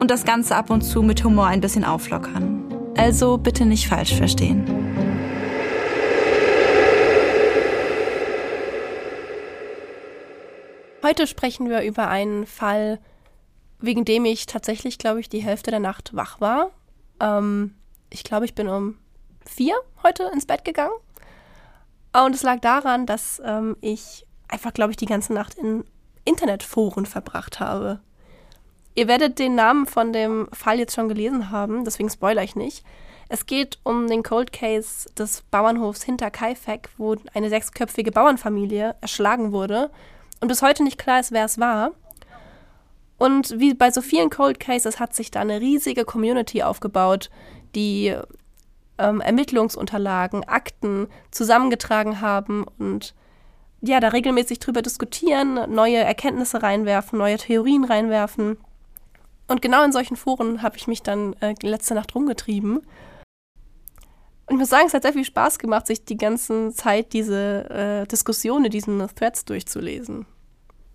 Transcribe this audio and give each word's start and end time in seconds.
und 0.00 0.10
das 0.10 0.24
Ganze 0.24 0.56
ab 0.56 0.70
und 0.70 0.82
zu 0.82 1.02
mit 1.02 1.24
Humor 1.24 1.46
ein 1.46 1.60
bisschen 1.60 1.84
auflockern. 1.84 2.64
Also 2.96 3.38
bitte 3.38 3.64
nicht 3.66 3.88
falsch 3.88 4.14
verstehen. 4.14 4.64
Heute 11.02 11.26
sprechen 11.26 11.68
wir 11.68 11.82
über 11.82 12.08
einen 12.08 12.46
Fall, 12.46 12.98
wegen 13.78 14.04
dem 14.04 14.24
ich 14.24 14.46
tatsächlich, 14.46 14.96
glaube 14.96 15.20
ich, 15.20 15.28
die 15.28 15.42
Hälfte 15.42 15.70
der 15.70 15.80
Nacht 15.80 16.16
wach 16.16 16.40
war. 16.40 16.70
Ähm, 17.20 17.74
ich 18.08 18.24
glaube, 18.24 18.46
ich 18.46 18.54
bin 18.54 18.68
um 18.68 18.96
vier 19.44 19.74
heute 20.02 20.30
ins 20.32 20.46
Bett 20.46 20.64
gegangen. 20.64 20.94
Und 22.14 22.34
es 22.34 22.42
lag 22.42 22.60
daran, 22.60 23.06
dass 23.06 23.42
ähm, 23.44 23.76
ich 23.80 24.24
einfach, 24.48 24.72
glaube 24.72 24.92
ich, 24.92 24.96
die 24.96 25.06
ganze 25.06 25.34
Nacht 25.34 25.54
in 25.54 25.84
Internetforen 26.24 27.06
verbracht 27.06 27.60
habe. 27.60 28.00
Ihr 28.94 29.08
werdet 29.08 29.38
den 29.38 29.54
Namen 29.54 29.86
von 29.86 30.12
dem 30.12 30.48
Fall 30.52 30.78
jetzt 30.78 30.94
schon 30.94 31.08
gelesen 31.08 31.50
haben, 31.50 31.84
deswegen 31.84 32.10
spoilere 32.10 32.44
ich 32.44 32.54
nicht. 32.54 32.84
Es 33.28 33.46
geht 33.46 33.78
um 33.82 34.06
den 34.06 34.22
Cold 34.22 34.52
Case 34.52 35.08
des 35.14 35.42
Bauernhofs 35.50 36.02
hinter 36.04 36.30
Kaifek, 36.30 36.90
wo 36.98 37.16
eine 37.32 37.48
sechsköpfige 37.48 38.12
Bauernfamilie 38.12 38.94
erschlagen 39.00 39.52
wurde 39.52 39.90
und 40.40 40.48
bis 40.48 40.62
heute 40.62 40.84
nicht 40.84 40.98
klar 40.98 41.20
ist, 41.20 41.32
wer 41.32 41.44
es 41.44 41.58
war. 41.58 41.92
Und 43.18 43.58
wie 43.58 43.74
bei 43.74 43.90
so 43.90 44.02
vielen 44.02 44.30
Cold 44.30 44.60
Cases 44.60 45.00
hat 45.00 45.14
sich 45.14 45.30
da 45.30 45.40
eine 45.40 45.60
riesige 45.60 46.04
Community 46.04 46.62
aufgebaut, 46.62 47.30
die 47.74 48.14
ähm, 48.98 49.20
Ermittlungsunterlagen, 49.20 50.44
Akten 50.44 51.08
zusammengetragen 51.30 52.20
haben 52.20 52.66
und 52.78 53.14
ja, 53.80 54.00
da 54.00 54.08
regelmäßig 54.08 54.60
drüber 54.60 54.82
diskutieren, 54.82 55.72
neue 55.74 55.98
Erkenntnisse 55.98 56.62
reinwerfen, 56.62 57.18
neue 57.18 57.36
Theorien 57.36 57.84
reinwerfen. 57.84 58.56
Und 59.48 59.62
genau 59.62 59.84
in 59.84 59.92
solchen 59.92 60.16
Foren 60.16 60.62
habe 60.62 60.76
ich 60.76 60.86
mich 60.86 61.02
dann 61.02 61.34
äh, 61.40 61.54
letzte 61.62 61.94
Nacht 61.94 62.14
rumgetrieben. 62.14 62.78
Und 64.46 64.56
ich 64.56 64.56
muss 64.56 64.68
sagen, 64.68 64.86
es 64.86 64.94
hat 64.94 65.02
sehr 65.02 65.12
viel 65.12 65.24
Spaß 65.24 65.58
gemacht, 65.58 65.86
sich 65.86 66.04
die 66.04 66.16
ganze 66.16 66.72
Zeit 66.72 67.12
diese 67.12 67.70
äh, 67.70 68.06
Diskussionen, 68.06 68.70
diesen 68.70 69.06
Threads 69.14 69.44
durchzulesen. 69.44 70.26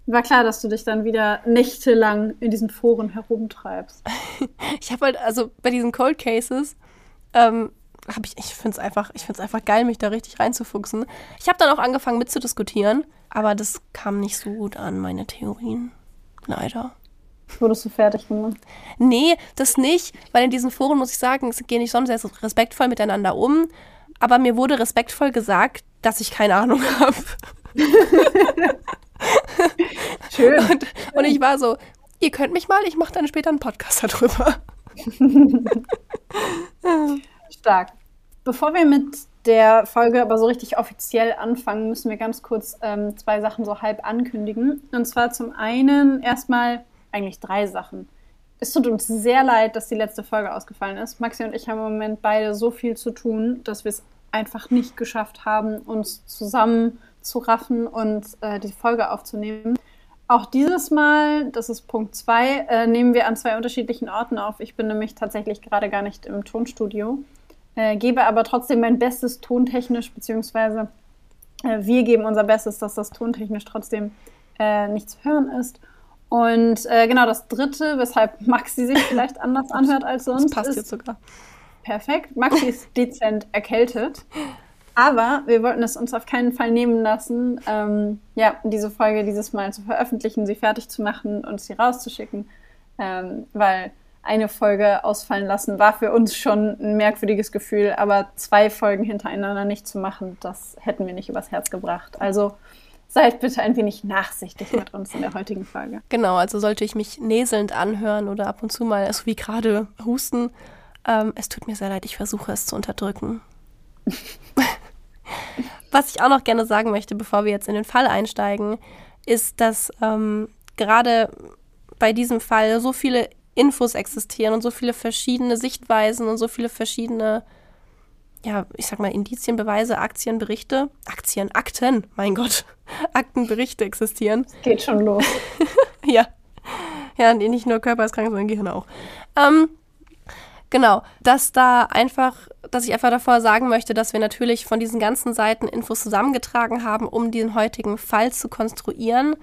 War 0.05 0.23
klar, 0.23 0.43
dass 0.43 0.61
du 0.61 0.67
dich 0.67 0.83
dann 0.83 1.03
wieder 1.03 1.41
nächtelang 1.45 2.33
in 2.39 2.49
diesen 2.49 2.69
Foren 2.69 3.09
herumtreibst. 3.09 4.03
ich 4.81 4.91
habe 4.91 5.05
halt, 5.05 5.17
also 5.17 5.51
bei 5.61 5.69
diesen 5.69 5.91
Cold 5.91 6.17
Cases, 6.17 6.75
ähm, 7.33 7.71
habe 8.07 8.25
ich, 8.25 8.37
ich 8.37 8.55
finde 8.55 8.75
es 8.75 8.79
einfach, 8.79 9.11
ich 9.13 9.21
finde 9.21 9.33
es 9.33 9.39
einfach 9.39 9.63
geil, 9.63 9.85
mich 9.85 9.99
da 9.99 10.07
richtig 10.07 10.39
reinzufuchsen. 10.39 11.05
Ich 11.39 11.47
habe 11.47 11.59
dann 11.59 11.69
auch 11.69 11.79
angefangen 11.79 12.17
mitzudiskutieren, 12.17 13.05
aber 13.29 13.53
das 13.53 13.81
kam 13.93 14.19
nicht 14.19 14.37
so 14.37 14.51
gut 14.51 14.77
an, 14.77 14.99
meine 14.99 15.27
Theorien. 15.27 15.91
Leider. 16.47 16.95
Wurdest 17.59 17.85
du 17.85 17.89
fertig 17.89 18.27
gemacht? 18.27 18.57
Nee, 18.97 19.35
das 19.55 19.77
nicht, 19.77 20.13
weil 20.31 20.43
in 20.43 20.51
diesen 20.51 20.71
Foren, 20.71 20.97
muss 20.97 21.11
ich 21.11 21.17
sagen, 21.17 21.51
gehe 21.67 21.81
ich 21.81 21.91
sonst 21.91 22.07
sehr 22.07 22.31
respektvoll 22.43 22.87
miteinander 22.87 23.35
um. 23.35 23.67
Aber 24.19 24.37
mir 24.37 24.55
wurde 24.55 24.79
respektvoll 24.79 25.31
gesagt, 25.31 25.83
dass 26.01 26.21
ich 26.21 26.31
keine 26.31 26.55
Ahnung 26.55 26.81
habe. 26.99 27.15
Schön. 30.31 30.59
Und, 30.59 30.85
und, 31.13 31.25
ich 31.25 31.39
war 31.41 31.57
so, 31.57 31.77
ihr 32.19 32.31
könnt 32.31 32.53
mich 32.53 32.67
mal, 32.67 32.81
ich 32.85 32.97
mache 32.97 33.13
dann 33.13 33.27
später 33.27 33.49
einen 33.49 33.59
Podcast 33.59 34.03
darüber. 34.03 34.55
Stark. 37.49 37.89
Bevor 38.43 38.73
wir 38.73 38.85
mit 38.85 39.05
der 39.45 39.85
Folge 39.85 40.21
aber 40.21 40.37
so 40.37 40.45
richtig 40.45 40.77
offiziell 40.77 41.33
anfangen, 41.33 41.89
müssen 41.89 42.09
wir 42.09 42.17
ganz 42.17 42.41
kurz 42.41 42.77
ähm, 42.81 43.17
zwei 43.17 43.41
Sachen 43.41 43.65
so 43.65 43.81
halb 43.81 44.05
ankündigen. 44.05 44.81
Und 44.91 45.05
zwar 45.05 45.31
zum 45.31 45.51
einen 45.53 46.21
erstmal 46.21 46.83
eigentlich 47.11 47.39
drei 47.39 47.67
Sachen. 47.67 48.07
Es 48.59 48.73
tut 48.73 48.87
uns 48.87 49.07
sehr 49.07 49.43
leid, 49.43 49.75
dass 49.75 49.87
die 49.87 49.95
letzte 49.95 50.23
Folge 50.23 50.53
ausgefallen 50.53 50.97
ist. 50.97 51.19
Maxi 51.19 51.43
und 51.43 51.55
ich 51.55 51.69
haben 51.69 51.77
im 51.77 51.93
Moment 51.93 52.21
beide 52.21 52.53
so 52.53 52.71
viel 52.71 52.97
zu 52.97 53.11
tun, 53.11 53.61
dass 53.63 53.85
wir 53.85 53.89
es 53.89 54.03
einfach 54.31 54.69
nicht 54.69 54.97
geschafft 54.97 55.45
haben, 55.45 55.77
uns 55.79 56.25
zusammen 56.25 56.99
zu 57.21 57.39
raffen 57.39 57.87
und 57.87 58.25
äh, 58.41 58.59
die 58.59 58.71
Folge 58.71 59.11
aufzunehmen. 59.11 59.77
Auch 60.27 60.45
dieses 60.45 60.91
Mal, 60.91 61.49
das 61.51 61.69
ist 61.69 61.87
Punkt 61.87 62.15
zwei, 62.15 62.65
äh, 62.69 62.85
nehmen 62.85 63.13
wir 63.13 63.27
an 63.27 63.35
zwei 63.35 63.57
unterschiedlichen 63.57 64.09
Orten 64.09 64.37
auf. 64.37 64.59
Ich 64.59 64.75
bin 64.75 64.87
nämlich 64.87 65.15
tatsächlich 65.15 65.61
gerade 65.61 65.89
gar 65.89 66.01
nicht 66.01 66.25
im 66.25 66.43
Tonstudio, 66.45 67.19
äh, 67.75 67.95
gebe 67.95 68.23
aber 68.25 68.43
trotzdem 68.43 68.81
mein 68.81 68.99
Bestes 68.99 69.41
tontechnisch, 69.41 70.11
beziehungsweise 70.11 70.89
äh, 71.63 71.79
wir 71.81 72.03
geben 72.03 72.25
unser 72.25 72.43
Bestes, 72.43 72.77
dass 72.77 72.95
das 72.95 73.09
tontechnisch 73.09 73.65
trotzdem 73.65 74.11
äh, 74.59 74.87
nicht 74.89 75.09
zu 75.09 75.17
hören 75.23 75.49
ist. 75.49 75.79
Und 76.29 76.85
äh, 76.85 77.07
genau 77.07 77.25
das 77.25 77.47
Dritte, 77.47 77.97
weshalb 77.97 78.45
Maxi 78.45 78.85
sich 78.85 78.99
vielleicht 78.99 79.41
anders 79.41 79.71
anhört 79.71 80.03
als 80.03 80.25
sonst. 80.25 80.45
Das 80.45 80.51
passt 80.51 80.75
jetzt 80.75 80.89
sogar. 80.89 81.17
Perfekt. 81.83 82.35
Maxi 82.35 82.67
ist 82.67 82.87
dezent 82.97 83.47
erkältet. 83.51 84.25
Aber 84.95 85.43
wir 85.45 85.63
wollten 85.63 85.81
es 85.81 85.95
uns 85.97 86.13
auf 86.13 86.25
keinen 86.25 86.51
Fall 86.51 86.71
nehmen 86.71 87.01
lassen, 87.01 87.61
ähm, 87.67 88.19
ja, 88.35 88.55
diese 88.63 88.91
Folge 88.91 89.23
dieses 89.23 89.53
Mal 89.53 89.71
zu 89.71 89.81
veröffentlichen, 89.83 90.45
sie 90.45 90.55
fertig 90.55 90.89
zu 90.89 91.01
machen 91.01 91.45
und 91.45 91.61
sie 91.61 91.73
rauszuschicken. 91.73 92.49
Ähm, 92.97 93.47
weil 93.53 93.91
eine 94.21 94.49
Folge 94.49 95.03
ausfallen 95.05 95.47
lassen 95.47 95.79
war 95.79 95.93
für 95.93 96.11
uns 96.11 96.35
schon 96.35 96.77
ein 96.79 96.97
merkwürdiges 96.97 97.51
Gefühl, 97.51 97.93
aber 97.97 98.29
zwei 98.35 98.69
Folgen 98.69 99.03
hintereinander 99.03 99.63
nicht 99.63 99.87
zu 99.87 99.97
machen, 99.97 100.37
das 100.41 100.75
hätten 100.81 101.07
wir 101.07 101.13
nicht 101.13 101.29
übers 101.29 101.51
Herz 101.51 101.69
gebracht. 101.69 102.19
Also 102.19 102.57
seid 103.09 103.39
bitte 103.39 103.61
ein 103.61 103.75
wenig 103.75 104.03
nachsichtig 104.03 104.71
mit 104.71 104.93
uns 104.93 105.13
in 105.13 105.21
der 105.21 105.33
heutigen 105.33 105.65
Folge. 105.65 106.01
Genau, 106.09 106.35
also 106.35 106.59
sollte 106.59 106.85
ich 106.85 106.95
mich 106.95 107.19
näselnd 107.19 107.73
anhören 107.73 108.29
oder 108.29 108.47
ab 108.47 108.63
und 108.63 108.71
zu 108.71 108.85
mal, 108.85 109.11
so 109.11 109.25
wie 109.25 109.35
gerade 109.35 109.87
husten, 110.05 110.51
ähm, 111.05 111.33
es 111.35 111.49
tut 111.49 111.67
mir 111.67 111.75
sehr 111.75 111.89
leid, 111.89 112.05
ich 112.05 112.15
versuche 112.15 112.51
es 112.51 112.67
zu 112.67 112.75
unterdrücken. 112.75 113.41
Was 115.91 116.13
ich 116.13 116.21
auch 116.21 116.29
noch 116.29 116.43
gerne 116.43 116.65
sagen 116.65 116.91
möchte, 116.91 117.15
bevor 117.15 117.45
wir 117.45 117.51
jetzt 117.51 117.67
in 117.67 117.73
den 117.73 117.83
Fall 117.83 118.05
einsteigen, 118.05 118.77
ist, 119.25 119.59
dass 119.59 119.91
ähm, 120.01 120.49
gerade 120.77 121.31
bei 121.97 122.13
diesem 122.13 122.39
Fall 122.39 122.79
so 122.79 122.93
viele 122.93 123.29
Infos 123.55 123.95
existieren 123.95 124.53
und 124.53 124.61
so 124.61 124.69
viele 124.71 124.93
verschiedene 124.93 125.57
Sichtweisen 125.57 126.27
und 126.27 126.37
so 126.37 126.47
viele 126.47 126.69
verschiedene 126.69 127.43
ja, 128.45 128.65
ich 128.77 128.87
sag 128.87 128.99
mal, 128.99 129.11
Indizien, 129.11 129.57
Beweise, 129.57 129.97
Aktien, 129.97 130.37
Berichte, 130.37 130.89
Aktien, 131.05 131.51
Akten, 131.51 132.05
mein 132.15 132.35
Gott, 132.35 132.65
Aktenberichte 133.13 133.83
existieren. 133.85 134.45
Geht 134.63 134.81
schon 134.81 134.99
los. 134.99 135.25
ja. 136.05 136.27
Ja, 137.17 137.33
nicht 137.33 137.65
nur 137.65 137.79
Körper 137.79 138.05
ist 138.05 138.13
krank, 138.13 138.27
sondern 138.27 138.47
Gehirn 138.47 138.69
auch. 138.69 138.85
Ähm, 139.35 139.67
genau, 140.69 141.03
dass 141.19 141.51
da 141.51 141.83
einfach, 141.83 142.47
dass 142.71 142.85
ich 142.85 142.93
einfach 142.93 143.09
davor 143.09 143.41
sagen 143.41 143.67
möchte, 143.67 143.93
dass 143.93 144.13
wir 144.13 144.21
natürlich 144.21 144.65
von 144.65 144.79
diesen 144.79 145.01
ganzen 145.01 145.33
Seiten 145.33 145.67
Infos 145.67 146.01
zusammengetragen 146.01 146.85
haben, 146.85 147.09
um 147.09 147.31
den 147.31 147.55
heutigen 147.55 147.97
Fall 147.97 148.31
zu 148.31 148.47
konstruieren. 148.47 149.35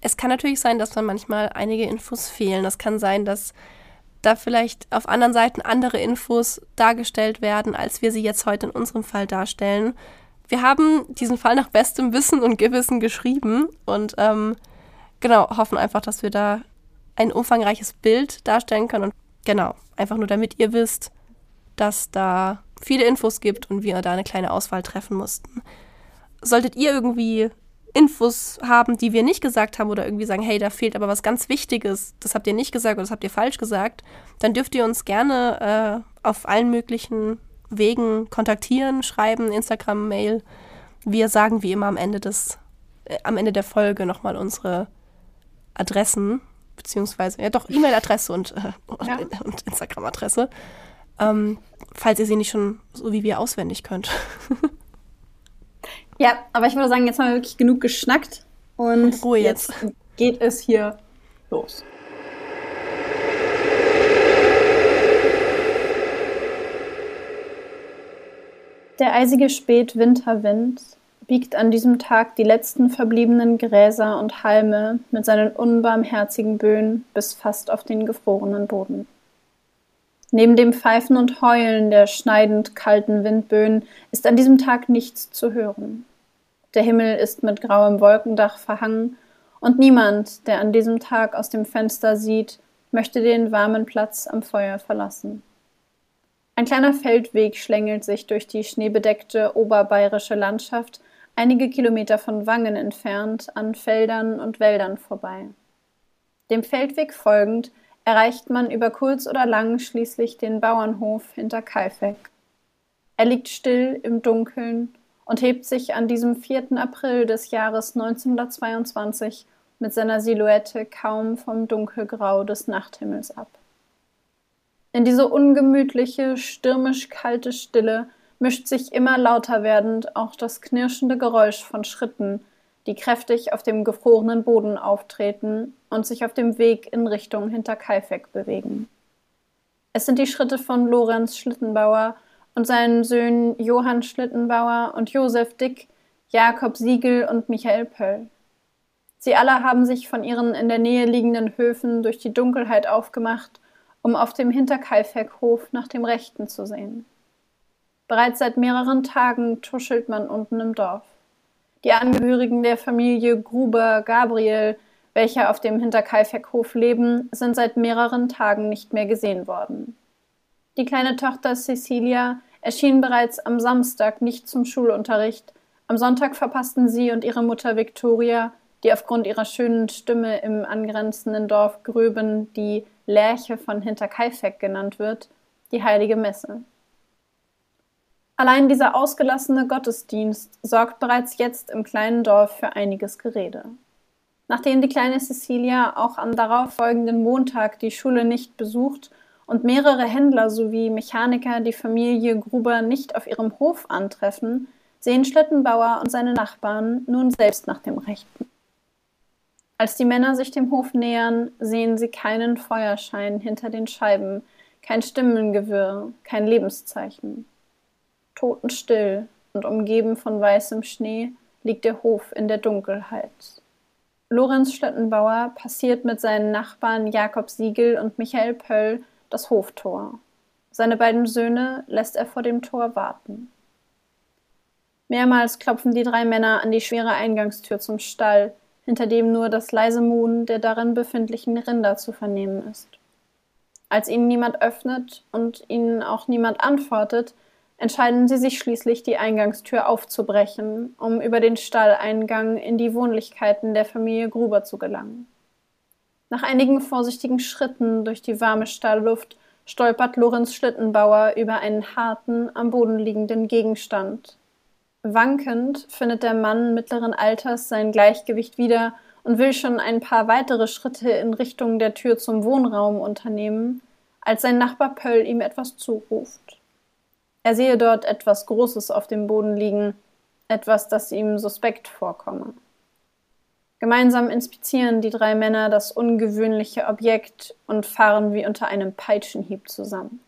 Es 0.00 0.16
kann 0.16 0.30
natürlich 0.30 0.60
sein, 0.60 0.78
dass 0.78 0.90
dann 0.90 1.06
manchmal 1.06 1.50
einige 1.54 1.82
Infos 1.82 2.28
fehlen. 2.28 2.62
Das 2.62 2.78
kann 2.78 3.00
sein, 3.00 3.24
dass 3.24 3.52
da 4.22 4.36
vielleicht 4.36 4.86
auf 4.90 5.08
anderen 5.08 5.32
Seiten 5.32 5.60
andere 5.60 5.98
Infos 5.98 6.60
dargestellt 6.76 7.40
werden, 7.40 7.74
als 7.74 8.02
wir 8.02 8.12
sie 8.12 8.22
jetzt 8.22 8.46
heute 8.46 8.66
in 8.66 8.72
unserem 8.72 9.04
Fall 9.04 9.26
darstellen. 9.26 9.94
Wir 10.48 10.62
haben 10.62 11.04
diesen 11.14 11.38
Fall 11.38 11.54
nach 11.54 11.68
bestem 11.68 12.12
Wissen 12.12 12.42
und 12.42 12.56
Gewissen 12.56 13.00
geschrieben 13.00 13.68
und 13.84 14.14
ähm, 14.18 14.56
genau, 15.20 15.56
hoffen 15.56 15.78
einfach, 15.78 16.00
dass 16.00 16.22
wir 16.22 16.30
da 16.30 16.62
ein 17.16 17.32
umfangreiches 17.32 17.92
Bild 17.92 18.46
darstellen 18.46 18.88
können 18.88 19.04
und 19.04 19.14
genau, 19.44 19.74
einfach 19.96 20.16
nur 20.16 20.26
damit 20.26 20.58
ihr 20.58 20.72
wisst, 20.72 21.10
dass 21.76 22.10
da 22.10 22.62
viele 22.80 23.04
Infos 23.04 23.40
gibt 23.40 23.70
und 23.70 23.82
wir 23.82 24.00
da 24.02 24.12
eine 24.12 24.24
kleine 24.24 24.52
Auswahl 24.52 24.82
treffen 24.82 25.16
mussten. 25.16 25.62
Solltet 26.40 26.76
ihr 26.76 26.92
irgendwie 26.92 27.50
Infos 27.94 28.58
haben, 28.62 28.96
die 28.96 29.12
wir 29.12 29.22
nicht 29.22 29.40
gesagt 29.40 29.78
haben 29.78 29.90
oder 29.90 30.04
irgendwie 30.04 30.24
sagen, 30.24 30.42
hey, 30.42 30.58
da 30.58 30.70
fehlt 30.70 30.94
aber 30.94 31.08
was 31.08 31.22
ganz 31.22 31.48
Wichtiges, 31.48 32.14
das 32.20 32.34
habt 32.34 32.46
ihr 32.46 32.52
nicht 32.52 32.72
gesagt 32.72 32.96
oder 32.96 33.02
das 33.02 33.10
habt 33.10 33.24
ihr 33.24 33.30
falsch 33.30 33.58
gesagt, 33.58 34.04
dann 34.38 34.54
dürft 34.54 34.74
ihr 34.74 34.84
uns 34.84 35.04
gerne 35.04 36.04
äh, 36.24 36.26
auf 36.26 36.48
allen 36.48 36.70
möglichen 36.70 37.38
Wegen 37.70 38.30
kontaktieren, 38.30 39.02
schreiben, 39.02 39.52
Instagram, 39.52 40.08
Mail. 40.08 40.42
Wir 41.04 41.28
sagen 41.28 41.62
wie 41.62 41.72
immer 41.72 41.86
am 41.86 41.96
Ende 41.96 42.20
des, 42.20 42.58
äh, 43.04 43.18
am 43.24 43.36
Ende 43.36 43.52
der 43.52 43.64
Folge 43.64 44.06
nochmal 44.06 44.36
unsere 44.36 44.88
Adressen, 45.74 46.40
beziehungsweise, 46.76 47.40
ja 47.42 47.50
doch, 47.50 47.68
E-Mail-Adresse 47.68 48.32
und, 48.32 48.52
äh, 48.52 48.72
ja. 49.06 49.18
und 49.44 49.62
Instagram-Adresse, 49.62 50.50
ähm, 51.18 51.58
falls 51.94 52.18
ihr 52.20 52.26
sie 52.26 52.36
nicht 52.36 52.50
schon 52.50 52.80
so 52.92 53.12
wie 53.12 53.22
wir 53.22 53.38
auswendig 53.38 53.82
könnt. 53.82 54.10
ja, 56.18 56.38
aber 56.52 56.66
ich 56.66 56.74
würde 56.74 56.88
sagen, 56.88 57.06
jetzt 57.06 57.18
haben 57.18 57.28
wir 57.28 57.34
wirklich 57.36 57.56
genug 57.56 57.80
geschnackt 57.80 58.44
und 58.76 59.22
Ruhe 59.24 59.38
jetzt. 59.38 59.72
jetzt 59.80 59.94
geht 60.16 60.42
es 60.42 60.60
hier 60.60 60.98
los. 61.50 61.84
Der 68.98 69.14
eisige 69.14 69.48
Spätwinterwind 69.48 70.82
biegt 71.28 71.54
an 71.54 71.70
diesem 71.70 72.00
Tag 72.00 72.34
die 72.34 72.42
letzten 72.42 72.90
verbliebenen 72.90 73.56
Gräser 73.56 74.18
und 74.18 74.42
Halme 74.42 74.98
mit 75.12 75.24
seinen 75.24 75.52
unbarmherzigen 75.52 76.58
Böen 76.58 77.04
bis 77.14 77.32
fast 77.32 77.70
auf 77.70 77.84
den 77.84 78.06
gefrorenen 78.06 78.66
Boden. 78.66 79.06
Neben 80.30 80.56
dem 80.56 80.72
Pfeifen 80.72 81.16
und 81.16 81.40
Heulen 81.40 81.90
der 81.90 82.06
schneidend 82.06 82.74
kalten 82.74 83.24
Windböen 83.24 83.84
ist 84.10 84.26
an 84.26 84.36
diesem 84.36 84.58
Tag 84.58 84.88
nichts 84.88 85.30
zu 85.30 85.52
hören. 85.52 86.04
Der 86.78 86.84
Himmel 86.84 87.16
ist 87.16 87.42
mit 87.42 87.60
grauem 87.60 87.98
Wolkendach 87.98 88.56
verhangen, 88.56 89.16
und 89.58 89.80
niemand, 89.80 90.46
der 90.46 90.60
an 90.60 90.72
diesem 90.72 91.00
Tag 91.00 91.34
aus 91.34 91.50
dem 91.50 91.66
Fenster 91.66 92.16
sieht, 92.16 92.60
möchte 92.92 93.20
den 93.20 93.50
warmen 93.50 93.84
Platz 93.84 94.28
am 94.28 94.42
Feuer 94.42 94.78
verlassen. 94.78 95.42
Ein 96.54 96.66
kleiner 96.66 96.92
Feldweg 96.92 97.56
schlängelt 97.56 98.04
sich 98.04 98.28
durch 98.28 98.46
die 98.46 98.62
schneebedeckte 98.62 99.56
oberbayerische 99.56 100.36
Landschaft 100.36 101.00
einige 101.34 101.68
Kilometer 101.68 102.16
von 102.16 102.46
Wangen 102.46 102.76
entfernt 102.76 103.48
an 103.56 103.74
Feldern 103.74 104.38
und 104.38 104.60
Wäldern 104.60 104.98
vorbei. 104.98 105.46
Dem 106.48 106.62
Feldweg 106.62 107.12
folgend 107.12 107.72
erreicht 108.04 108.50
man 108.50 108.70
über 108.70 108.90
kurz 108.90 109.26
oder 109.26 109.46
lang 109.46 109.80
schließlich 109.80 110.38
den 110.38 110.60
Bauernhof 110.60 111.24
hinter 111.34 111.60
Kaifeck. 111.60 112.30
Er 113.16 113.24
liegt 113.24 113.48
still 113.48 113.98
im 114.04 114.22
Dunkeln 114.22 114.94
und 115.28 115.42
hebt 115.42 115.66
sich 115.66 115.94
an 115.94 116.08
diesem 116.08 116.36
4. 116.36 116.72
April 116.76 117.26
des 117.26 117.50
Jahres 117.50 117.94
1922 117.94 119.44
mit 119.78 119.92
seiner 119.92 120.20
Silhouette 120.22 120.86
kaum 120.86 121.36
vom 121.36 121.68
Dunkelgrau 121.68 122.44
des 122.44 122.66
Nachthimmels 122.66 123.36
ab. 123.36 123.50
In 124.92 125.04
diese 125.04 125.28
ungemütliche, 125.28 126.38
stürmisch 126.38 127.10
kalte 127.10 127.52
Stille 127.52 128.08
mischt 128.38 128.66
sich 128.66 128.92
immer 128.92 129.18
lauter 129.18 129.62
werdend 129.62 130.16
auch 130.16 130.34
das 130.34 130.62
knirschende 130.62 131.18
Geräusch 131.18 131.62
von 131.62 131.84
Schritten, 131.84 132.40
die 132.86 132.94
kräftig 132.94 133.52
auf 133.52 133.62
dem 133.62 133.84
gefrorenen 133.84 134.44
Boden 134.44 134.78
auftreten 134.78 135.74
und 135.90 136.06
sich 136.06 136.24
auf 136.24 136.32
dem 136.32 136.56
Weg 136.56 136.90
in 136.90 137.06
Richtung 137.06 137.50
Hinterkaifeck 137.50 138.32
bewegen. 138.32 138.88
Es 139.92 140.06
sind 140.06 140.18
die 140.18 140.26
Schritte 140.26 140.56
von 140.56 140.86
Lorenz 140.86 141.36
Schlittenbauer 141.36 142.16
und 142.58 142.66
seinen 142.66 143.04
Söhnen 143.04 143.54
Johann 143.60 144.02
Schlittenbauer 144.02 144.94
und 144.96 145.10
Josef 145.10 145.56
Dick, 145.56 145.86
Jakob 146.28 146.76
Siegel 146.76 147.28
und 147.30 147.48
Michael 147.48 147.84
Pöll. 147.84 148.26
Sie 149.20 149.36
alle 149.36 149.62
haben 149.62 149.86
sich 149.86 150.08
von 150.08 150.24
ihren 150.24 150.56
in 150.56 150.68
der 150.68 150.78
Nähe 150.78 151.06
liegenden 151.06 151.56
Höfen 151.56 152.02
durch 152.02 152.18
die 152.18 152.34
Dunkelheit 152.34 152.88
aufgemacht 152.88 153.60
um 154.02 154.16
auf 154.16 154.32
dem 154.32 154.50
Hinterkaifeckhof 154.50 155.72
nach 155.72 155.88
dem 155.88 156.04
Rechten 156.04 156.48
zu 156.48 156.66
sehen. 156.66 157.04
Bereits 158.08 158.38
seit 158.38 158.56
mehreren 158.56 159.02
Tagen 159.02 159.60
tuschelt 159.60 160.08
man 160.08 160.28
unten 160.28 160.60
im 160.60 160.74
Dorf. 160.74 161.04
Die 161.84 161.92
Angehörigen 161.92 162.64
der 162.64 162.76
Familie 162.76 163.40
Gruber 163.40 164.02
Gabriel, 164.02 164.78
welche 165.14 165.48
auf 165.48 165.60
dem 165.60 165.78
Hinterkaifeckhof 165.78 166.74
leben, 166.74 167.28
sind 167.32 167.54
seit 167.54 167.76
mehreren 167.76 168.28
Tagen 168.28 168.68
nicht 168.68 168.92
mehr 168.92 169.06
gesehen 169.06 169.46
worden. 169.46 169.96
Die 170.76 170.84
kleine 170.84 171.16
Tochter 171.16 171.54
Cecilia 171.54 172.40
erschien 172.60 173.00
bereits 173.00 173.38
am 173.38 173.60
Samstag 173.60 174.20
nicht 174.20 174.48
zum 174.48 174.64
Schulunterricht. 174.64 175.52
Am 175.86 175.96
Sonntag 175.96 176.36
verpassten 176.36 176.88
sie 176.88 177.10
und 177.10 177.24
ihre 177.24 177.42
Mutter 177.42 177.76
Victoria, 177.76 178.52
die 178.84 178.92
aufgrund 178.92 179.26
ihrer 179.26 179.44
schönen 179.44 179.88
Stimme 179.88 180.40
im 180.40 180.64
angrenzenden 180.64 181.48
Dorf 181.48 181.82
Gröben 181.82 182.52
die 182.54 182.84
Lerche 183.06 183.56
von 183.56 183.82
Hinterkaifeck 183.82 184.60
genannt 184.60 184.98
wird, 184.98 185.28
die 185.72 185.82
heilige 185.82 186.16
Messe. 186.16 186.62
Allein 188.36 188.68
dieser 188.68 188.94
ausgelassene 188.94 189.66
Gottesdienst 189.66 190.58
sorgt 190.62 191.00
bereits 191.00 191.38
jetzt 191.38 191.70
im 191.70 191.82
kleinen 191.82 192.22
Dorf 192.22 192.58
für 192.58 192.76
einiges 192.76 193.18
Gerede. 193.18 193.64
Nachdem 194.46 194.80
die 194.80 194.88
kleine 194.88 195.18
Cecilia 195.18 195.96
auch 195.96 196.18
am 196.18 196.36
darauffolgenden 196.36 197.22
Montag 197.22 197.80
die 197.80 197.90
Schule 197.90 198.24
nicht 198.24 198.56
besucht 198.56 199.10
und 199.48 199.64
mehrere 199.64 200.04
Händler 200.04 200.50
sowie 200.50 200.90
Mechaniker 200.90 201.60
die 201.60 201.72
Familie 201.72 202.38
Gruber 202.38 202.82
nicht 202.82 203.16
auf 203.16 203.26
ihrem 203.26 203.58
Hof 203.58 203.86
antreffen, 203.88 204.68
sehen 205.00 205.24
Schlittenbauer 205.24 206.00
und 206.02 206.10
seine 206.10 206.34
Nachbarn 206.34 207.02
nun 207.06 207.30
selbst 207.30 207.66
nach 207.66 207.78
dem 207.78 207.96
Rechten. 207.96 208.48
Als 209.78 209.96
die 209.96 210.04
Männer 210.04 210.34
sich 210.34 210.50
dem 210.50 210.70
Hof 210.70 210.92
nähern, 210.92 211.50
sehen 211.58 211.96
sie 211.96 212.08
keinen 212.08 212.58
Feuerschein 212.58 213.40
hinter 213.40 213.70
den 213.70 213.86
Scheiben, 213.86 214.42
kein 214.82 215.00
Stimmengewirr, 215.00 216.12
kein 216.24 216.46
Lebenszeichen. 216.46 217.46
Totenstill 218.34 219.28
und 219.54 219.64
umgeben 219.64 220.16
von 220.16 220.40
weißem 220.40 220.82
Schnee 220.82 221.32
liegt 221.62 221.86
der 221.86 222.02
Hof 222.02 222.32
in 222.36 222.48
der 222.48 222.58
Dunkelheit. 222.58 223.62
Lorenz 224.28 224.74
Schlittenbauer 224.74 225.52
passiert 225.54 226.04
mit 226.04 226.20
seinen 226.20 226.50
Nachbarn 226.50 227.06
Jakob 227.06 227.48
Siegel 227.48 227.98
und 227.98 228.18
Michael 228.18 228.52
Pöll 228.52 229.02
das 229.30 229.50
Hoftor. 229.50 230.18
Seine 230.70 230.96
beiden 230.96 231.26
Söhne 231.26 231.84
lässt 231.86 232.16
er 232.16 232.26
vor 232.26 232.42
dem 232.42 232.62
Tor 232.62 232.94
warten. 232.94 233.50
Mehrmals 235.08 235.58
klopfen 235.58 235.94
die 235.94 236.02
drei 236.02 236.24
Männer 236.24 236.62
an 236.62 236.70
die 236.70 236.80
schwere 236.80 237.10
Eingangstür 237.10 237.78
zum 237.78 237.98
Stall, 237.98 238.52
hinter 238.84 239.06
dem 239.06 239.32
nur 239.32 239.48
das 239.48 239.72
leise 239.72 240.00
Muhen 240.00 240.46
der 240.46 240.58
darin 240.58 240.94
befindlichen 240.94 241.58
Rinder 241.58 241.96
zu 241.96 242.12
vernehmen 242.12 242.68
ist. 242.70 242.88
Als 243.88 244.08
ihnen 244.08 244.28
niemand 244.28 244.60
öffnet 244.60 245.24
und 245.32 245.64
ihnen 245.68 246.02
auch 246.02 246.28
niemand 246.28 246.60
antwortet, 246.60 247.34
entscheiden 247.78 248.28
sie 248.28 248.36
sich 248.36 248.58
schließlich, 248.58 249.02
die 249.02 249.16
Eingangstür 249.16 249.88
aufzubrechen, 249.88 250.94
um 250.98 251.20
über 251.20 251.40
den 251.40 251.56
Stalleingang 251.56 252.58
in 252.58 252.76
die 252.76 252.92
Wohnlichkeiten 252.92 253.72
der 253.72 253.84
Familie 253.84 254.28
Gruber 254.28 254.64
zu 254.64 254.78
gelangen. 254.78 255.26
Nach 256.30 256.42
einigen 256.42 256.80
vorsichtigen 256.80 257.38
Schritten 257.38 258.04
durch 258.04 258.22
die 258.22 258.40
warme 258.40 258.66
Stallluft 258.66 259.36
stolpert 259.64 260.16
Lorenz 260.16 260.54
Schlittenbauer 260.54 261.34
über 261.36 261.60
einen 261.60 261.96
harten, 261.96 262.50
am 262.54 262.70
Boden 262.70 262.98
liegenden 262.98 263.48
Gegenstand, 263.48 264.38
Wankend 265.02 265.86
findet 265.88 266.24
der 266.24 266.34
Mann 266.34 266.74
mittleren 266.74 267.14
Alters 267.14 267.68
sein 267.68 267.92
Gleichgewicht 267.92 268.58
wieder 268.58 268.94
und 269.22 269.38
will 269.38 269.52
schon 269.52 269.78
ein 269.78 270.00
paar 270.00 270.26
weitere 270.26 270.66
Schritte 270.66 271.10
in 271.10 271.34
Richtung 271.34 271.78
der 271.78 271.94
Tür 271.94 272.18
zum 272.18 272.42
Wohnraum 272.44 273.00
unternehmen, 273.00 273.80
als 274.20 274.42
sein 274.42 274.58
Nachbar 274.58 274.94
Pöll 274.96 275.24
ihm 275.26 275.40
etwas 275.40 275.76
zuruft. 275.76 276.58
Er 277.44 277.54
sehe 277.54 277.78
dort 277.78 278.04
etwas 278.04 278.46
Großes 278.46 278.90
auf 278.90 279.06
dem 279.06 279.28
Boden 279.28 279.56
liegen, 279.56 279.94
etwas, 280.48 280.88
das 280.88 281.12
ihm 281.12 281.38
suspekt 281.38 281.86
vorkomme. 281.86 282.54
Gemeinsam 283.80 284.28
inspizieren 284.28 285.00
die 285.00 285.10
drei 285.10 285.34
Männer 285.34 285.68
das 285.68 285.92
ungewöhnliche 285.92 286.86
Objekt 286.86 287.54
und 287.66 287.86
fahren 287.86 288.32
wie 288.34 288.44
unter 288.46 288.66
einem 288.66 288.92
Peitschenhieb 288.92 289.68
zusammen. 289.68 290.20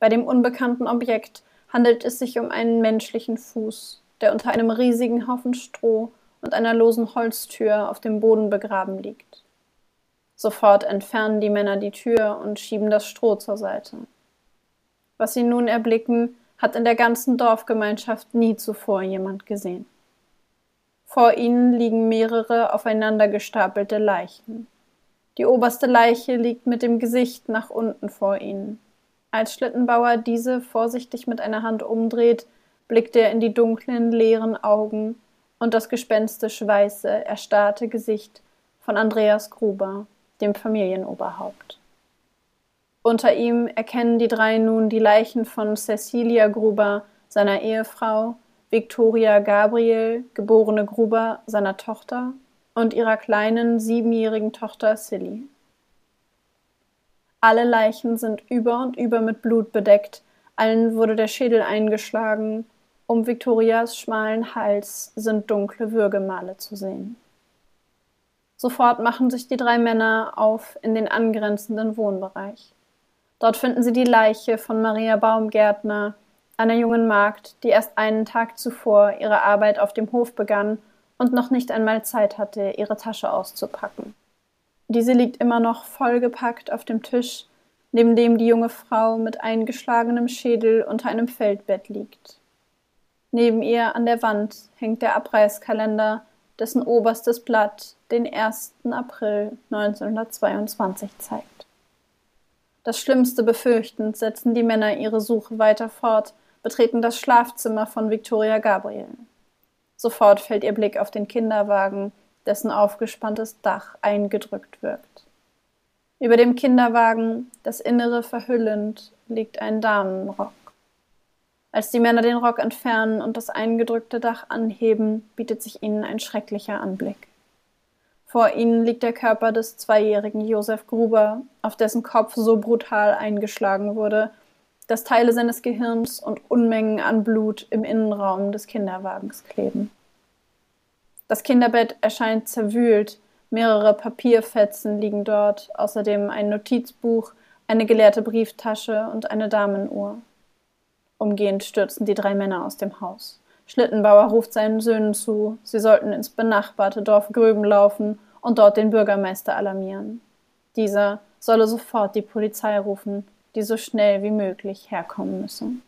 Bei 0.00 0.08
dem 0.08 0.24
unbekannten 0.24 0.88
Objekt 0.88 1.42
handelt 1.72 2.04
es 2.04 2.18
sich 2.18 2.38
um 2.38 2.50
einen 2.50 2.80
menschlichen 2.80 3.38
Fuß, 3.38 4.02
der 4.20 4.32
unter 4.32 4.50
einem 4.50 4.70
riesigen 4.70 5.28
Haufen 5.28 5.54
Stroh 5.54 6.10
und 6.40 6.54
einer 6.54 6.74
losen 6.74 7.14
Holztür 7.14 7.88
auf 7.88 8.00
dem 8.00 8.20
Boden 8.20 8.50
begraben 8.50 8.98
liegt. 8.98 9.42
Sofort 10.34 10.84
entfernen 10.84 11.40
die 11.40 11.50
Männer 11.50 11.76
die 11.76 11.92
Tür 11.92 12.40
und 12.42 12.60
schieben 12.60 12.90
das 12.90 13.06
Stroh 13.06 13.36
zur 13.36 13.56
Seite. 13.56 13.96
Was 15.18 15.34
sie 15.34 15.44
nun 15.44 15.66
erblicken, 15.66 16.36
hat 16.58 16.76
in 16.76 16.84
der 16.84 16.94
ganzen 16.94 17.38
Dorfgemeinschaft 17.38 18.34
nie 18.34 18.56
zuvor 18.56 19.02
jemand 19.02 19.46
gesehen. 19.46 19.86
Vor 21.16 21.38
ihnen 21.38 21.72
liegen 21.72 22.10
mehrere 22.10 22.74
aufeinander 22.74 23.26
gestapelte 23.26 23.96
Leichen. 23.96 24.66
Die 25.38 25.46
oberste 25.46 25.86
Leiche 25.86 26.36
liegt 26.36 26.66
mit 26.66 26.82
dem 26.82 26.98
Gesicht 26.98 27.48
nach 27.48 27.70
unten 27.70 28.10
vor 28.10 28.42
ihnen. 28.42 28.78
Als 29.30 29.54
Schlittenbauer 29.54 30.18
diese 30.18 30.60
vorsichtig 30.60 31.26
mit 31.26 31.40
einer 31.40 31.62
Hand 31.62 31.82
umdreht, 31.82 32.46
blickt 32.86 33.16
er 33.16 33.30
in 33.30 33.40
die 33.40 33.54
dunklen, 33.54 34.12
leeren 34.12 34.62
Augen 34.62 35.18
und 35.58 35.72
das 35.72 35.88
gespenstisch 35.88 36.66
weiße, 36.66 37.24
erstarrte 37.24 37.88
Gesicht 37.88 38.42
von 38.82 38.98
Andreas 38.98 39.48
Gruber, 39.48 40.06
dem 40.42 40.54
Familienoberhaupt. 40.54 41.78
Unter 43.00 43.34
ihm 43.34 43.68
erkennen 43.68 44.18
die 44.18 44.28
drei 44.28 44.58
nun 44.58 44.90
die 44.90 44.98
Leichen 44.98 45.46
von 45.46 45.78
Cecilia 45.78 46.48
Gruber, 46.48 47.06
seiner 47.30 47.62
Ehefrau, 47.62 48.36
Victoria 48.70 49.38
Gabriel, 49.38 50.24
geborene 50.34 50.84
Gruber, 50.84 51.40
seiner 51.46 51.76
Tochter, 51.76 52.32
und 52.74 52.92
ihrer 52.92 53.16
kleinen 53.16 53.80
siebenjährigen 53.80 54.52
Tochter 54.52 54.96
Silly. 54.96 55.48
Alle 57.40 57.64
Leichen 57.64 58.18
sind 58.18 58.42
über 58.50 58.82
und 58.82 58.96
über 58.96 59.20
mit 59.20 59.40
Blut 59.40 59.72
bedeckt, 59.72 60.22
allen 60.56 60.96
wurde 60.96 61.16
der 61.16 61.28
Schädel 61.28 61.62
eingeschlagen, 61.62 62.66
um 63.06 63.26
Victorias 63.26 63.96
schmalen 63.96 64.54
Hals 64.54 65.12
sind 65.14 65.50
dunkle 65.50 65.92
Würgemale 65.92 66.56
zu 66.56 66.74
sehen. 66.74 67.16
Sofort 68.56 69.00
machen 69.00 69.30
sich 69.30 69.48
die 69.48 69.56
drei 69.56 69.78
Männer 69.78 70.32
auf 70.36 70.78
in 70.82 70.94
den 70.94 71.08
angrenzenden 71.08 71.96
Wohnbereich. 71.96 72.72
Dort 73.38 73.56
finden 73.56 73.82
sie 73.82 73.92
die 73.92 74.04
Leiche 74.04 74.58
von 74.58 74.80
Maria 74.80 75.16
Baumgärtner, 75.16 76.14
einer 76.56 76.74
jungen 76.74 77.06
Magd, 77.06 77.62
die 77.62 77.68
erst 77.68 77.96
einen 77.96 78.24
Tag 78.24 78.58
zuvor 78.58 79.14
ihre 79.20 79.42
Arbeit 79.42 79.78
auf 79.78 79.92
dem 79.92 80.10
Hof 80.12 80.34
begann 80.34 80.78
und 81.18 81.32
noch 81.32 81.50
nicht 81.50 81.70
einmal 81.70 82.04
Zeit 82.04 82.38
hatte, 82.38 82.74
ihre 82.76 82.96
Tasche 82.96 83.32
auszupacken. 83.32 84.14
Diese 84.88 85.12
liegt 85.12 85.38
immer 85.38 85.60
noch 85.60 85.84
vollgepackt 85.84 86.72
auf 86.72 86.84
dem 86.84 87.02
Tisch, 87.02 87.46
neben 87.92 88.14
dem 88.16 88.38
die 88.38 88.46
junge 88.46 88.68
Frau 88.68 89.18
mit 89.18 89.40
eingeschlagenem 89.40 90.28
Schädel 90.28 90.82
unter 90.82 91.08
einem 91.08 91.28
Feldbett 91.28 91.88
liegt. 91.88 92.38
Neben 93.32 93.62
ihr 93.62 93.96
an 93.96 94.06
der 94.06 94.22
Wand 94.22 94.56
hängt 94.76 95.02
der 95.02 95.16
Abreißkalender, 95.16 96.24
dessen 96.58 96.82
oberstes 96.82 97.40
Blatt 97.40 97.94
den 98.10 98.32
1. 98.32 98.74
April 98.90 99.58
1922 99.70 101.10
zeigt. 101.18 101.66
Das 102.84 103.00
Schlimmste 103.00 103.42
befürchtend 103.42 104.16
setzen 104.16 104.54
die 104.54 104.62
Männer 104.62 104.96
ihre 104.96 105.20
Suche 105.20 105.58
weiter 105.58 105.88
fort, 105.88 106.34
betreten 106.66 107.00
das 107.00 107.20
Schlafzimmer 107.20 107.86
von 107.86 108.10
Victoria 108.10 108.58
Gabriel. 108.58 109.06
Sofort 109.96 110.40
fällt 110.40 110.64
ihr 110.64 110.72
Blick 110.72 110.98
auf 110.98 111.12
den 111.12 111.28
Kinderwagen, 111.28 112.10
dessen 112.44 112.72
aufgespanntes 112.72 113.60
Dach 113.60 113.96
eingedrückt 114.02 114.82
wirkt. 114.82 115.26
Über 116.18 116.36
dem 116.36 116.56
Kinderwagen, 116.56 117.52
das 117.62 117.78
Innere 117.78 118.24
verhüllend, 118.24 119.12
liegt 119.28 119.62
ein 119.62 119.80
Damenrock. 119.80 120.50
Als 121.70 121.92
die 121.92 122.00
Männer 122.00 122.22
den 122.22 122.36
Rock 122.36 122.58
entfernen 122.58 123.22
und 123.22 123.36
das 123.36 123.48
eingedrückte 123.48 124.18
Dach 124.18 124.46
anheben, 124.48 125.30
bietet 125.36 125.62
sich 125.62 125.84
ihnen 125.84 126.02
ein 126.02 126.18
schrecklicher 126.18 126.80
Anblick. 126.80 127.28
Vor 128.24 128.54
ihnen 128.54 128.84
liegt 128.84 129.04
der 129.04 129.12
Körper 129.12 129.52
des 129.52 129.76
zweijährigen 129.76 130.40
Josef 130.40 130.88
Gruber, 130.88 131.42
auf 131.62 131.76
dessen 131.76 132.02
Kopf 132.02 132.34
so 132.34 132.56
brutal 132.56 133.14
eingeschlagen 133.14 133.94
wurde, 133.94 134.32
dass 134.86 135.04
Teile 135.04 135.32
seines 135.32 135.62
Gehirns 135.62 136.20
und 136.20 136.40
Unmengen 136.48 137.00
an 137.00 137.24
Blut 137.24 137.66
im 137.70 137.84
Innenraum 137.84 138.52
des 138.52 138.66
Kinderwagens 138.66 139.44
kleben. 139.44 139.90
Das 141.28 141.42
Kinderbett 141.42 141.96
erscheint 142.00 142.48
zerwühlt, 142.48 143.18
mehrere 143.50 143.94
Papierfetzen 143.94 145.00
liegen 145.00 145.24
dort, 145.24 145.70
außerdem 145.74 146.30
ein 146.30 146.48
Notizbuch, 146.48 147.32
eine 147.66 147.86
geleerte 147.86 148.22
Brieftasche 148.22 149.08
und 149.12 149.30
eine 149.30 149.48
Damenuhr. 149.48 150.18
Umgehend 151.18 151.64
stürzen 151.64 152.06
die 152.06 152.14
drei 152.14 152.34
Männer 152.34 152.64
aus 152.64 152.76
dem 152.76 153.00
Haus. 153.00 153.40
Schlittenbauer 153.66 154.26
ruft 154.26 154.52
seinen 154.52 154.80
Söhnen 154.80 155.14
zu, 155.14 155.58
sie 155.64 155.80
sollten 155.80 156.12
ins 156.12 156.28
benachbarte 156.28 157.02
Dorf 157.02 157.30
Gröben 157.32 157.64
laufen 157.64 158.18
und 158.40 158.58
dort 158.60 158.76
den 158.76 158.90
Bürgermeister 158.90 159.56
alarmieren. 159.56 160.20
Dieser 160.76 161.18
solle 161.40 161.66
sofort 161.66 162.14
die 162.14 162.22
Polizei 162.22 162.78
rufen, 162.78 163.26
die 163.56 163.62
so 163.62 163.76
schnell 163.76 164.22
wie 164.22 164.30
möglich 164.30 164.90
herkommen 164.90 165.40
müssen. 165.40 165.82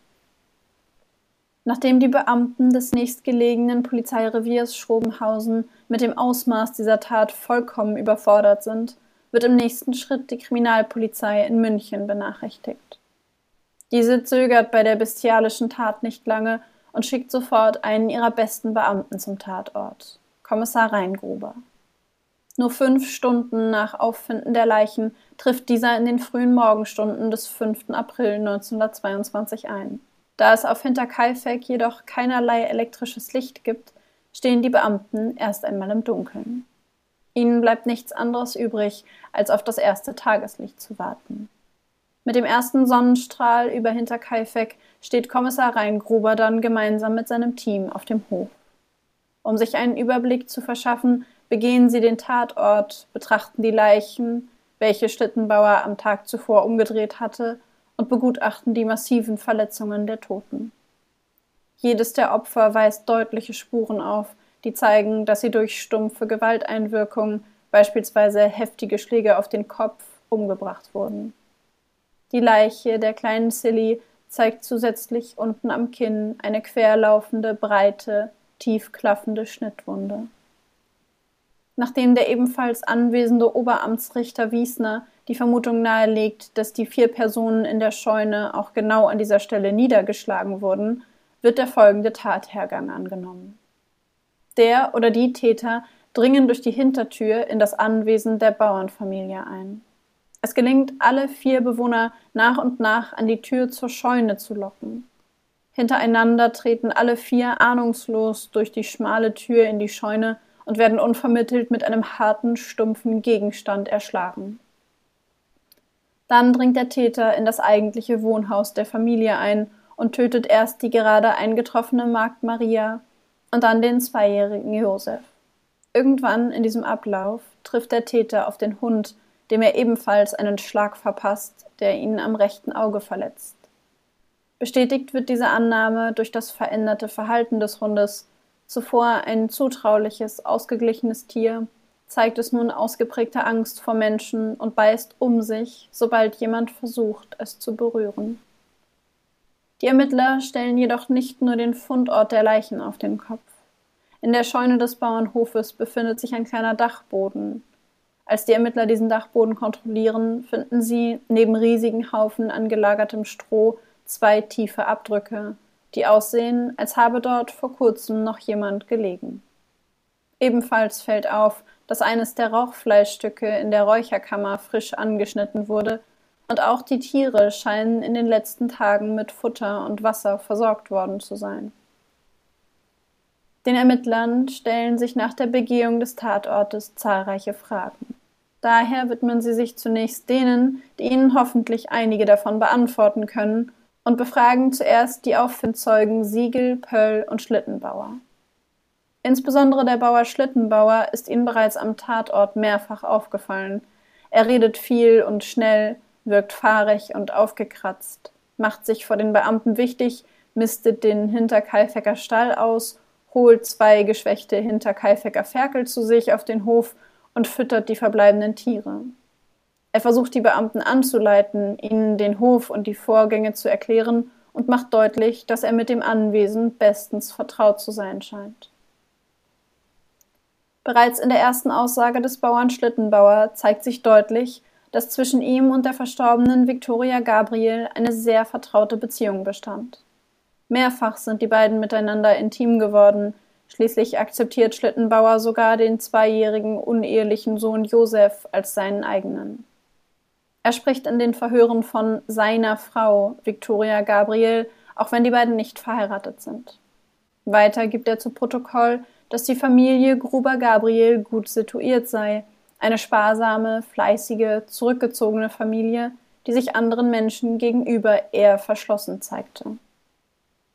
Nachdem 1.65 2.01
die 2.01 2.09
Beamten 2.09 2.73
des 2.73 2.93
nächstgelegenen 2.93 3.83
Polizeireviers 3.83 4.75
Schrobenhausen 4.75 5.69
mit 5.89 6.01
dem 6.01 6.17
Ausmaß 6.17 6.73
dieser 6.73 6.99
Tat 6.99 7.31
vollkommen 7.31 7.99
überfordert 7.99 8.65
sind, 8.65 8.97
wird 9.33 9.45
im 9.45 9.55
nächsten 9.55 9.93
Schritt 9.93 10.31
die 10.31 10.39
Kriminalpolizei 10.39 11.47
in 11.47 11.61
München 11.61 12.07
benachrichtigt. 12.07 12.99
Diese 13.93 14.25
zögert 14.25 14.71
bei 14.71 14.83
der 14.83 14.97
bestialischen 14.97 15.69
Tat 15.69 16.03
nicht 16.03 16.27
lange 16.27 16.63
und 16.93 17.05
schickt 17.05 17.31
sofort 17.31 17.85
einen 17.85 18.09
ihrer 18.09 18.31
besten 18.31 18.73
Beamten 18.73 19.19
zum 19.19 19.39
Tatort, 19.39 20.19
Kommissar 20.43 20.93
Reingruber. 20.93 21.55
Nur 22.59 22.71
fünf 22.71 23.09
Stunden 23.09 23.71
nach 23.71 23.95
Auffinden 23.95 24.53
der 24.53 24.67
Leichen 24.67 25.15
trifft 25.37 25.69
dieser 25.69 25.97
in 25.97 26.05
den 26.05 26.19
frühen 26.19 26.57
Morgenstunden 26.57 27.31
des 27.31 27.47
5. 27.47 27.91
April 27.91 28.33
1922 28.33 29.69
ein. 29.69 30.00
Da 30.37 30.53
es 30.53 30.65
auf 30.65 30.83
Hinterkaifeck 30.83 31.62
jedoch 31.69 32.05
keinerlei 32.05 32.65
elektrisches 32.65 33.33
Licht 33.33 33.62
gibt, 33.62 33.93
stehen 34.33 34.61
die 34.61 34.71
Beamten 34.71 35.37
erst 35.37 35.65
einmal 35.65 35.88
im 35.93 36.03
Dunkeln. 36.03 36.67
Ihnen 37.33 37.61
bleibt 37.61 37.87
nichts 37.87 38.11
anderes 38.11 38.57
übrig, 38.57 39.05
als 39.33 39.50
auf 39.50 39.62
das 39.62 39.79
erste 39.79 40.17
Tageslicht 40.17 40.81
zu 40.81 40.99
warten. 40.99 41.49
Mit 42.25 42.35
dem 42.35 42.45
ersten 42.45 42.88
Sonnenstrahl 42.88 43.69
über 43.69 43.91
Hinterkaifeck 43.91 44.79
steht 45.00 45.29
Kommissar 45.29 45.77
Reingruber 45.77 46.35
dann 46.35 46.61
gemeinsam 46.61 47.15
mit 47.15 47.29
seinem 47.29 47.55
Team 47.55 47.88
auf 47.88 48.05
dem 48.05 48.25
Hof. 48.31 48.49
Um 49.45 49.57
sich 49.57 49.77
einen 49.77 49.97
Überblick 49.97 50.50
zu 50.50 50.61
verschaffen, 50.61 51.25
begehen 51.49 51.90
sie 51.90 52.00
den 52.00 52.19
Tatort, 52.19 53.07
betrachten 53.12 53.62
die 53.62 53.71
Leichen, 53.71 54.50
welche 54.78 55.09
Schlittenbauer 55.09 55.85
am 55.85 55.97
Tag 55.97 56.28
zuvor 56.28 56.64
umgedreht 56.64 57.21
hatte, 57.21 57.59
und 57.97 58.09
begutachten 58.09 58.75
die 58.75 58.85
massiven 58.85 59.38
Verletzungen 59.38 60.07
der 60.07 60.21
Toten. 60.21 60.71
Jedes 61.78 62.12
der 62.12 62.33
Opfer 62.33 62.73
weist 62.73 63.09
deutliche 63.09 63.55
Spuren 63.55 64.00
auf, 64.00 64.35
die 64.62 64.73
zeigen, 64.73 65.26
dass 65.26 65.40
sie 65.40 65.50
durch 65.50 65.83
stumpfe 65.83 66.28
Gewalteinwirkung, 66.28 67.43
beispielsweise 67.73 68.43
heftige 68.43 68.99
Schläge 68.99 69.37
auf 69.37 69.49
den 69.49 69.67
Kopf, 69.67 70.05
umgebracht 70.28 70.90
wurden. 70.93 71.33
Die 72.33 72.40
Leiche 72.40 72.99
der 72.99 73.14
kleinen 73.14 73.50
Silly 73.50 74.00
zeigt 74.28 74.62
zusätzlich 74.62 75.37
unten 75.37 75.71
am 75.71 75.90
Kinn 75.90 76.37
eine 76.40 76.61
querlaufende, 76.61 77.55
breite, 77.55 78.31
tief 78.59 78.93
klaffende 78.93 79.47
Schnittwunde 79.47 80.28
nachdem 81.78 82.16
der 82.16 82.28
ebenfalls 82.28 82.82
anwesende 82.82 83.54
Oberamtsrichter 83.54 84.50
Wiesner 84.50 85.06
die 85.28 85.37
Vermutung 85.37 85.80
nahelegt, 85.80 86.58
dass 86.58 86.73
die 86.73 86.87
vier 86.87 87.06
Personen 87.06 87.64
in 87.64 87.78
der 87.78 87.92
Scheune 87.92 88.52
auch 88.54 88.75
genau 88.75 89.06
an 89.06 89.18
dieser 89.18 89.38
Stelle 89.38 89.73
niedergeschlagen 89.73 90.61
wurden, 90.61 91.04
wird 91.40 91.56
der 91.56 91.68
folgende 91.68 92.12
Tathergang 92.12 92.90
angenommen. 92.90 93.56
Der 94.56 94.90
oder 94.94 95.12
die 95.12 95.32
Täter 95.32 95.85
dringen 96.14 96.49
durch 96.49 96.61
die 96.61 96.73
Hintertür 96.73 97.47
in 97.47 97.61
das 97.61 97.75
Anwesen 97.75 98.40
der 98.40 98.50
Bauernfamilie 98.50 99.47
ein. 99.47 99.82
Es 100.42 100.56
gelingt, 100.56 100.94
alle 100.99 101.28
vier 101.28 101.61
Bewohner 101.61 102.12
nach 102.32 102.58
und 102.58 102.80
nach 102.80 103.12
an 103.12 103.28
die 103.28 103.40
Tür 103.40 103.68
zur 103.68 103.88
Scheune 103.88 104.37
zu 104.37 104.54
locken. 104.54 105.08
Hintereinander 105.70 106.52
treten 106.52 106.90
alle 106.90 107.16
vier 107.16 107.61
ahnungslos 107.61 108.50
durch 108.50 108.73
die 108.73 108.82
schmale 108.82 109.35
Tür 109.35 109.64
in 109.64 109.78
die 109.78 109.88
Scheune 109.88 110.38
und 110.69 110.77
werden 110.77 111.01
unvermittelt 111.01 111.71
mit 111.71 111.83
einem 111.83 112.19
harten, 112.19 112.59
stumpfen 112.59 113.23
Gegenstand 113.23 113.89
erschlagen. 113.89 114.61
Dann 116.29 116.53
dringt 116.53 116.77
der 116.77 116.91
Täter 116.91 117.35
in 117.39 117.47
das 117.47 117.59
eigentliche 117.59 118.21
Wohnhaus 118.21 118.75
der 118.75 118.85
Familie 118.85 119.39
ein 119.39 119.71
und 119.97 120.15
tötet 120.15 120.47
erst 120.47 120.83
die 120.83 120.91
gerade 120.91 121.35
eingetroffene 121.37 122.05
Magd 122.05 122.43
Maria 122.43 123.01
und 123.51 123.65
dann 123.65 123.81
den 123.81 124.03
zweijährigen 124.03 124.75
Josef. 124.75 125.23
Irgendwann 125.95 126.53
in 126.53 126.63
diesem 126.63 126.85
Ablauf 126.85 127.41
trifft 127.65 127.91
der 127.91 128.05
Täter 128.05 128.47
auf 128.47 128.59
den 128.59 128.79
Hund, 128.83 129.15
dem 129.51 129.63
er 129.63 129.75
ebenfalls 129.75 130.35
einen 130.35 130.59
Schlag 130.59 130.99
verpasst, 130.99 131.65
der 131.81 131.97
ihn 131.97 132.21
am 132.21 132.35
rechten 132.35 132.73
Auge 132.73 133.01
verletzt. 133.01 133.57
Bestätigt 134.59 135.15
wird 135.15 135.31
diese 135.31 135.49
Annahme 135.49 136.13
durch 136.13 136.31
das 136.31 136.51
veränderte 136.51 137.09
Verhalten 137.09 137.59
des 137.59 137.81
Hundes, 137.81 138.29
Zuvor 138.69 139.23
ein 139.25 139.49
zutrauliches, 139.49 140.45
ausgeglichenes 140.45 141.27
Tier, 141.27 141.67
zeigt 142.07 142.39
es 142.39 142.53
nun 142.53 142.71
ausgeprägte 142.71 143.45
Angst 143.45 143.81
vor 143.81 143.95
Menschen 143.95 144.55
und 144.57 144.75
beißt 144.75 145.17
um 145.19 145.41
sich, 145.41 145.89
sobald 145.91 146.37
jemand 146.37 146.71
versucht, 146.71 147.35
es 147.39 147.59
zu 147.59 147.75
berühren. 147.75 148.39
Die 149.81 149.87
Ermittler 149.87 150.43
stellen 150.43 150.77
jedoch 150.77 151.09
nicht 151.09 151.41
nur 151.41 151.57
den 151.57 151.73
Fundort 151.73 152.31
der 152.31 152.43
Leichen 152.43 152.83
auf 152.83 152.99
den 152.99 153.17
Kopf. 153.17 153.41
In 154.21 154.35
der 154.35 154.45
Scheune 154.45 154.77
des 154.77 154.97
Bauernhofes 154.97 155.73
befindet 155.73 156.21
sich 156.21 156.35
ein 156.35 156.45
kleiner 156.45 156.75
Dachboden. 156.75 157.63
Als 158.27 158.45
die 158.45 158.53
Ermittler 158.53 158.85
diesen 158.85 159.09
Dachboden 159.09 159.55
kontrollieren, 159.55 160.45
finden 160.45 160.83
sie 160.83 161.21
neben 161.29 161.57
riesigen 161.57 162.13
Haufen 162.13 162.51
an 162.51 162.69
gelagertem 162.69 163.25
Stroh 163.25 163.79
zwei 164.05 164.43
tiefe 164.43 164.87
Abdrücke, 164.87 165.57
die 165.95 166.07
aussehen, 166.07 166.75
als 166.76 166.97
habe 166.97 167.21
dort 167.21 167.50
vor 167.50 167.75
kurzem 167.75 168.25
noch 168.25 168.38
jemand 168.38 168.88
gelegen. 168.88 169.42
Ebenfalls 170.40 171.02
fällt 171.02 171.30
auf, 171.30 171.62
dass 171.87 172.02
eines 172.02 172.35
der 172.35 172.52
Rauchfleischstücke 172.52 173.49
in 173.59 173.71
der 173.71 173.85
Räucherkammer 173.85 174.59
frisch 174.59 174.95
angeschnitten 174.95 175.68
wurde, 175.68 176.00
und 176.50 176.62
auch 176.62 176.80
die 176.80 176.99
Tiere 176.99 177.50
scheinen 177.50 178.02
in 178.02 178.14
den 178.14 178.26
letzten 178.26 178.68
Tagen 178.68 179.14
mit 179.14 179.33
Futter 179.33 179.85
und 179.85 180.02
Wasser 180.02 180.38
versorgt 180.38 180.90
worden 180.90 181.21
zu 181.21 181.37
sein. 181.37 181.73
Den 183.66 183.76
Ermittlern 183.76 184.49
stellen 184.49 184.97
sich 184.97 185.14
nach 185.14 185.35
der 185.35 185.47
Begehung 185.47 186.00
des 186.00 186.16
Tatortes 186.16 186.95
zahlreiche 186.95 187.52
Fragen. 187.52 188.14
Daher 188.62 189.11
widmen 189.11 189.42
sie 189.42 189.52
sich 189.52 189.76
zunächst 189.76 190.30
denen, 190.30 190.83
die 190.99 191.04
ihnen 191.04 191.35
hoffentlich 191.38 191.90
einige 191.90 192.25
davon 192.25 192.59
beantworten 192.59 193.26
können, 193.26 193.71
und 194.09 194.17
befragen 194.17 194.73
zuerst 194.73 195.27
die 195.27 195.37
Auffindzeugen 195.37 196.25
Siegel, 196.25 196.77
Pöll 196.77 197.27
und 197.29 197.43
Schlittenbauer. 197.43 198.12
Insbesondere 199.23 199.85
der 199.85 199.99
Bauer 199.99 200.25
Schlittenbauer 200.25 201.09
ist 201.12 201.29
ihnen 201.29 201.45
bereits 201.45 201.77
am 201.77 201.99
Tatort 201.99 202.57
mehrfach 202.57 203.05
aufgefallen. 203.05 203.83
Er 204.31 204.47
redet 204.47 204.79
viel 204.79 205.23
und 205.23 205.45
schnell, 205.45 205.97
wirkt 206.25 206.55
fahrig 206.55 207.15
und 207.15 207.35
aufgekratzt, 207.35 208.33
macht 208.57 208.87
sich 208.87 209.05
vor 209.05 209.19
den 209.19 209.35
Beamten 209.35 209.77
wichtig, 209.77 210.25
mistet 210.55 211.05
den 211.05 211.29
Hinterkaifecker 211.29 212.17
Stall 212.17 212.55
aus, 212.55 212.99
holt 213.35 213.67
zwei 213.67 214.05
geschwächte 214.05 214.57
Hinterkaifecker 214.57 215.45
Ferkel 215.45 215.87
zu 215.87 216.03
sich 216.03 216.33
auf 216.33 216.47
den 216.47 216.65
Hof 216.65 216.97
und 217.35 217.47
füttert 217.47 217.91
die 217.91 217.97
verbleibenden 217.97 218.57
Tiere. 218.57 219.03
Er 219.92 220.00
versucht 220.00 220.35
die 220.35 220.40
Beamten 220.40 220.83
anzuleiten, 220.83 221.78
ihnen 221.78 222.18
den 222.18 222.40
Hof 222.40 222.71
und 222.71 222.87
die 222.87 222.95
Vorgänge 222.95 223.54
zu 223.54 223.71
erklären 223.71 224.30
und 224.52 224.68
macht 224.68 224.92
deutlich, 224.92 225.47
dass 225.47 225.62
er 225.62 225.73
mit 225.73 225.88
dem 225.88 226.02
Anwesen 226.02 226.76
bestens 226.76 227.33
vertraut 227.33 227.80
zu 227.80 227.90
sein 227.90 228.21
scheint. 228.23 228.71
Bereits 230.85 231.18
in 231.18 231.28
der 231.28 231.38
ersten 231.38 231.71
Aussage 231.71 232.21
des 232.21 232.38
Bauern 232.38 232.71
Schlittenbauer 232.71 233.52
zeigt 233.54 233.85
sich 233.85 234.02
deutlich, 234.02 234.62
dass 234.90 235.11
zwischen 235.11 235.42
ihm 235.42 235.71
und 235.71 235.85
der 235.85 235.92
verstorbenen 235.92 236.66
Victoria 236.66 237.21
Gabriel 237.21 237.88
eine 237.95 238.12
sehr 238.12 238.45
vertraute 238.45 238.97
Beziehung 238.97 239.45
bestand. 239.45 240.00
Mehrfach 240.68 241.16
sind 241.16 241.42
die 241.42 241.47
beiden 241.47 241.80
miteinander 241.80 242.37
intim 242.37 242.78
geworden, 242.78 243.35
schließlich 243.68 244.18
akzeptiert 244.18 244.75
Schlittenbauer 244.75 245.40
sogar 245.40 245.76
den 245.76 246.00
zweijährigen 246.00 246.78
unehelichen 246.78 247.59
Sohn 247.59 247.85
Josef 247.85 248.47
als 248.52 248.75
seinen 248.75 249.04
eigenen. 249.04 249.64
Er 250.62 250.73
spricht 250.73 251.07
in 251.07 251.19
den 251.19 251.35
Verhören 251.35 251.83
von 251.83 252.23
seiner 252.27 252.77
Frau, 252.77 253.38
Victoria 253.45 254.03
Gabriel, 254.03 254.69
auch 254.95 255.12
wenn 255.12 255.25
die 255.25 255.31
beiden 255.31 255.57
nicht 255.57 255.79
verheiratet 255.79 256.41
sind. 256.41 256.79
Weiter 257.45 257.87
gibt 257.87 258.09
er 258.09 258.19
zu 258.19 258.31
Protokoll, 258.31 259.00
dass 259.31 259.45
die 259.45 259.55
Familie 259.55 260.19
Gruber 260.19 260.57
Gabriel 260.57 261.21
gut 261.21 261.49
situiert 261.49 262.09
sei, 262.09 262.45
eine 262.79 262.99
sparsame, 262.99 263.83
fleißige, 263.83 264.67
zurückgezogene 264.67 265.50
Familie, 265.50 266.12
die 266.47 266.53
sich 266.53 266.77
anderen 266.77 267.11
Menschen 267.11 267.59
gegenüber 267.59 268.33
eher 268.33 268.59
verschlossen 268.59 269.21
zeigte. 269.21 269.77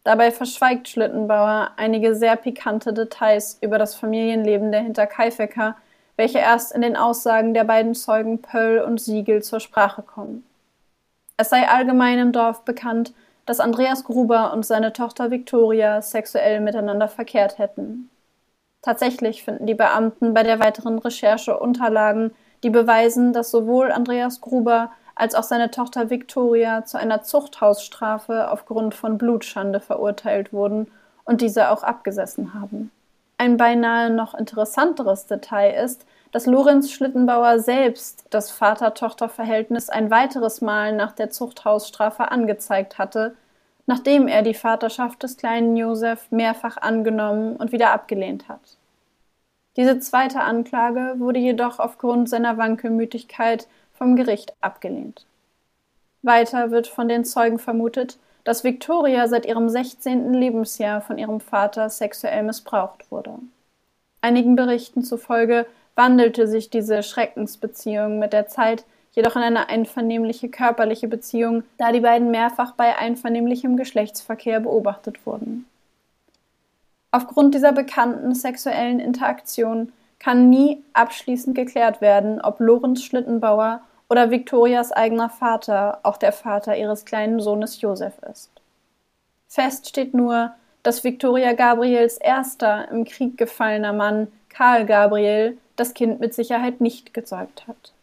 Dabei 0.03 0.31
verschweigt 0.31 0.89
Schlittenbauer 0.89 1.71
einige 1.77 2.15
sehr 2.15 2.35
pikante 2.35 2.93
Details 2.93 3.57
über 3.61 3.77
das 3.77 3.95
Familienleben 3.95 4.71
der 4.71 4.81
Hinterkaifecker, 4.81 5.77
welche 6.15 6.39
erst 6.39 6.71
in 6.73 6.81
den 6.81 6.95
Aussagen 6.95 7.53
der 7.53 7.63
beiden 7.63 7.95
Zeugen 7.95 8.41
Pöll 8.41 8.79
und 8.79 9.01
Siegel 9.01 9.41
zur 9.41 9.59
Sprache 9.59 10.01
kommen. 10.01 10.45
Es 11.37 11.49
sei 11.49 11.67
allgemein 11.67 12.19
im 12.19 12.31
Dorf 12.31 12.63
bekannt, 12.63 13.13
dass 13.45 13.59
Andreas 13.59 14.03
Gruber 14.03 14.53
und 14.53 14.65
seine 14.65 14.93
Tochter 14.93 15.31
Victoria 15.31 16.01
sexuell 16.01 16.59
miteinander 16.59 17.07
verkehrt 17.07 17.57
hätten. 17.57 18.09
Tatsächlich 18.81 19.43
finden 19.43 19.65
die 19.65 19.75
Beamten 19.75 20.33
bei 20.33 20.43
der 20.43 20.59
weiteren 20.59 20.99
Recherche 20.99 21.57
Unterlagen, 21.57 22.31
die 22.63 22.69
beweisen, 22.69 23.33
dass 23.33 23.51
sowohl 23.51 23.91
Andreas 23.91 24.41
Gruber 24.41 24.91
als 25.15 25.35
auch 25.35 25.43
seine 25.43 25.71
Tochter 25.71 26.09
Victoria 26.09 26.85
zu 26.85 26.97
einer 26.97 27.23
Zuchthausstrafe 27.23 28.51
aufgrund 28.51 28.95
von 28.95 29.17
Blutschande 29.17 29.79
verurteilt 29.79 30.53
wurden 30.53 30.91
und 31.23 31.41
diese 31.41 31.69
auch 31.69 31.83
abgesessen 31.83 32.53
haben. 32.53 32.91
Ein 33.43 33.57
beinahe 33.57 34.09
noch 34.09 34.35
interessanteres 34.35 35.25
Detail 35.25 35.71
ist, 35.83 36.05
dass 36.31 36.45
Lorenz 36.45 36.91
Schlittenbauer 36.91 37.59
selbst 37.59 38.23
das 38.29 38.51
Vater-Tochter-Verhältnis 38.51 39.89
ein 39.89 40.09
weiteres 40.09 40.61
Mal 40.61 40.95
nach 40.95 41.11
der 41.11 41.29
Zuchthausstrafe 41.29 42.31
angezeigt 42.31 42.97
hatte, 42.97 43.35
nachdem 43.85 44.29
er 44.29 44.43
die 44.43 44.53
Vaterschaft 44.53 45.23
des 45.23 45.35
kleinen 45.35 45.75
Josef 45.75 46.31
mehrfach 46.31 46.77
angenommen 46.77 47.57
und 47.57 47.73
wieder 47.73 47.91
abgelehnt 47.91 48.47
hat. 48.47 48.77
Diese 49.75 49.99
zweite 49.99 50.39
Anklage 50.39 51.15
wurde 51.17 51.39
jedoch 51.39 51.79
aufgrund 51.79 52.29
seiner 52.29 52.57
Wankelmütigkeit 52.57 53.67
vom 53.91 54.15
Gericht 54.15 54.53
abgelehnt. 54.61 55.25
Weiter 56.21 56.71
wird 56.71 56.87
von 56.87 57.09
den 57.09 57.25
Zeugen 57.25 57.59
vermutet, 57.59 58.17
dass 58.43 58.63
Victoria 58.63 59.27
seit 59.27 59.45
ihrem 59.45 59.69
16. 59.69 60.33
Lebensjahr 60.33 61.01
von 61.01 61.17
ihrem 61.17 61.39
Vater 61.39 61.89
sexuell 61.89 62.43
missbraucht 62.43 63.09
wurde. 63.11 63.33
Einigen 64.21 64.55
Berichten 64.55 65.03
zufolge 65.03 65.65
wandelte 65.95 66.47
sich 66.47 66.69
diese 66.69 67.03
Schreckensbeziehung 67.03 68.19
mit 68.19 68.33
der 68.33 68.47
Zeit 68.47 68.85
jedoch 69.11 69.35
in 69.35 69.43
eine 69.43 69.69
einvernehmliche 69.69 70.49
körperliche 70.49 71.07
Beziehung, 71.07 71.63
da 71.77 71.91
die 71.91 71.99
beiden 71.99 72.31
mehrfach 72.31 72.71
bei 72.73 72.97
einvernehmlichem 72.97 73.77
Geschlechtsverkehr 73.77 74.59
beobachtet 74.59 75.25
wurden. 75.25 75.65
Aufgrund 77.11 77.53
dieser 77.53 77.73
bekannten 77.73 78.33
sexuellen 78.33 78.99
Interaktion 78.99 79.91
kann 80.17 80.49
nie 80.49 80.83
abschließend 80.93 81.55
geklärt 81.55 82.01
werden, 82.01 82.41
ob 82.41 82.59
Lorenz 82.59 83.03
Schlittenbauer 83.03 83.81
oder 84.09 84.31
Viktorias 84.31 84.91
eigener 84.91 85.29
Vater 85.29 85.99
auch 86.03 86.17
der 86.17 86.31
Vater 86.31 86.77
ihres 86.77 87.05
kleinen 87.05 87.39
Sohnes 87.39 87.81
Josef 87.81 88.13
ist. 88.31 88.51
Fest 89.47 89.89
steht 89.89 90.13
nur, 90.13 90.51
dass 90.83 91.03
Viktoria 91.03 91.53
Gabriels 91.53 92.17
erster 92.17 92.89
im 92.89 93.05
Krieg 93.05 93.37
gefallener 93.37 93.93
Mann, 93.93 94.27
Karl 94.49 94.85
Gabriel, 94.85 95.57
das 95.75 95.93
Kind 95.93 96.19
mit 96.19 96.33
Sicherheit 96.33 96.81
nicht 96.81 97.13
gezeugt 97.13 97.67
hat. 97.67 97.93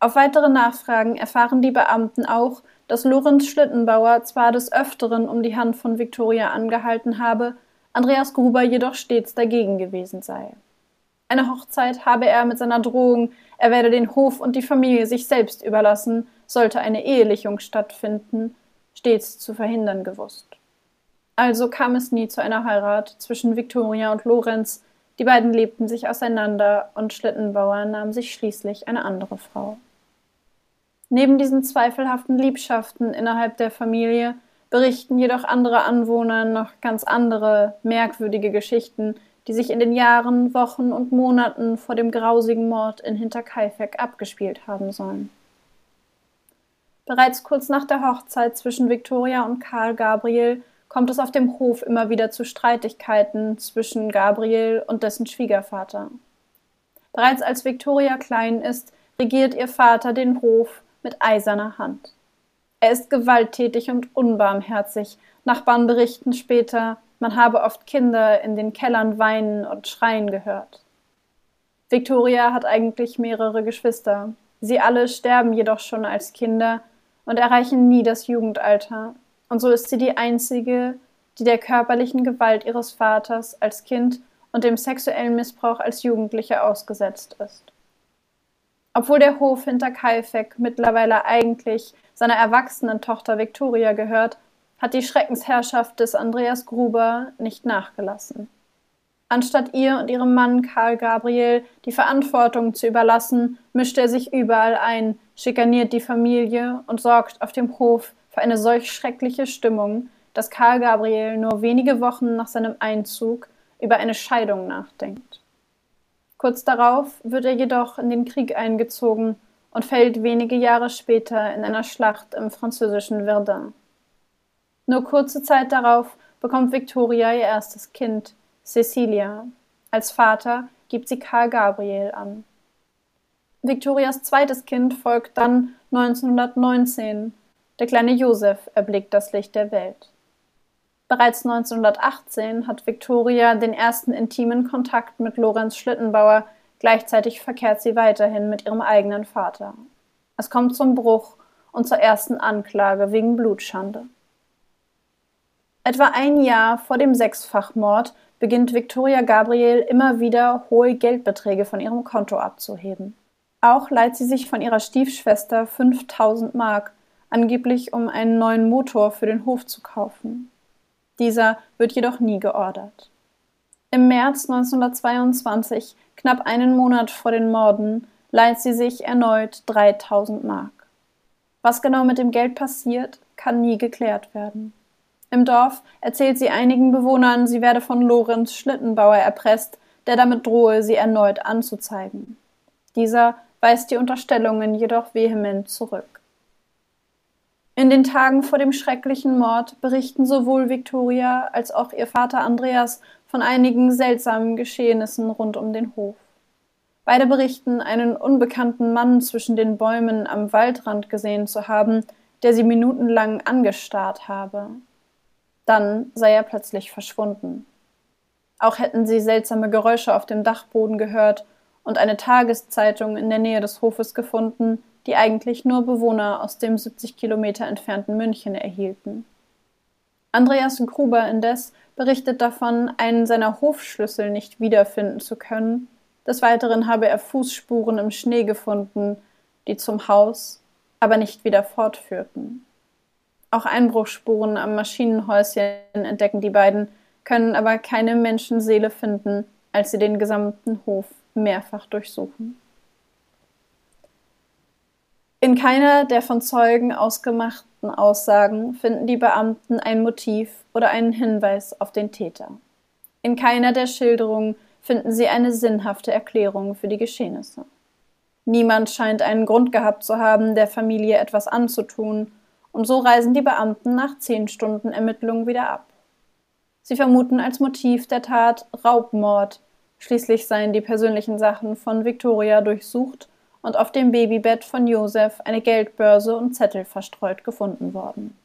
Auf 0.00 0.16
weitere 0.16 0.48
Nachfragen 0.48 1.16
erfahren 1.16 1.62
die 1.62 1.70
Beamten 1.70 2.24
auch, 2.24 2.62
dass 2.88 3.04
Lorenz 3.04 3.46
Schlittenbauer 3.46 4.24
zwar 4.24 4.50
des 4.50 4.72
Öfteren 4.72 5.28
um 5.28 5.42
die 5.42 5.56
Hand 5.56 5.76
von 5.76 5.98
Viktoria 5.98 6.50
angehalten 6.50 7.18
habe, 7.18 7.54
Andreas 7.92 8.34
Gruber 8.34 8.62
jedoch 8.62 8.94
stets 8.94 9.34
dagegen 9.34 9.78
gewesen 9.78 10.22
sei. 10.22 10.54
Eine 11.30 11.48
Hochzeit 11.48 12.04
habe 12.06 12.26
er 12.26 12.44
mit 12.44 12.58
seiner 12.58 12.80
Drohung, 12.80 13.30
er 13.56 13.70
werde 13.70 13.90
den 13.90 14.16
Hof 14.16 14.40
und 14.40 14.56
die 14.56 14.62
Familie 14.62 15.06
sich 15.06 15.28
selbst 15.28 15.64
überlassen, 15.64 16.26
sollte 16.48 16.80
eine 16.80 17.04
Ehelichung 17.04 17.60
stattfinden, 17.60 18.56
stets 18.94 19.38
zu 19.38 19.54
verhindern 19.54 20.02
gewusst. 20.02 20.48
Also 21.36 21.70
kam 21.70 21.94
es 21.94 22.10
nie 22.10 22.26
zu 22.26 22.42
einer 22.42 22.64
Heirat 22.64 23.14
zwischen 23.18 23.54
Viktoria 23.54 24.10
und 24.10 24.24
Lorenz, 24.24 24.82
die 25.20 25.24
beiden 25.24 25.52
lebten 25.52 25.86
sich 25.86 26.08
auseinander 26.08 26.90
und 26.96 27.12
Schlittenbauer 27.12 27.84
nahm 27.84 28.12
sich 28.12 28.34
schließlich 28.34 28.88
eine 28.88 29.04
andere 29.04 29.38
Frau. 29.38 29.76
Neben 31.10 31.38
diesen 31.38 31.62
zweifelhaften 31.62 32.38
Liebschaften 32.38 33.14
innerhalb 33.14 33.56
der 33.56 33.70
Familie 33.70 34.34
berichten 34.68 35.16
jedoch 35.20 35.44
andere 35.44 35.84
Anwohner 35.84 36.44
noch 36.44 36.72
ganz 36.80 37.04
andere, 37.04 37.76
merkwürdige 37.84 38.50
Geschichten, 38.50 39.14
die 39.46 39.52
sich 39.52 39.70
in 39.70 39.80
den 39.80 39.92
Jahren, 39.92 40.54
Wochen 40.54 40.92
und 40.92 41.12
Monaten 41.12 41.76
vor 41.76 41.94
dem 41.94 42.10
grausigen 42.10 42.68
Mord 42.68 43.00
in 43.00 43.16
Hinterkaifeck 43.16 44.00
abgespielt 44.00 44.66
haben 44.66 44.92
sollen. 44.92 45.30
Bereits 47.06 47.42
kurz 47.42 47.68
nach 47.68 47.86
der 47.86 48.02
Hochzeit 48.02 48.56
zwischen 48.56 48.88
Viktoria 48.88 49.44
und 49.44 49.58
Karl 49.58 49.94
Gabriel 49.94 50.62
kommt 50.88 51.10
es 51.10 51.18
auf 51.18 51.30
dem 51.30 51.58
Hof 51.58 51.82
immer 51.82 52.10
wieder 52.10 52.30
zu 52.30 52.44
Streitigkeiten 52.44 53.58
zwischen 53.58 54.10
Gabriel 54.12 54.84
und 54.86 55.02
dessen 55.02 55.26
Schwiegervater. 55.26 56.10
Bereits 57.12 57.42
als 57.42 57.64
Viktoria 57.64 58.16
klein 58.18 58.60
ist, 58.60 58.92
regiert 59.18 59.54
ihr 59.54 59.68
Vater 59.68 60.12
den 60.12 60.40
Hof 60.42 60.82
mit 61.02 61.16
eiserner 61.20 61.78
Hand. 61.78 62.12
Er 62.80 62.92
ist 62.92 63.10
gewalttätig 63.10 63.90
und 63.90 64.14
unbarmherzig. 64.14 65.18
Nachbarn 65.44 65.86
berichten 65.86 66.32
später, 66.32 66.96
man 67.20 67.36
habe 67.36 67.60
oft 67.62 67.86
Kinder 67.86 68.42
in 68.42 68.56
den 68.56 68.72
Kellern 68.72 69.18
weinen 69.18 69.64
und 69.64 69.86
schreien 69.86 70.30
gehört. 70.30 70.82
Victoria 71.90 72.52
hat 72.52 72.64
eigentlich 72.64 73.18
mehrere 73.18 73.62
Geschwister. 73.62 74.32
Sie 74.60 74.80
alle 74.80 75.06
sterben 75.06 75.52
jedoch 75.52 75.80
schon 75.80 76.04
als 76.04 76.32
Kinder 76.32 76.80
und 77.24 77.38
erreichen 77.38 77.88
nie 77.88 78.02
das 78.02 78.26
Jugendalter. 78.26 79.14
Und 79.48 79.60
so 79.60 79.70
ist 79.70 79.88
sie 79.88 79.98
die 79.98 80.16
einzige, 80.16 80.94
die 81.38 81.44
der 81.44 81.58
körperlichen 81.58 82.24
Gewalt 82.24 82.64
ihres 82.64 82.92
Vaters 82.92 83.60
als 83.60 83.84
Kind 83.84 84.20
und 84.52 84.64
dem 84.64 84.76
sexuellen 84.76 85.34
Missbrauch 85.34 85.80
als 85.80 86.02
Jugendliche 86.02 86.62
ausgesetzt 86.62 87.36
ist. 87.38 87.64
Obwohl 88.94 89.18
der 89.18 89.38
Hof 89.40 89.64
hinter 89.64 89.90
Kaifek 89.90 90.58
mittlerweile 90.58 91.24
eigentlich 91.24 91.94
seiner 92.14 92.34
erwachsenen 92.34 93.00
Tochter 93.00 93.38
Victoria 93.38 93.92
gehört, 93.92 94.38
hat 94.80 94.94
die 94.94 95.02
Schreckensherrschaft 95.02 96.00
des 96.00 96.14
Andreas 96.14 96.66
Gruber 96.66 97.32
nicht 97.38 97.66
nachgelassen. 97.66 98.48
Anstatt 99.28 99.74
ihr 99.74 99.98
und 99.98 100.10
ihrem 100.10 100.34
Mann 100.34 100.62
Karl 100.62 100.96
Gabriel 100.96 101.64
die 101.84 101.92
Verantwortung 101.92 102.74
zu 102.74 102.88
überlassen, 102.88 103.58
mischt 103.72 103.96
er 103.96 104.08
sich 104.08 104.32
überall 104.32 104.74
ein, 104.74 105.18
schikaniert 105.36 105.92
die 105.92 106.00
Familie 106.00 106.82
und 106.88 107.00
sorgt 107.00 107.40
auf 107.40 107.52
dem 107.52 107.78
Hof 107.78 108.12
für 108.30 108.40
eine 108.40 108.58
solch 108.58 108.90
schreckliche 108.90 109.46
Stimmung, 109.46 110.08
dass 110.34 110.50
Karl 110.50 110.80
Gabriel 110.80 111.36
nur 111.36 111.62
wenige 111.62 112.00
Wochen 112.00 112.34
nach 112.34 112.48
seinem 112.48 112.74
Einzug 112.80 113.48
über 113.80 113.98
eine 113.98 114.14
Scheidung 114.14 114.66
nachdenkt. 114.66 115.40
Kurz 116.36 116.64
darauf 116.64 117.20
wird 117.22 117.44
er 117.44 117.52
jedoch 117.52 117.98
in 117.98 118.10
den 118.10 118.24
Krieg 118.24 118.56
eingezogen 118.56 119.36
und 119.70 119.84
fällt 119.84 120.22
wenige 120.22 120.56
Jahre 120.56 120.90
später 120.90 121.54
in 121.54 121.64
einer 121.64 121.84
Schlacht 121.84 122.34
im 122.34 122.50
französischen 122.50 123.26
Verdun. 123.26 123.74
Nur 124.90 125.04
kurze 125.04 125.40
Zeit 125.40 125.70
darauf 125.70 126.16
bekommt 126.40 126.72
Victoria 126.72 127.32
ihr 127.32 127.42
erstes 127.42 127.92
Kind, 127.92 128.34
Cecilia. 128.64 129.46
Als 129.92 130.10
Vater 130.10 130.66
gibt 130.88 131.06
sie 131.06 131.20
Karl 131.20 131.48
Gabriel 131.48 132.10
an. 132.10 132.42
Victorias 133.62 134.24
zweites 134.24 134.64
Kind 134.64 134.94
folgt 134.94 135.38
dann 135.38 135.76
1919. 135.92 137.32
Der 137.78 137.86
kleine 137.86 138.10
Josef 138.10 138.68
erblickt 138.74 139.14
das 139.14 139.32
Licht 139.32 139.54
der 139.54 139.70
Welt. 139.70 140.10
Bereits 141.06 141.46
1918 141.46 142.66
hat 142.66 142.84
Victoria 142.84 143.54
den 143.54 143.72
ersten 143.72 144.12
intimen 144.12 144.68
Kontakt 144.68 145.20
mit 145.20 145.36
Lorenz 145.36 145.76
Schlittenbauer, 145.76 146.46
gleichzeitig 146.80 147.42
verkehrt 147.42 147.80
sie 147.80 147.94
weiterhin 147.94 148.50
mit 148.50 148.66
ihrem 148.66 148.80
eigenen 148.80 149.24
Vater. 149.24 149.74
Es 150.36 150.50
kommt 150.50 150.74
zum 150.74 150.96
Bruch 150.96 151.36
und 151.70 151.86
zur 151.86 151.98
ersten 151.98 152.38
Anklage 152.38 153.12
wegen 153.12 153.36
Blutschande. 153.36 154.06
Etwa 155.90 156.12
ein 156.14 156.40
Jahr 156.40 156.78
vor 156.78 156.98
dem 156.98 157.16
Sechsfachmord 157.16 158.14
beginnt 158.38 158.72
Victoria 158.72 159.22
Gabriel 159.22 159.84
immer 159.88 160.20
wieder 160.20 160.64
hohe 160.70 160.94
Geldbeträge 160.94 161.64
von 161.64 161.80
ihrem 161.80 162.04
Konto 162.04 162.38
abzuheben. 162.38 163.16
Auch 163.60 163.90
leiht 163.90 164.14
sie 164.14 164.24
sich 164.24 164.48
von 164.48 164.62
ihrer 164.62 164.78
Stiefschwester 164.78 165.66
5000 165.66 166.54
Mark, 166.54 166.92
angeblich 167.28 167.92
um 167.92 168.08
einen 168.08 168.38
neuen 168.38 168.68
Motor 168.68 169.10
für 169.10 169.26
den 169.26 169.44
Hof 169.46 169.66
zu 169.66 169.80
kaufen. 169.80 170.52
Dieser 171.18 171.58
wird 171.76 171.90
jedoch 171.90 172.20
nie 172.20 172.38
geordert. 172.38 173.10
Im 173.90 174.06
März 174.06 174.48
1922, 174.48 175.96
knapp 176.14 176.46
einen 176.46 176.76
Monat 176.76 177.10
vor 177.10 177.32
den 177.32 177.50
Morden, 177.50 178.06
leiht 178.30 178.60
sie 178.60 178.74
sich 178.74 179.06
erneut 179.06 179.64
3000 179.66 180.44
Mark. 180.44 180.86
Was 181.62 181.82
genau 181.82 182.04
mit 182.04 182.18
dem 182.18 182.30
Geld 182.30 182.54
passiert, 182.54 183.18
kann 183.34 183.60
nie 183.60 183.76
geklärt 183.76 184.32
werden. 184.36 184.72
Im 185.30 185.44
Dorf 185.44 185.82
erzählt 186.00 186.38
sie 186.38 186.50
einigen 186.50 186.90
Bewohnern, 186.90 187.46
sie 187.46 187.62
werde 187.62 187.80
von 187.80 188.02
Lorenz 188.02 188.52
Schlittenbauer 188.52 189.16
erpresst, 189.16 189.78
der 190.06 190.16
damit 190.16 190.46
drohe, 190.46 190.82
sie 190.82 190.96
erneut 190.96 191.46
anzuzeigen. 191.46 192.36
Dieser 192.96 193.36
weist 193.60 193.90
die 193.90 193.96
Unterstellungen 193.96 194.74
jedoch 194.74 195.14
vehement 195.14 195.68
zurück. 195.68 196.20
In 197.76 197.88
den 197.88 198.04
Tagen 198.04 198.42
vor 198.42 198.58
dem 198.58 198.72
schrecklichen 198.72 199.38
Mord 199.38 199.80
berichten 199.80 200.26
sowohl 200.26 200.68
Victoria 200.68 201.48
als 201.52 201.70
auch 201.70 201.92
ihr 201.92 202.06
Vater 202.06 202.40
Andreas 202.40 203.00
von 203.26 203.42
einigen 203.42 203.92
seltsamen 203.92 204.56
Geschehnissen 204.56 205.30
rund 205.30 205.56
um 205.56 205.72
den 205.72 205.94
Hof. 205.94 206.16
Beide 207.04 207.26
berichten, 207.26 207.80
einen 207.80 208.16
unbekannten 208.16 208.92
Mann 208.92 209.20
zwischen 209.20 209.56
den 209.56 209.78
Bäumen 209.78 210.26
am 210.26 210.52
Waldrand 210.52 211.08
gesehen 211.08 211.46
zu 211.46 211.68
haben, 211.68 212.04
der 212.42 212.52
sie 212.52 212.64
minutenlang 212.64 213.40
angestarrt 213.42 214.28
habe. 214.28 214.70
Dann 215.70 216.10
sei 216.16 216.32
er 216.32 216.42
plötzlich 216.42 216.90
verschwunden. 216.90 217.64
Auch 218.58 218.80
hätten 218.80 219.06
sie 219.06 219.20
seltsame 219.20 219.70
Geräusche 219.70 220.16
auf 220.16 220.26
dem 220.26 220.42
Dachboden 220.42 220.98
gehört 220.98 221.44
und 221.84 221.96
eine 221.96 222.16
Tageszeitung 222.16 223.16
in 223.16 223.30
der 223.30 223.38
Nähe 223.38 223.60
des 223.60 223.80
Hofes 223.80 224.12
gefunden, 224.12 224.82
die 225.06 225.14
eigentlich 225.14 225.64
nur 225.64 225.86
Bewohner 225.86 226.42
aus 226.42 226.58
dem 226.58 226.76
70 226.76 227.16
Kilometer 227.16 227.68
entfernten 227.68 228.16
München 228.16 228.56
erhielten. 228.56 229.24
Andreas 230.32 230.82
Gruber 230.84 231.28
indes 231.28 231.72
berichtet 231.94 232.40
davon, 232.40 232.90
einen 232.96 233.28
seiner 233.28 233.60
Hofschlüssel 233.60 234.30
nicht 234.30 234.58
wiederfinden 234.58 235.20
zu 235.20 235.36
können. 235.36 235.86
Des 236.26 236.42
Weiteren 236.42 236.88
habe 236.88 237.06
er 237.06 237.20
Fußspuren 237.20 237.98
im 237.98 238.10
Schnee 238.10 238.42
gefunden, 238.42 239.18
die 239.68 239.76
zum 239.76 240.08
Haus, 240.08 240.60
aber 240.98 241.16
nicht 241.16 241.44
wieder 241.44 241.62
fortführten. 241.62 242.66
Auch 243.50 243.66
Einbruchsspuren 243.66 244.56
am 244.56 244.74
Maschinenhäuschen 244.76 245.80
entdecken 245.92 246.40
die 246.40 246.50
beiden, 246.50 246.88
können 247.24 247.56
aber 247.56 247.78
keine 247.78 248.14
Menschenseele 248.14 248.90
finden, 248.90 249.44
als 249.72 249.90
sie 249.90 249.98
den 249.98 250.18
gesamten 250.18 250.80
Hof 250.86 251.06
mehrfach 251.34 251.86
durchsuchen. 251.86 252.60
In 255.40 255.54
keiner 255.54 256.04
der 256.04 256.22
von 256.22 256.42
Zeugen 256.42 256.92
ausgemachten 256.92 257.90
Aussagen 257.90 258.74
finden 258.74 259.06
die 259.06 259.16
Beamten 259.16 259.80
ein 259.80 260.02
Motiv 260.02 260.50
oder 260.74 260.90
einen 260.90 261.12
Hinweis 261.12 261.80
auf 261.80 261.92
den 261.92 262.12
Täter. 262.12 262.50
In 263.22 263.36
keiner 263.36 263.72
der 263.72 263.86
Schilderungen 263.86 264.54
finden 264.82 265.12
sie 265.12 265.28
eine 265.28 265.52
sinnhafte 265.52 266.12
Erklärung 266.12 266.74
für 266.74 266.88
die 266.88 266.98
Geschehnisse. 266.98 267.64
Niemand 268.44 268.90
scheint 268.90 269.22
einen 269.22 269.46
Grund 269.46 269.72
gehabt 269.72 270.04
zu 270.04 270.18
haben, 270.18 270.54
der 270.54 270.66
Familie 270.66 271.18
etwas 271.18 271.46
anzutun 271.46 272.32
und 272.72 272.86
so 272.86 272.98
reisen 272.98 273.34
die 273.34 273.42
Beamten 273.42 273.94
nach 273.94 274.18
zehn 274.18 274.48
Stunden 274.48 274.92
Ermittlungen 274.92 275.46
wieder 275.46 275.68
ab. 275.68 275.86
Sie 276.82 276.96
vermuten 276.96 277.40
als 277.40 277.60
Motiv 277.60 278.06
der 278.06 278.22
Tat 278.22 278.66
Raubmord. 278.84 279.60
Schließlich 279.98 280.46
seien 280.46 280.72
die 280.72 280.80
persönlichen 280.80 281.38
Sachen 281.38 281.76
von 281.76 282.04
Victoria 282.04 282.60
durchsucht 282.62 283.28
und 283.62 283.76
auf 283.76 283.92
dem 283.92 284.10
Babybett 284.12 284.64
von 284.64 284.86
Josef 284.86 285.40
eine 285.44 285.60
Geldbörse 285.60 286.36
und 286.36 286.54
Zettel 286.54 286.84
verstreut 286.84 287.44
gefunden 287.44 287.92
worden. 287.92 288.36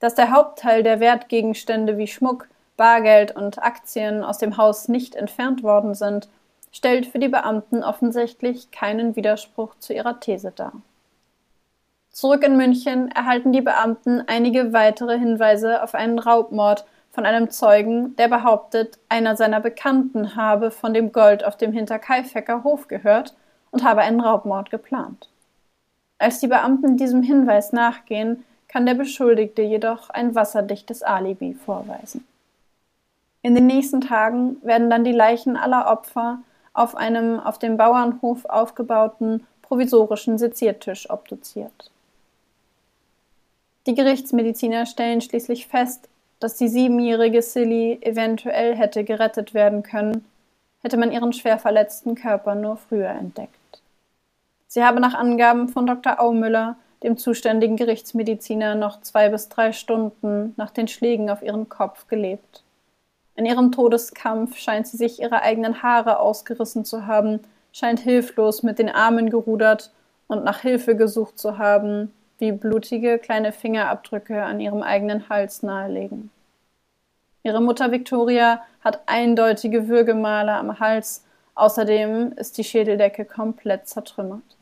Dass 0.00 0.14
der 0.14 0.32
Hauptteil 0.32 0.82
der 0.82 1.00
Wertgegenstände 1.00 1.96
wie 1.98 2.08
Schmuck, 2.08 2.48
Bargeld 2.76 3.34
und 3.34 3.62
Aktien 3.62 4.22
aus 4.22 4.38
dem 4.38 4.56
Haus 4.56 4.88
nicht 4.88 5.14
entfernt 5.14 5.62
worden 5.62 5.94
sind, 5.94 6.28
stellt 6.72 7.06
für 7.06 7.18
die 7.18 7.28
Beamten 7.28 7.82
offensichtlich 7.82 8.70
keinen 8.70 9.16
Widerspruch 9.16 9.76
zu 9.78 9.94
ihrer 9.94 10.20
These 10.20 10.52
dar. 10.54 10.72
Zurück 12.16 12.44
in 12.44 12.56
München 12.56 13.10
erhalten 13.10 13.52
die 13.52 13.60
Beamten 13.60 14.22
einige 14.26 14.72
weitere 14.72 15.18
Hinweise 15.18 15.82
auf 15.82 15.94
einen 15.94 16.18
Raubmord 16.18 16.86
von 17.10 17.26
einem 17.26 17.50
Zeugen, 17.50 18.16
der 18.16 18.28
behauptet, 18.28 18.98
einer 19.10 19.36
seiner 19.36 19.60
Bekannten 19.60 20.34
habe 20.34 20.70
von 20.70 20.94
dem 20.94 21.12
Gold 21.12 21.44
auf 21.44 21.58
dem 21.58 21.72
Hinterkaifecker 21.72 22.64
Hof 22.64 22.88
gehört 22.88 23.34
und 23.70 23.84
habe 23.84 24.00
einen 24.00 24.22
Raubmord 24.22 24.70
geplant. 24.70 25.28
Als 26.16 26.40
die 26.40 26.46
Beamten 26.46 26.96
diesem 26.96 27.22
Hinweis 27.22 27.74
nachgehen, 27.74 28.46
kann 28.66 28.86
der 28.86 28.94
Beschuldigte 28.94 29.60
jedoch 29.60 30.08
ein 30.08 30.34
wasserdichtes 30.34 31.02
Alibi 31.02 31.52
vorweisen. 31.52 32.26
In 33.42 33.54
den 33.54 33.66
nächsten 33.66 34.00
Tagen 34.00 34.56
werden 34.62 34.88
dann 34.88 35.04
die 35.04 35.12
Leichen 35.12 35.58
aller 35.58 35.86
Opfer 35.90 36.38
auf 36.72 36.94
einem 36.94 37.38
auf 37.38 37.58
dem 37.58 37.76
Bauernhof 37.76 38.46
aufgebauten 38.46 39.46
provisorischen 39.60 40.38
Seziertisch 40.38 41.10
obduziert. 41.10 41.90
Die 43.86 43.94
Gerichtsmediziner 43.94 44.84
stellen 44.84 45.20
schließlich 45.20 45.68
fest, 45.68 46.08
dass 46.40 46.56
die 46.56 46.68
siebenjährige 46.68 47.40
Silly 47.40 47.98
eventuell 48.02 48.74
hätte 48.74 49.04
gerettet 49.04 49.54
werden 49.54 49.84
können, 49.84 50.24
hätte 50.82 50.96
man 50.96 51.12
ihren 51.12 51.32
schwer 51.32 51.58
verletzten 51.58 52.16
Körper 52.16 52.56
nur 52.56 52.76
früher 52.76 53.10
entdeckt. 53.10 53.52
Sie 54.66 54.82
habe 54.82 55.00
nach 55.00 55.14
Angaben 55.14 55.68
von 55.68 55.86
Dr. 55.86 56.20
Aumüller, 56.20 56.76
dem 57.02 57.16
zuständigen 57.16 57.76
Gerichtsmediziner, 57.76 58.74
noch 58.74 59.00
zwei 59.02 59.28
bis 59.28 59.48
drei 59.48 59.72
Stunden 59.72 60.54
nach 60.56 60.70
den 60.70 60.88
Schlägen 60.88 61.30
auf 61.30 61.42
ihren 61.42 61.68
Kopf 61.68 62.08
gelebt. 62.08 62.64
In 63.36 63.46
ihrem 63.46 63.70
Todeskampf 63.70 64.56
scheint 64.56 64.88
sie 64.88 64.96
sich 64.96 65.20
ihre 65.20 65.42
eigenen 65.42 65.82
Haare 65.82 66.18
ausgerissen 66.18 66.84
zu 66.84 67.06
haben, 67.06 67.40
scheint 67.72 68.00
hilflos 68.00 68.62
mit 68.62 68.78
den 68.78 68.88
Armen 68.88 69.30
gerudert 69.30 69.92
und 70.26 70.44
nach 70.44 70.60
Hilfe 70.60 70.96
gesucht 70.96 71.38
zu 71.38 71.58
haben, 71.58 72.12
wie 72.38 72.52
blutige 72.52 73.18
kleine 73.18 73.52
Fingerabdrücke 73.52 74.42
an 74.42 74.60
ihrem 74.60 74.82
eigenen 74.82 75.28
Hals 75.28 75.62
nahelegen. 75.62 76.30
Ihre 77.42 77.60
Mutter 77.60 77.92
Victoria 77.92 78.62
hat 78.82 79.00
eindeutige 79.06 79.88
Würgemale 79.88 80.52
am 80.52 80.80
Hals, 80.80 81.24
außerdem 81.54 82.32
ist 82.32 82.58
die 82.58 82.64
Schädeldecke 82.64 83.24
komplett 83.24 83.88
zertrümmert. 83.88 84.56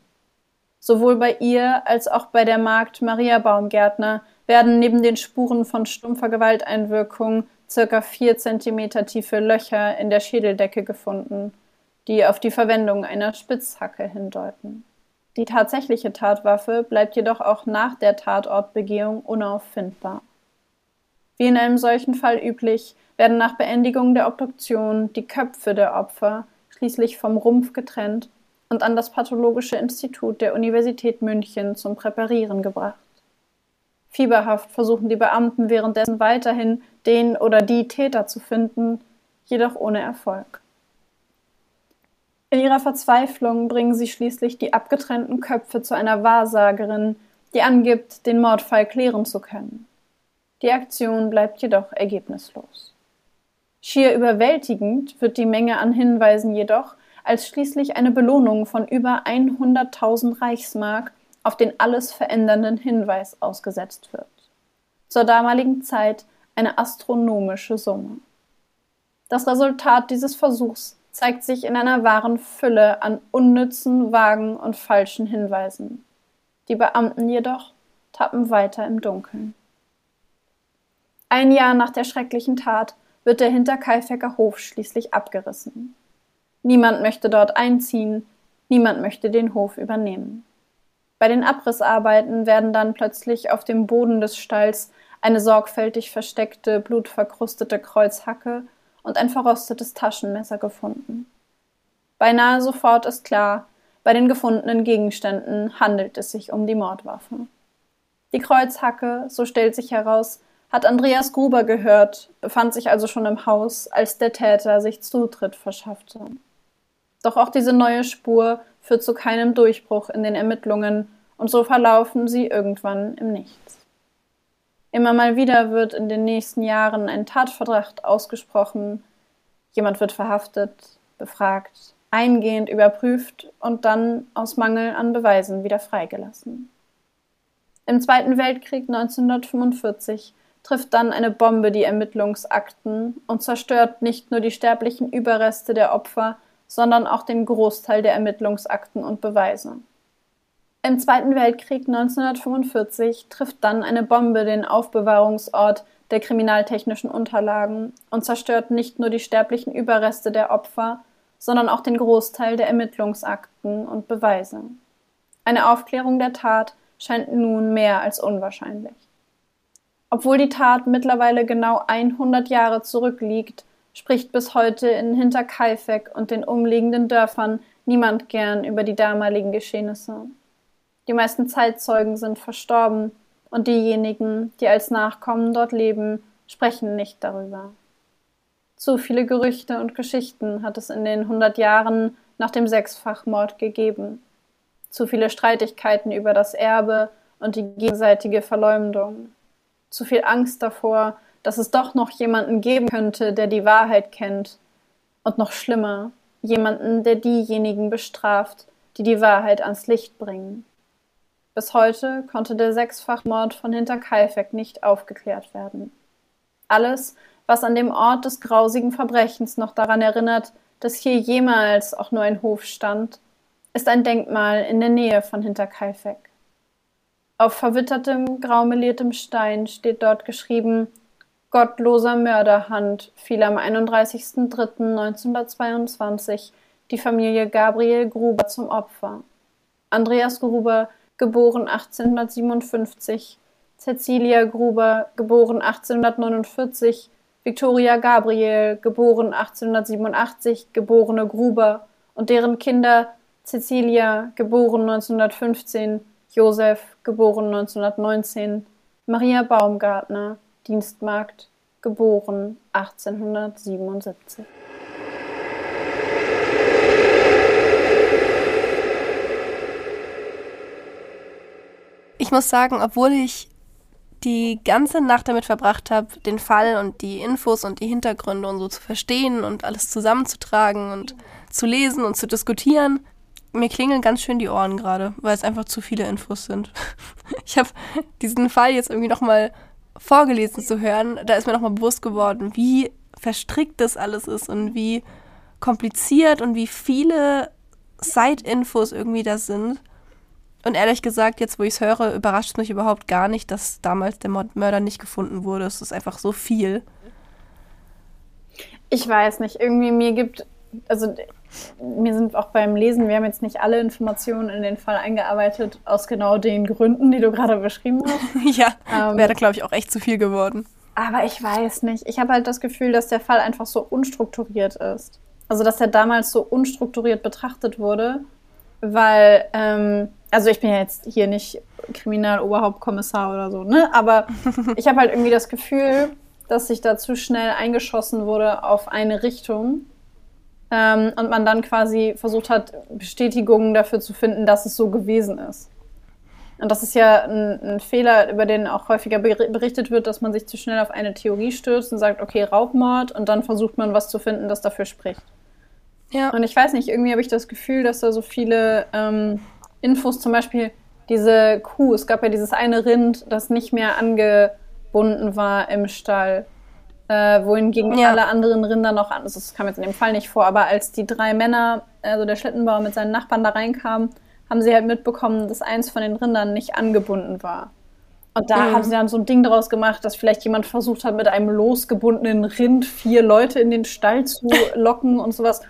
Sowohl 0.79 1.15
bei 1.15 1.37
ihr 1.39 1.87
als 1.87 2.07
auch 2.07 2.27
bei 2.27 2.45
der 2.45 2.59
Magd 2.59 3.01
Maria 3.01 3.39
Baumgärtner 3.39 4.21
werden 4.45 4.77
neben 4.79 5.01
den 5.01 5.17
Spuren 5.17 5.65
von 5.65 5.87
stumpfer 5.87 6.29
Gewalteinwirkung 6.29 7.47
circa 7.67 8.01
vier 8.01 8.37
Zentimeter 8.37 9.05
tiefe 9.07 9.39
Löcher 9.39 9.97
in 9.97 10.11
der 10.11 10.19
Schädeldecke 10.19 10.83
gefunden. 10.83 11.53
die 12.07 12.25
auf 12.25 12.39
die 12.39 12.51
Verwendung 12.51 13.03
einer 13.03 13.33
Spitzhacke 13.33 14.07
hindeuten. 14.07 14.83
Die 15.37 15.45
tatsächliche 15.45 16.13
Tatwaffe 16.13 16.83
bleibt 16.83 17.15
jedoch 17.15 17.41
auch 17.41 17.65
nach 17.65 17.95
der 17.95 18.15
Tatortbegehung 18.15 19.21
unauffindbar. 19.21 20.21
Wie 21.37 21.47
in 21.47 21.57
einem 21.57 21.77
solchen 21.77 22.13
Fall 22.13 22.37
üblich, 22.37 22.95
werden 23.17 23.37
nach 23.37 23.57
Beendigung 23.57 24.13
der 24.13 24.27
Obduktion 24.27 25.11
die 25.13 25.27
Köpfe 25.27 25.73
der 25.73 25.95
Opfer 25.95 26.45
schließlich 26.69 27.17
vom 27.17 27.37
Rumpf 27.37 27.73
getrennt 27.73 28.29
und 28.69 28.83
an 28.83 28.95
das 28.95 29.11
Pathologische 29.11 29.77
Institut 29.77 30.41
der 30.41 30.53
Universität 30.53 31.21
München 31.21 31.75
zum 31.75 31.95
Präparieren 31.95 32.61
gebracht. 32.61 32.99
Fieberhaft 34.09 34.71
versuchen 34.71 35.09
die 35.09 35.15
Beamten 35.15 35.69
währenddessen 35.69 36.19
weiterhin 36.19 36.81
den 37.05 37.35
oder 37.37 37.61
die 37.61 37.87
Täter 37.87 38.27
zu 38.27 38.39
finden, 38.39 39.01
jedoch 39.45 39.75
ohne 39.75 39.99
Erfolg. 39.99 40.61
In 42.55 42.61
ihrer 42.61 42.79
Verzweiflung 42.79 43.67
bringen 43.67 43.93
sie 43.93 44.07
schließlich 44.07 44.57
die 44.57 44.71
abgetrennten 44.71 45.41
Köpfe 45.41 45.81
zu 45.81 45.93
einer 45.93 46.23
Wahrsagerin, 46.23 47.17
die 47.53 47.61
angibt, 47.61 48.25
den 48.25 48.39
Mordfall 48.39 48.85
klären 48.85 49.25
zu 49.25 49.41
können. 49.41 49.85
Die 50.61 50.71
Aktion 50.71 51.29
bleibt 51.29 51.61
jedoch 51.61 51.91
ergebnislos. 51.91 52.93
Schier 53.81 54.15
überwältigend 54.15 55.19
wird 55.19 55.35
die 55.35 55.45
Menge 55.45 55.79
an 55.79 55.91
Hinweisen 55.91 56.55
jedoch, 56.55 56.95
als 57.25 57.45
schließlich 57.45 57.97
eine 57.97 58.11
Belohnung 58.11 58.65
von 58.65 58.87
über 58.87 59.23
100.000 59.25 60.41
Reichsmark 60.41 61.11
auf 61.43 61.57
den 61.57 61.77
alles 61.77 62.13
verändernden 62.13 62.77
Hinweis 62.77 63.35
ausgesetzt 63.41 64.13
wird. 64.13 64.27
Zur 65.09 65.25
damaligen 65.25 65.81
Zeit 65.81 66.23
eine 66.55 66.77
astronomische 66.77 67.77
Summe. 67.77 68.19
Das 69.27 69.45
Resultat 69.45 70.09
dieses 70.09 70.37
Versuchs 70.37 70.97
zeigt 71.15 71.45
sich 71.45 71.63
in 71.63 71.77
einer 71.77 72.03
wahren 72.03 72.37
Fülle 72.37 73.01
an 73.01 73.21
unnützen, 73.31 74.11
vagen 74.11 74.57
und 74.57 74.75
falschen 74.75 75.25
Hinweisen. 75.25 76.03
Die 76.67 76.75
Beamten 76.75 77.29
jedoch 77.29 77.71
tappen 78.11 78.49
weiter 78.49 78.85
im 78.85 78.99
Dunkeln. 78.99 79.55
Ein 81.29 81.53
Jahr 81.53 81.73
nach 81.73 81.91
der 81.91 82.03
schrecklichen 82.03 82.57
Tat 82.57 82.95
wird 83.23 83.39
der 83.39 83.49
Hinterkaifecker 83.49 84.35
Hof 84.35 84.59
schließlich 84.59 85.13
abgerissen. 85.13 85.95
Niemand 86.63 87.01
möchte 87.01 87.29
dort 87.29 87.55
einziehen, 87.55 88.25
niemand 88.67 89.01
möchte 89.01 89.29
den 89.29 89.53
Hof 89.53 89.77
übernehmen. 89.77 90.43
Bei 91.17 91.29
den 91.29 91.45
Abrissarbeiten 91.45 92.45
werden 92.45 92.73
dann 92.73 92.93
plötzlich 92.93 93.51
auf 93.51 93.63
dem 93.63 93.87
Boden 93.87 94.19
des 94.19 94.35
Stalls 94.35 94.91
eine 95.21 95.39
sorgfältig 95.39 96.11
versteckte, 96.11 96.81
blutverkrustete 96.81 97.79
Kreuzhacke 97.79 98.63
und 99.05 99.17
ein 99.17 99.29
verrostetes 99.29 99.93
Taschenmesser 99.93 100.57
gefunden. 100.57 101.27
Beinahe 102.17 102.61
sofort 102.61 103.05
ist 103.05 103.23
klar, 103.23 103.67
bei 104.03 104.13
den 104.13 104.27
gefundenen 104.27 104.83
Gegenständen 104.83 105.79
handelt 105.79 106.17
es 106.17 106.31
sich 106.31 106.51
um 106.51 106.67
die 106.67 106.75
Mordwaffe. 106.75 107.47
Die 108.33 108.39
Kreuzhacke, 108.39 109.25
so 109.29 109.45
stellt 109.45 109.75
sich 109.75 109.91
heraus, 109.91 110.39
hat 110.71 110.85
Andreas 110.85 111.31
Gruber 111.31 111.63
gehört, 111.63 112.29
befand 112.41 112.73
sich 112.73 112.89
also 112.89 113.07
schon 113.07 113.25
im 113.25 113.45
Haus, 113.45 113.87
als 113.87 114.17
der 114.17 114.33
Täter 114.33 114.81
sich 114.81 115.01
Zutritt 115.01 115.55
verschaffte. 115.55 116.19
Doch 117.23 117.37
auch 117.37 117.49
diese 117.49 117.73
neue 117.73 118.03
Spur 118.03 118.59
führt 118.81 119.03
zu 119.03 119.13
keinem 119.13 119.53
Durchbruch 119.53 120.09
in 120.09 120.23
den 120.23 120.35
Ermittlungen 120.35 121.07
und 121.37 121.49
so 121.49 121.63
verlaufen 121.63 122.27
sie 122.27 122.47
irgendwann 122.47 123.15
im 123.15 123.31
Nichts. 123.31 123.84
Immer 124.95 125.11
mal 125.11 125.35
wieder 125.35 125.71
wird 125.71 125.93
in 125.93 126.07
den 126.07 126.23
nächsten 126.23 126.61
Jahren 126.61 127.09
ein 127.09 127.25
Tatverdacht 127.25 128.05
ausgesprochen, 128.05 129.03
jemand 129.73 129.99
wird 129.99 130.13
verhaftet, 130.13 130.71
befragt, 131.17 131.93
eingehend 132.11 132.69
überprüft 132.69 133.51
und 133.59 133.83
dann 133.83 134.25
aus 134.35 134.55
Mangel 134.55 134.95
an 134.95 135.11
Beweisen 135.11 135.65
wieder 135.65 135.79
freigelassen. 135.79 136.69
Im 137.85 137.99
Zweiten 137.99 138.37
Weltkrieg 138.37 138.87
1945 138.87 140.33
trifft 140.63 140.93
dann 140.93 141.11
eine 141.11 141.29
Bombe 141.29 141.73
die 141.73 141.83
Ermittlungsakten 141.83 143.19
und 143.27 143.43
zerstört 143.43 144.01
nicht 144.01 144.31
nur 144.31 144.39
die 144.39 144.49
sterblichen 144.49 145.11
Überreste 145.11 145.73
der 145.73 145.93
Opfer, 145.93 146.37
sondern 146.69 147.05
auch 147.05 147.23
den 147.23 147.45
Großteil 147.45 148.01
der 148.01 148.13
Ermittlungsakten 148.13 149.03
und 149.03 149.19
Beweise. 149.19 149.75
Im 150.85 150.99
Zweiten 150.99 151.33
Weltkrieg 151.33 151.87
1945 151.87 153.25
trifft 153.31 153.57
dann 153.61 153.81
eine 153.81 154.03
Bombe 154.03 154.45
den 154.45 154.65
Aufbewahrungsort 154.65 155.83
der 156.11 156.19
kriminaltechnischen 156.19 157.09
Unterlagen 157.09 157.91
und 158.11 158.23
zerstört 158.23 158.69
nicht 158.69 158.99
nur 158.99 159.09
die 159.09 159.17
sterblichen 159.17 159.73
Überreste 159.73 160.31
der 160.31 160.51
Opfer, 160.51 161.03
sondern 161.39 161.69
auch 161.69 161.81
den 161.81 161.97
Großteil 161.97 162.55
der 162.55 162.67
Ermittlungsakten 162.67 163.87
und 163.87 164.07
Beweise. 164.07 164.61
Eine 165.43 165.71
Aufklärung 165.71 166.19
der 166.19 166.33
Tat 166.33 166.75
scheint 166.99 167.33
nun 167.33 167.73
mehr 167.73 168.01
als 168.01 168.19
unwahrscheinlich. 168.19 168.93
Obwohl 170.11 170.37
die 170.37 170.49
Tat 170.49 170.85
mittlerweile 170.85 171.47
genau 171.47 171.81
100 171.87 172.47
Jahre 172.49 172.83
zurückliegt, 172.83 173.65
spricht 173.95 174.31
bis 174.31 174.53
heute 174.53 174.89
in 174.89 175.15
Hinterkaifeck 175.15 176.11
und 176.13 176.29
den 176.29 176.43
umliegenden 176.43 177.07
Dörfern 177.07 177.59
niemand 177.87 178.29
gern 178.29 178.63
über 178.63 178.83
die 178.83 178.95
damaligen 178.95 179.51
Geschehnisse. 179.51 180.27
Die 181.07 181.13
meisten 181.13 181.47
Zeitzeugen 181.47 182.17
sind 182.17 182.39
verstorben 182.39 183.11
und 183.49 183.67
diejenigen, 183.67 184.53
die 184.59 184.67
als 184.67 184.91
Nachkommen 184.91 185.53
dort 185.53 185.71
leben, 185.71 186.23
sprechen 186.47 186.95
nicht 186.95 187.23
darüber. 187.23 187.71
Zu 188.75 188.97
viele 188.97 189.25
Gerüchte 189.25 189.79
und 189.79 189.95
Geschichten 189.95 190.63
hat 190.63 190.77
es 190.77 190.89
in 190.89 191.05
den 191.05 191.27
hundert 191.27 191.57
Jahren 191.57 192.17
nach 192.37 192.51
dem 192.51 192.67
Sechsfachmord 192.67 193.57
gegeben. 193.57 194.21
Zu 194.89 195.07
viele 195.07 195.29
Streitigkeiten 195.29 196.11
über 196.11 196.33
das 196.33 196.53
Erbe 196.53 197.09
und 197.39 197.55
die 197.55 197.63
gegenseitige 197.63 198.41
Verleumdung. 198.41 199.29
Zu 199.89 200.05
viel 200.05 200.23
Angst 200.23 200.61
davor, 200.61 201.17
dass 201.43 201.57
es 201.57 201.71
doch 201.71 201.93
noch 201.93 202.09
jemanden 202.09 202.61
geben 202.61 202.89
könnte, 202.89 203.31
der 203.31 203.47
die 203.47 203.65
Wahrheit 203.65 204.11
kennt. 204.11 204.57
Und 205.23 205.37
noch 205.37 205.51
schlimmer, 205.51 206.11
jemanden, 206.41 207.03
der 207.03 207.15
diejenigen 207.15 207.89
bestraft, 207.89 208.65
die 208.97 209.03
die 209.03 209.21
Wahrheit 209.21 209.61
ans 209.61 209.87
Licht 209.87 210.17
bringen. 210.17 210.65
Bis 211.55 211.73
heute 211.73 212.23
konnte 212.29 212.55
der 212.55 212.73
Sechsfachmord 212.73 213.53
von 213.53 213.71
Hinterkaifeck 213.71 214.51
nicht 214.53 214.83
aufgeklärt 214.83 215.53
werden. 215.53 215.93
Alles, 216.67 217.15
was 217.47 217.63
an 217.63 217.75
dem 217.75 217.91
Ort 217.91 218.25
des 218.25 218.41
grausigen 218.41 218.91
Verbrechens 218.91 219.55
noch 219.55 219.71
daran 219.71 220.01
erinnert, 220.01 220.51
dass 220.81 220.95
hier 220.95 221.17
jemals 221.17 221.93
auch 221.93 222.11
nur 222.11 222.23
ein 222.23 222.41
Hof 222.41 222.63
stand, 222.63 223.19
ist 223.73 223.87
ein 223.87 224.03
Denkmal 224.03 224.65
in 224.65 224.81
der 224.81 224.89
Nähe 224.89 225.21
von 225.21 225.41
Hinterkaifeck. 225.41 226.17
Auf 227.37 227.53
verwittertem, 227.53 228.41
graumeliertem 228.41 229.13
Stein 229.13 229.67
steht 229.67 230.03
dort 230.03 230.25
geschrieben 230.25 230.89
Gottloser 231.51 232.17
Mörderhand 232.17 233.13
fiel 233.15 233.41
am 233.41 233.57
31.03.1922 233.57 236.51
die 236.91 236.97
Familie 236.97 237.49
Gabriel 237.49 238.09
Gruber 238.09 238.47
zum 238.47 238.67
Opfer. 238.67 239.23
Andreas 239.89 240.41
Gruber, 240.41 240.89
geboren 241.17 241.67
1857, 241.67 243.37
Cecilia 243.77 244.45
Gruber, 244.45 245.07
geboren 245.15 245.61
1849, 245.61 247.09
Victoria 247.43 247.97
Gabriel, 247.97 248.77
geboren 248.77 249.33
1887, 249.33 250.67
geborene 250.73 251.27
Gruber 251.27 251.87
und 252.15 252.29
deren 252.29 252.57
Kinder 252.57 253.13
Cecilia, 253.43 254.31
geboren 254.35 254.81
1915, 254.89 256.01
Josef, 256.31 256.97
geboren 257.03 257.53
1919, 257.53 258.65
Maria 259.05 259.43
Baumgartner, 259.43 260.37
Dienstmagd, 260.67 261.49
geboren 261.81 262.57
1877. 262.73 264.45
Ich 272.25 272.31
muss 272.31 272.49
sagen, 272.49 272.81
obwohl 272.81 273.11
ich 273.11 273.49
die 274.23 274.59
ganze 274.65 274.99
Nacht 274.99 275.27
damit 275.27 275.45
verbracht 275.45 275.91
habe, 275.91 276.07
den 276.21 276.39
Fall 276.39 276.83
und 276.83 277.01
die 277.01 277.19
Infos 277.19 277.63
und 277.63 277.81
die 277.81 277.87
Hintergründe 277.87 278.49
und 278.49 278.57
so 278.57 278.67
zu 278.67 278.81
verstehen 278.81 279.43
und 279.43 279.63
alles 279.63 279.91
zusammenzutragen 279.91 280.91
und 280.91 281.15
zu 281.51 281.67
lesen 281.67 282.03
und 282.03 282.17
zu 282.17 282.25
diskutieren, 282.25 283.05
mir 283.53 283.69
klingeln 283.69 284.01
ganz 284.01 284.23
schön 284.23 284.39
die 284.39 284.49
Ohren 284.49 284.75
gerade, 284.75 285.13
weil 285.17 285.35
es 285.35 285.43
einfach 285.43 285.65
zu 285.65 285.81
viele 285.81 286.07
Infos 286.07 286.45
sind. 286.45 286.71
Ich 287.45 287.59
habe 287.59 287.69
diesen 288.23 288.49
Fall 288.49 288.71
jetzt 288.71 288.89
irgendwie 288.89 289.07
nochmal 289.07 289.51
vorgelesen 289.95 290.63
zu 290.63 290.79
hören, 290.79 291.19
da 291.27 291.35
ist 291.35 291.45
mir 291.45 291.53
nochmal 291.53 291.71
bewusst 291.71 292.01
geworden, 292.01 292.53
wie 292.55 292.91
verstrickt 293.19 293.79
das 293.79 293.97
alles 293.97 294.27
ist 294.27 294.49
und 294.49 294.73
wie 294.73 295.03
kompliziert 295.59 296.41
und 296.41 296.55
wie 296.55 296.65
viele 296.65 297.51
Side-Infos 298.01 298.93
irgendwie 298.93 299.21
da 299.21 299.37
sind. 299.37 299.79
Und 300.65 300.73
ehrlich 300.73 301.03
gesagt, 301.03 301.39
jetzt 301.39 301.59
wo 301.59 301.63
ich 301.63 301.75
es 301.75 301.81
höre, 301.81 302.15
überrascht 302.15 302.51
es 302.51 302.57
mich 302.57 302.71
überhaupt 302.71 303.07
gar 303.07 303.27
nicht, 303.27 303.51
dass 303.51 303.81
damals 303.81 304.17
der 304.17 304.31
Mörder 304.31 304.79
nicht 304.79 304.99
gefunden 304.99 305.43
wurde. 305.43 305.65
Es 305.65 305.81
ist 305.81 305.93
einfach 305.93 306.17
so 306.17 306.31
viel. 306.31 306.81
Ich 308.89 309.07
weiß 309.07 309.39
nicht, 309.41 309.59
irgendwie 309.59 309.91
mir 309.91 310.13
gibt, 310.13 310.45
also 310.87 311.15
mir 311.79 312.15
sind 312.15 312.35
auch 312.35 312.47
beim 312.47 312.75
Lesen, 312.75 313.07
wir 313.07 313.15
haben 313.15 313.25
jetzt 313.25 313.43
nicht 313.43 313.61
alle 313.61 313.79
Informationen 313.79 314.49
in 314.49 314.63
den 314.63 314.77
Fall 314.77 314.95
eingearbeitet, 314.95 315.79
aus 315.85 316.07
genau 316.07 316.39
den 316.39 316.65
Gründen, 316.65 317.11
die 317.11 317.19
du 317.19 317.31
gerade 317.31 317.57
beschrieben 317.57 318.01
hast. 318.03 318.57
ja, 318.57 318.73
ähm, 318.91 319.17
wäre, 319.17 319.35
glaube 319.35 319.53
ich, 319.53 319.63
auch 319.63 319.71
echt 319.71 319.91
zu 319.91 319.99
viel 319.99 320.17
geworden. 320.17 320.65
Aber 320.95 321.25
ich 321.25 321.43
weiß 321.43 321.83
nicht. 321.83 322.07
Ich 322.07 322.17
habe 322.17 322.33
halt 322.33 322.47
das 322.47 322.59
Gefühl, 322.59 322.91
dass 322.91 323.07
der 323.07 323.19
Fall 323.19 323.39
einfach 323.39 323.67
so 323.67 323.81
unstrukturiert 323.81 324.77
ist. 324.77 325.19
Also, 325.47 325.63
dass 325.63 325.79
er 325.79 325.87
damals 325.87 326.31
so 326.31 326.41
unstrukturiert 326.41 327.21
betrachtet 327.21 327.77
wurde, 327.77 328.21
weil, 328.93 329.45
ähm, 329.53 330.09
also 330.31 330.49
ich 330.49 330.59
bin 330.59 330.69
ja 330.69 330.79
jetzt 330.79 331.05
hier 331.05 331.27
nicht 331.27 331.61
Kriminaloberhauptkommissar 331.93 333.33
oder 333.33 333.51
so, 333.51 333.63
ne? 333.63 333.89
Aber 333.93 334.27
ich 334.75 334.87
habe 334.87 334.99
halt 334.99 335.11
irgendwie 335.11 335.31
das 335.31 335.49
Gefühl, 335.49 336.09
dass 336.47 336.67
sich 336.67 336.81
da 336.81 336.97
zu 336.97 337.15
schnell 337.15 337.51
eingeschossen 337.51 338.25
wurde 338.25 338.63
auf 338.63 338.87
eine 338.87 339.23
Richtung 339.23 339.81
ähm, 340.71 341.13
und 341.15 341.29
man 341.29 341.45
dann 341.45 341.61
quasi 341.61 342.15
versucht 342.17 342.49
hat, 342.49 342.73
Bestätigungen 342.89 343.73
dafür 343.73 343.99
zu 343.99 344.13
finden, 344.13 344.45
dass 344.45 344.65
es 344.65 344.75
so 344.75 344.89
gewesen 344.89 345.39
ist. 345.39 345.69
Und 346.57 346.71
das 346.71 346.83
ist 346.83 346.95
ja 346.95 347.23
ein, 347.23 347.59
ein, 347.61 347.79
Fehler, 347.81 348.31
über 348.31 348.45
den 348.45 348.65
auch 348.67 348.87
häufiger 348.87 349.19
berichtet 349.19 349.91
wird, 349.91 350.07
dass 350.07 350.21
man 350.21 350.31
sich 350.31 350.47
zu 350.47 350.55
schnell 350.55 350.79
auf 350.79 350.89
eine 350.89 351.13
Theorie 351.13 351.51
stürzt 351.51 351.91
und 351.91 351.99
sagt, 351.99 352.21
okay, 352.21 352.43
Raubmord, 352.43 353.11
und 353.11 353.27
dann 353.27 353.43
versucht 353.43 353.77
man 353.77 353.93
was 353.93 354.09
zu 354.09 354.19
finden, 354.19 354.47
das 354.47 354.61
dafür 354.61 354.85
spricht. 354.85 355.21
Ja. 356.15 356.29
Und 356.29 356.43
ich 356.43 356.55
weiß 356.55 356.73
nicht, 356.73 356.87
irgendwie 356.87 357.11
habe 357.11 357.21
ich 357.21 357.27
das 357.27 357.47
Gefühl, 357.47 357.83
dass 357.83 357.99
da 357.99 358.11
so 358.11 358.21
viele 358.21 358.85
ähm, 358.93 359.39
Infos, 359.81 360.19
zum 360.19 360.31
Beispiel 360.31 360.71
diese 361.09 361.59
Kuh, 361.59 361.93
es 361.93 362.07
gab 362.07 362.23
ja 362.23 362.29
dieses 362.29 362.53
eine 362.53 362.85
Rind, 362.85 363.25
das 363.29 363.49
nicht 363.49 363.73
mehr 363.73 363.97
angebunden 363.97 365.35
war 365.35 365.69
im 365.69 365.87
Stall 365.87 366.45
äh, 367.07 367.45
wohingegen 367.45 367.97
ja. 367.97 368.11
alle 368.11 368.25
anderen 368.25 368.63
Rinder 368.63 368.91
noch 368.91 369.11
an. 369.11 369.23
Also 369.23 369.39
das 369.39 369.53
kam 369.53 369.67
jetzt 369.67 369.77
in 369.77 369.83
dem 369.83 369.93
Fall 369.93 370.13
nicht 370.13 370.29
vor, 370.29 370.45
aber 370.45 370.65
als 370.65 370.91
die 370.91 371.05
drei 371.05 371.33
Männer, 371.33 371.83
also 372.01 372.25
der 372.25 372.35
Schlittenbauer 372.35 372.79
mit 372.79 372.93
seinen 372.93 373.11
Nachbarn 373.11 373.43
da 373.43 373.51
reinkamen, 373.51 374.09
haben 374.49 374.61
sie 374.61 374.73
halt 374.73 374.85
mitbekommen, 374.85 375.47
dass 375.47 375.61
eins 375.61 375.89
von 375.89 376.01
den 376.01 376.15
Rindern 376.15 376.53
nicht 376.53 376.75
angebunden 376.75 377.43
war. 377.43 377.71
Und 378.33 378.49
da 378.49 378.57
mhm. 378.57 378.71
haben 378.73 378.83
sie 378.83 378.91
dann 378.91 379.07
so 379.07 379.17
ein 379.17 379.25
Ding 379.25 379.43
draus 379.43 379.69
gemacht, 379.69 380.03
dass 380.03 380.15
vielleicht 380.15 380.43
jemand 380.43 380.65
versucht 380.65 381.03
hat, 381.03 381.15
mit 381.15 381.27
einem 381.27 381.49
losgebundenen 381.49 382.43
Rind 382.43 382.85
vier 382.85 383.21
Leute 383.21 383.59
in 383.59 383.71
den 383.71 383.85
Stall 383.85 384.25
zu 384.25 384.47
locken 384.75 385.19
und 385.19 385.33
sowas. 385.33 385.61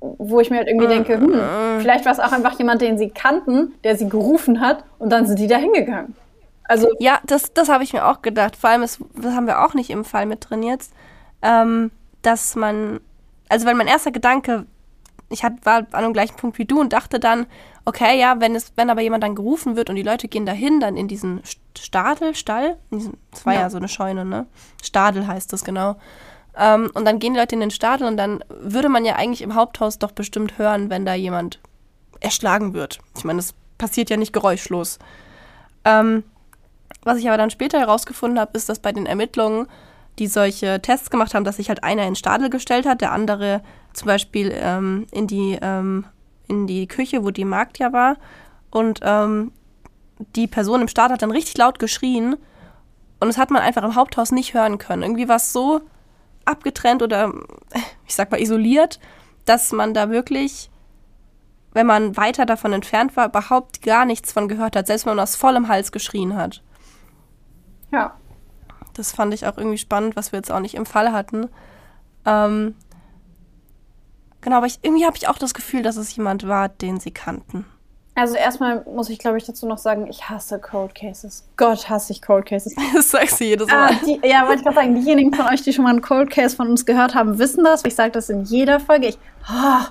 Wo 0.00 0.40
ich 0.40 0.50
mir 0.50 0.56
halt 0.56 0.68
irgendwie 0.68 0.86
denke, 0.86 1.20
hm, 1.20 1.80
vielleicht 1.80 2.06
war 2.06 2.12
es 2.12 2.20
auch 2.20 2.32
einfach 2.32 2.58
jemand, 2.58 2.80
den 2.80 2.96
sie 2.96 3.10
kannten, 3.10 3.74
der 3.84 3.96
sie 3.96 4.08
gerufen 4.08 4.60
hat 4.60 4.84
und 4.98 5.10
dann 5.10 5.26
sind 5.26 5.38
die 5.38 5.46
da 5.46 5.56
hingegangen. 5.56 6.14
Also 6.64 6.88
ja, 7.00 7.18
das, 7.26 7.52
das 7.52 7.68
habe 7.68 7.84
ich 7.84 7.92
mir 7.92 8.06
auch 8.06 8.22
gedacht. 8.22 8.56
Vor 8.56 8.70
allem, 8.70 8.82
ist, 8.82 9.00
das 9.16 9.34
haben 9.34 9.46
wir 9.46 9.64
auch 9.64 9.74
nicht 9.74 9.90
im 9.90 10.04
Fall 10.04 10.24
mit 10.24 10.48
drin 10.48 10.62
jetzt, 10.62 10.92
ähm, 11.42 11.90
dass 12.22 12.54
man, 12.54 13.00
also 13.48 13.66
weil 13.66 13.74
mein 13.74 13.88
erster 13.88 14.12
Gedanke, 14.12 14.66
ich 15.30 15.42
hat, 15.44 15.54
war 15.64 15.86
an 15.90 16.04
dem 16.04 16.12
gleichen 16.12 16.36
Punkt 16.36 16.58
wie 16.58 16.64
du 16.64 16.80
und 16.80 16.92
dachte 16.92 17.18
dann, 17.18 17.46
okay, 17.84 18.18
ja, 18.18 18.40
wenn 18.40 18.54
es, 18.54 18.72
wenn 18.76 18.88
aber 18.88 19.00
jemand 19.00 19.24
dann 19.24 19.34
gerufen 19.34 19.76
wird 19.76 19.90
und 19.90 19.96
die 19.96 20.02
Leute 20.02 20.28
gehen 20.28 20.46
dahin, 20.46 20.80
dann 20.80 20.96
in 20.96 21.08
diesen 21.08 21.42
Stadel, 21.76 22.34
Stall, 22.34 22.76
das 22.90 23.44
war 23.44 23.54
ja. 23.54 23.60
ja 23.62 23.70
so 23.70 23.78
eine 23.78 23.88
Scheune, 23.88 24.24
ne? 24.24 24.46
Stadel 24.82 25.26
heißt 25.26 25.52
das 25.52 25.64
genau. 25.64 25.96
Ähm, 26.60 26.90
und 26.92 27.06
dann 27.06 27.18
gehen 27.18 27.32
die 27.32 27.40
Leute 27.40 27.54
in 27.54 27.60
den 27.60 27.70
Stadel 27.70 28.06
und 28.06 28.18
dann 28.18 28.44
würde 28.50 28.90
man 28.90 29.06
ja 29.06 29.16
eigentlich 29.16 29.40
im 29.40 29.54
Haupthaus 29.54 29.98
doch 29.98 30.12
bestimmt 30.12 30.58
hören, 30.58 30.90
wenn 30.90 31.06
da 31.06 31.14
jemand 31.14 31.58
erschlagen 32.20 32.74
wird. 32.74 32.98
Ich 33.16 33.24
meine, 33.24 33.38
das 33.38 33.54
passiert 33.78 34.10
ja 34.10 34.18
nicht 34.18 34.34
geräuschlos. 34.34 34.98
Ähm, 35.86 36.22
was 37.02 37.16
ich 37.16 37.28
aber 37.28 37.38
dann 37.38 37.48
später 37.48 37.80
herausgefunden 37.80 38.38
habe, 38.38 38.58
ist, 38.58 38.68
dass 38.68 38.78
bei 38.78 38.92
den 38.92 39.06
Ermittlungen, 39.06 39.68
die 40.18 40.26
solche 40.26 40.82
Tests 40.82 41.08
gemacht 41.08 41.32
haben, 41.32 41.44
dass 41.44 41.56
sich 41.56 41.70
halt 41.70 41.82
einer 41.82 42.06
in 42.06 42.14
Stadel 42.14 42.50
gestellt 42.50 42.84
hat, 42.84 43.00
der 43.00 43.12
andere 43.12 43.62
zum 43.94 44.06
Beispiel 44.06 44.52
ähm, 44.54 45.06
in, 45.12 45.26
die, 45.26 45.58
ähm, 45.62 46.04
in 46.46 46.66
die 46.66 46.86
Küche, 46.86 47.24
wo 47.24 47.30
die 47.30 47.46
Magd 47.46 47.78
ja 47.78 47.94
war. 47.94 48.18
Und 48.70 49.00
ähm, 49.02 49.52
die 50.36 50.46
Person 50.46 50.82
im 50.82 50.88
Stadel 50.88 51.14
hat 51.14 51.22
dann 51.22 51.30
richtig 51.30 51.56
laut 51.56 51.78
geschrien. 51.78 52.34
Und 53.18 53.28
das 53.28 53.38
hat 53.38 53.50
man 53.50 53.62
einfach 53.62 53.82
im 53.82 53.94
Haupthaus 53.94 54.30
nicht 54.30 54.52
hören 54.52 54.76
können. 54.76 55.02
Irgendwie 55.02 55.28
war 55.28 55.36
es 55.36 55.54
so 55.54 55.80
abgetrennt 56.44 57.02
oder, 57.02 57.32
ich 58.06 58.14
sag 58.14 58.30
mal, 58.30 58.40
isoliert, 58.40 58.98
dass 59.44 59.72
man 59.72 59.94
da 59.94 60.10
wirklich, 60.10 60.70
wenn 61.72 61.86
man 61.86 62.16
weiter 62.16 62.46
davon 62.46 62.72
entfernt 62.72 63.16
war, 63.16 63.26
überhaupt 63.26 63.82
gar 63.82 64.04
nichts 64.04 64.32
von 64.32 64.48
gehört 64.48 64.76
hat, 64.76 64.86
selbst 64.86 65.06
wenn 65.06 65.16
man 65.16 65.22
aus 65.22 65.36
vollem 65.36 65.68
Hals 65.68 65.92
geschrien 65.92 66.36
hat. 66.36 66.62
Ja. 67.92 68.16
Das 68.94 69.12
fand 69.12 69.32
ich 69.34 69.46
auch 69.46 69.56
irgendwie 69.56 69.78
spannend, 69.78 70.16
was 70.16 70.32
wir 70.32 70.38
jetzt 70.38 70.50
auch 70.50 70.60
nicht 70.60 70.74
im 70.74 70.86
Fall 70.86 71.12
hatten. 71.12 71.48
Ähm, 72.26 72.74
genau, 74.40 74.56
aber 74.56 74.66
ich, 74.66 74.80
irgendwie 74.82 75.06
habe 75.06 75.16
ich 75.16 75.28
auch 75.28 75.38
das 75.38 75.54
Gefühl, 75.54 75.82
dass 75.82 75.96
es 75.96 76.14
jemand 76.14 76.46
war, 76.46 76.68
den 76.68 77.00
sie 77.00 77.12
kannten. 77.12 77.64
Also 78.14 78.34
erstmal 78.34 78.84
muss 78.92 79.08
ich, 79.08 79.18
glaube 79.18 79.38
ich, 79.38 79.44
dazu 79.44 79.66
noch 79.66 79.78
sagen, 79.78 80.06
ich 80.08 80.28
hasse 80.28 80.58
Cold 80.58 80.94
Cases. 80.94 81.44
Gott, 81.56 81.88
hasse 81.88 82.12
ich 82.12 82.20
Cold 82.20 82.46
Cases. 82.46 82.74
Das 82.94 83.10
sagst 83.10 83.40
du 83.40 83.44
jedes 83.44 83.68
Mal. 83.68 83.90
Ah, 83.90 83.94
die, 84.04 84.20
ja, 84.28 84.42
wollte 84.42 84.56
ich 84.56 84.62
gerade 84.64 84.76
sagen, 84.76 84.94
diejenigen 84.94 85.32
von 85.32 85.46
euch, 85.46 85.62
die 85.62 85.72
schon 85.72 85.84
mal 85.84 85.90
einen 85.90 86.02
Cold 86.02 86.30
Case 86.30 86.56
von 86.56 86.68
uns 86.68 86.84
gehört 86.84 87.14
haben, 87.14 87.38
wissen 87.38 87.64
das. 87.64 87.84
Ich 87.84 87.94
sage 87.94 88.10
das 88.10 88.28
in 88.28 88.42
jeder 88.44 88.80
Folge. 88.80 89.06
Ich, 89.06 89.18
oh, 89.48 89.86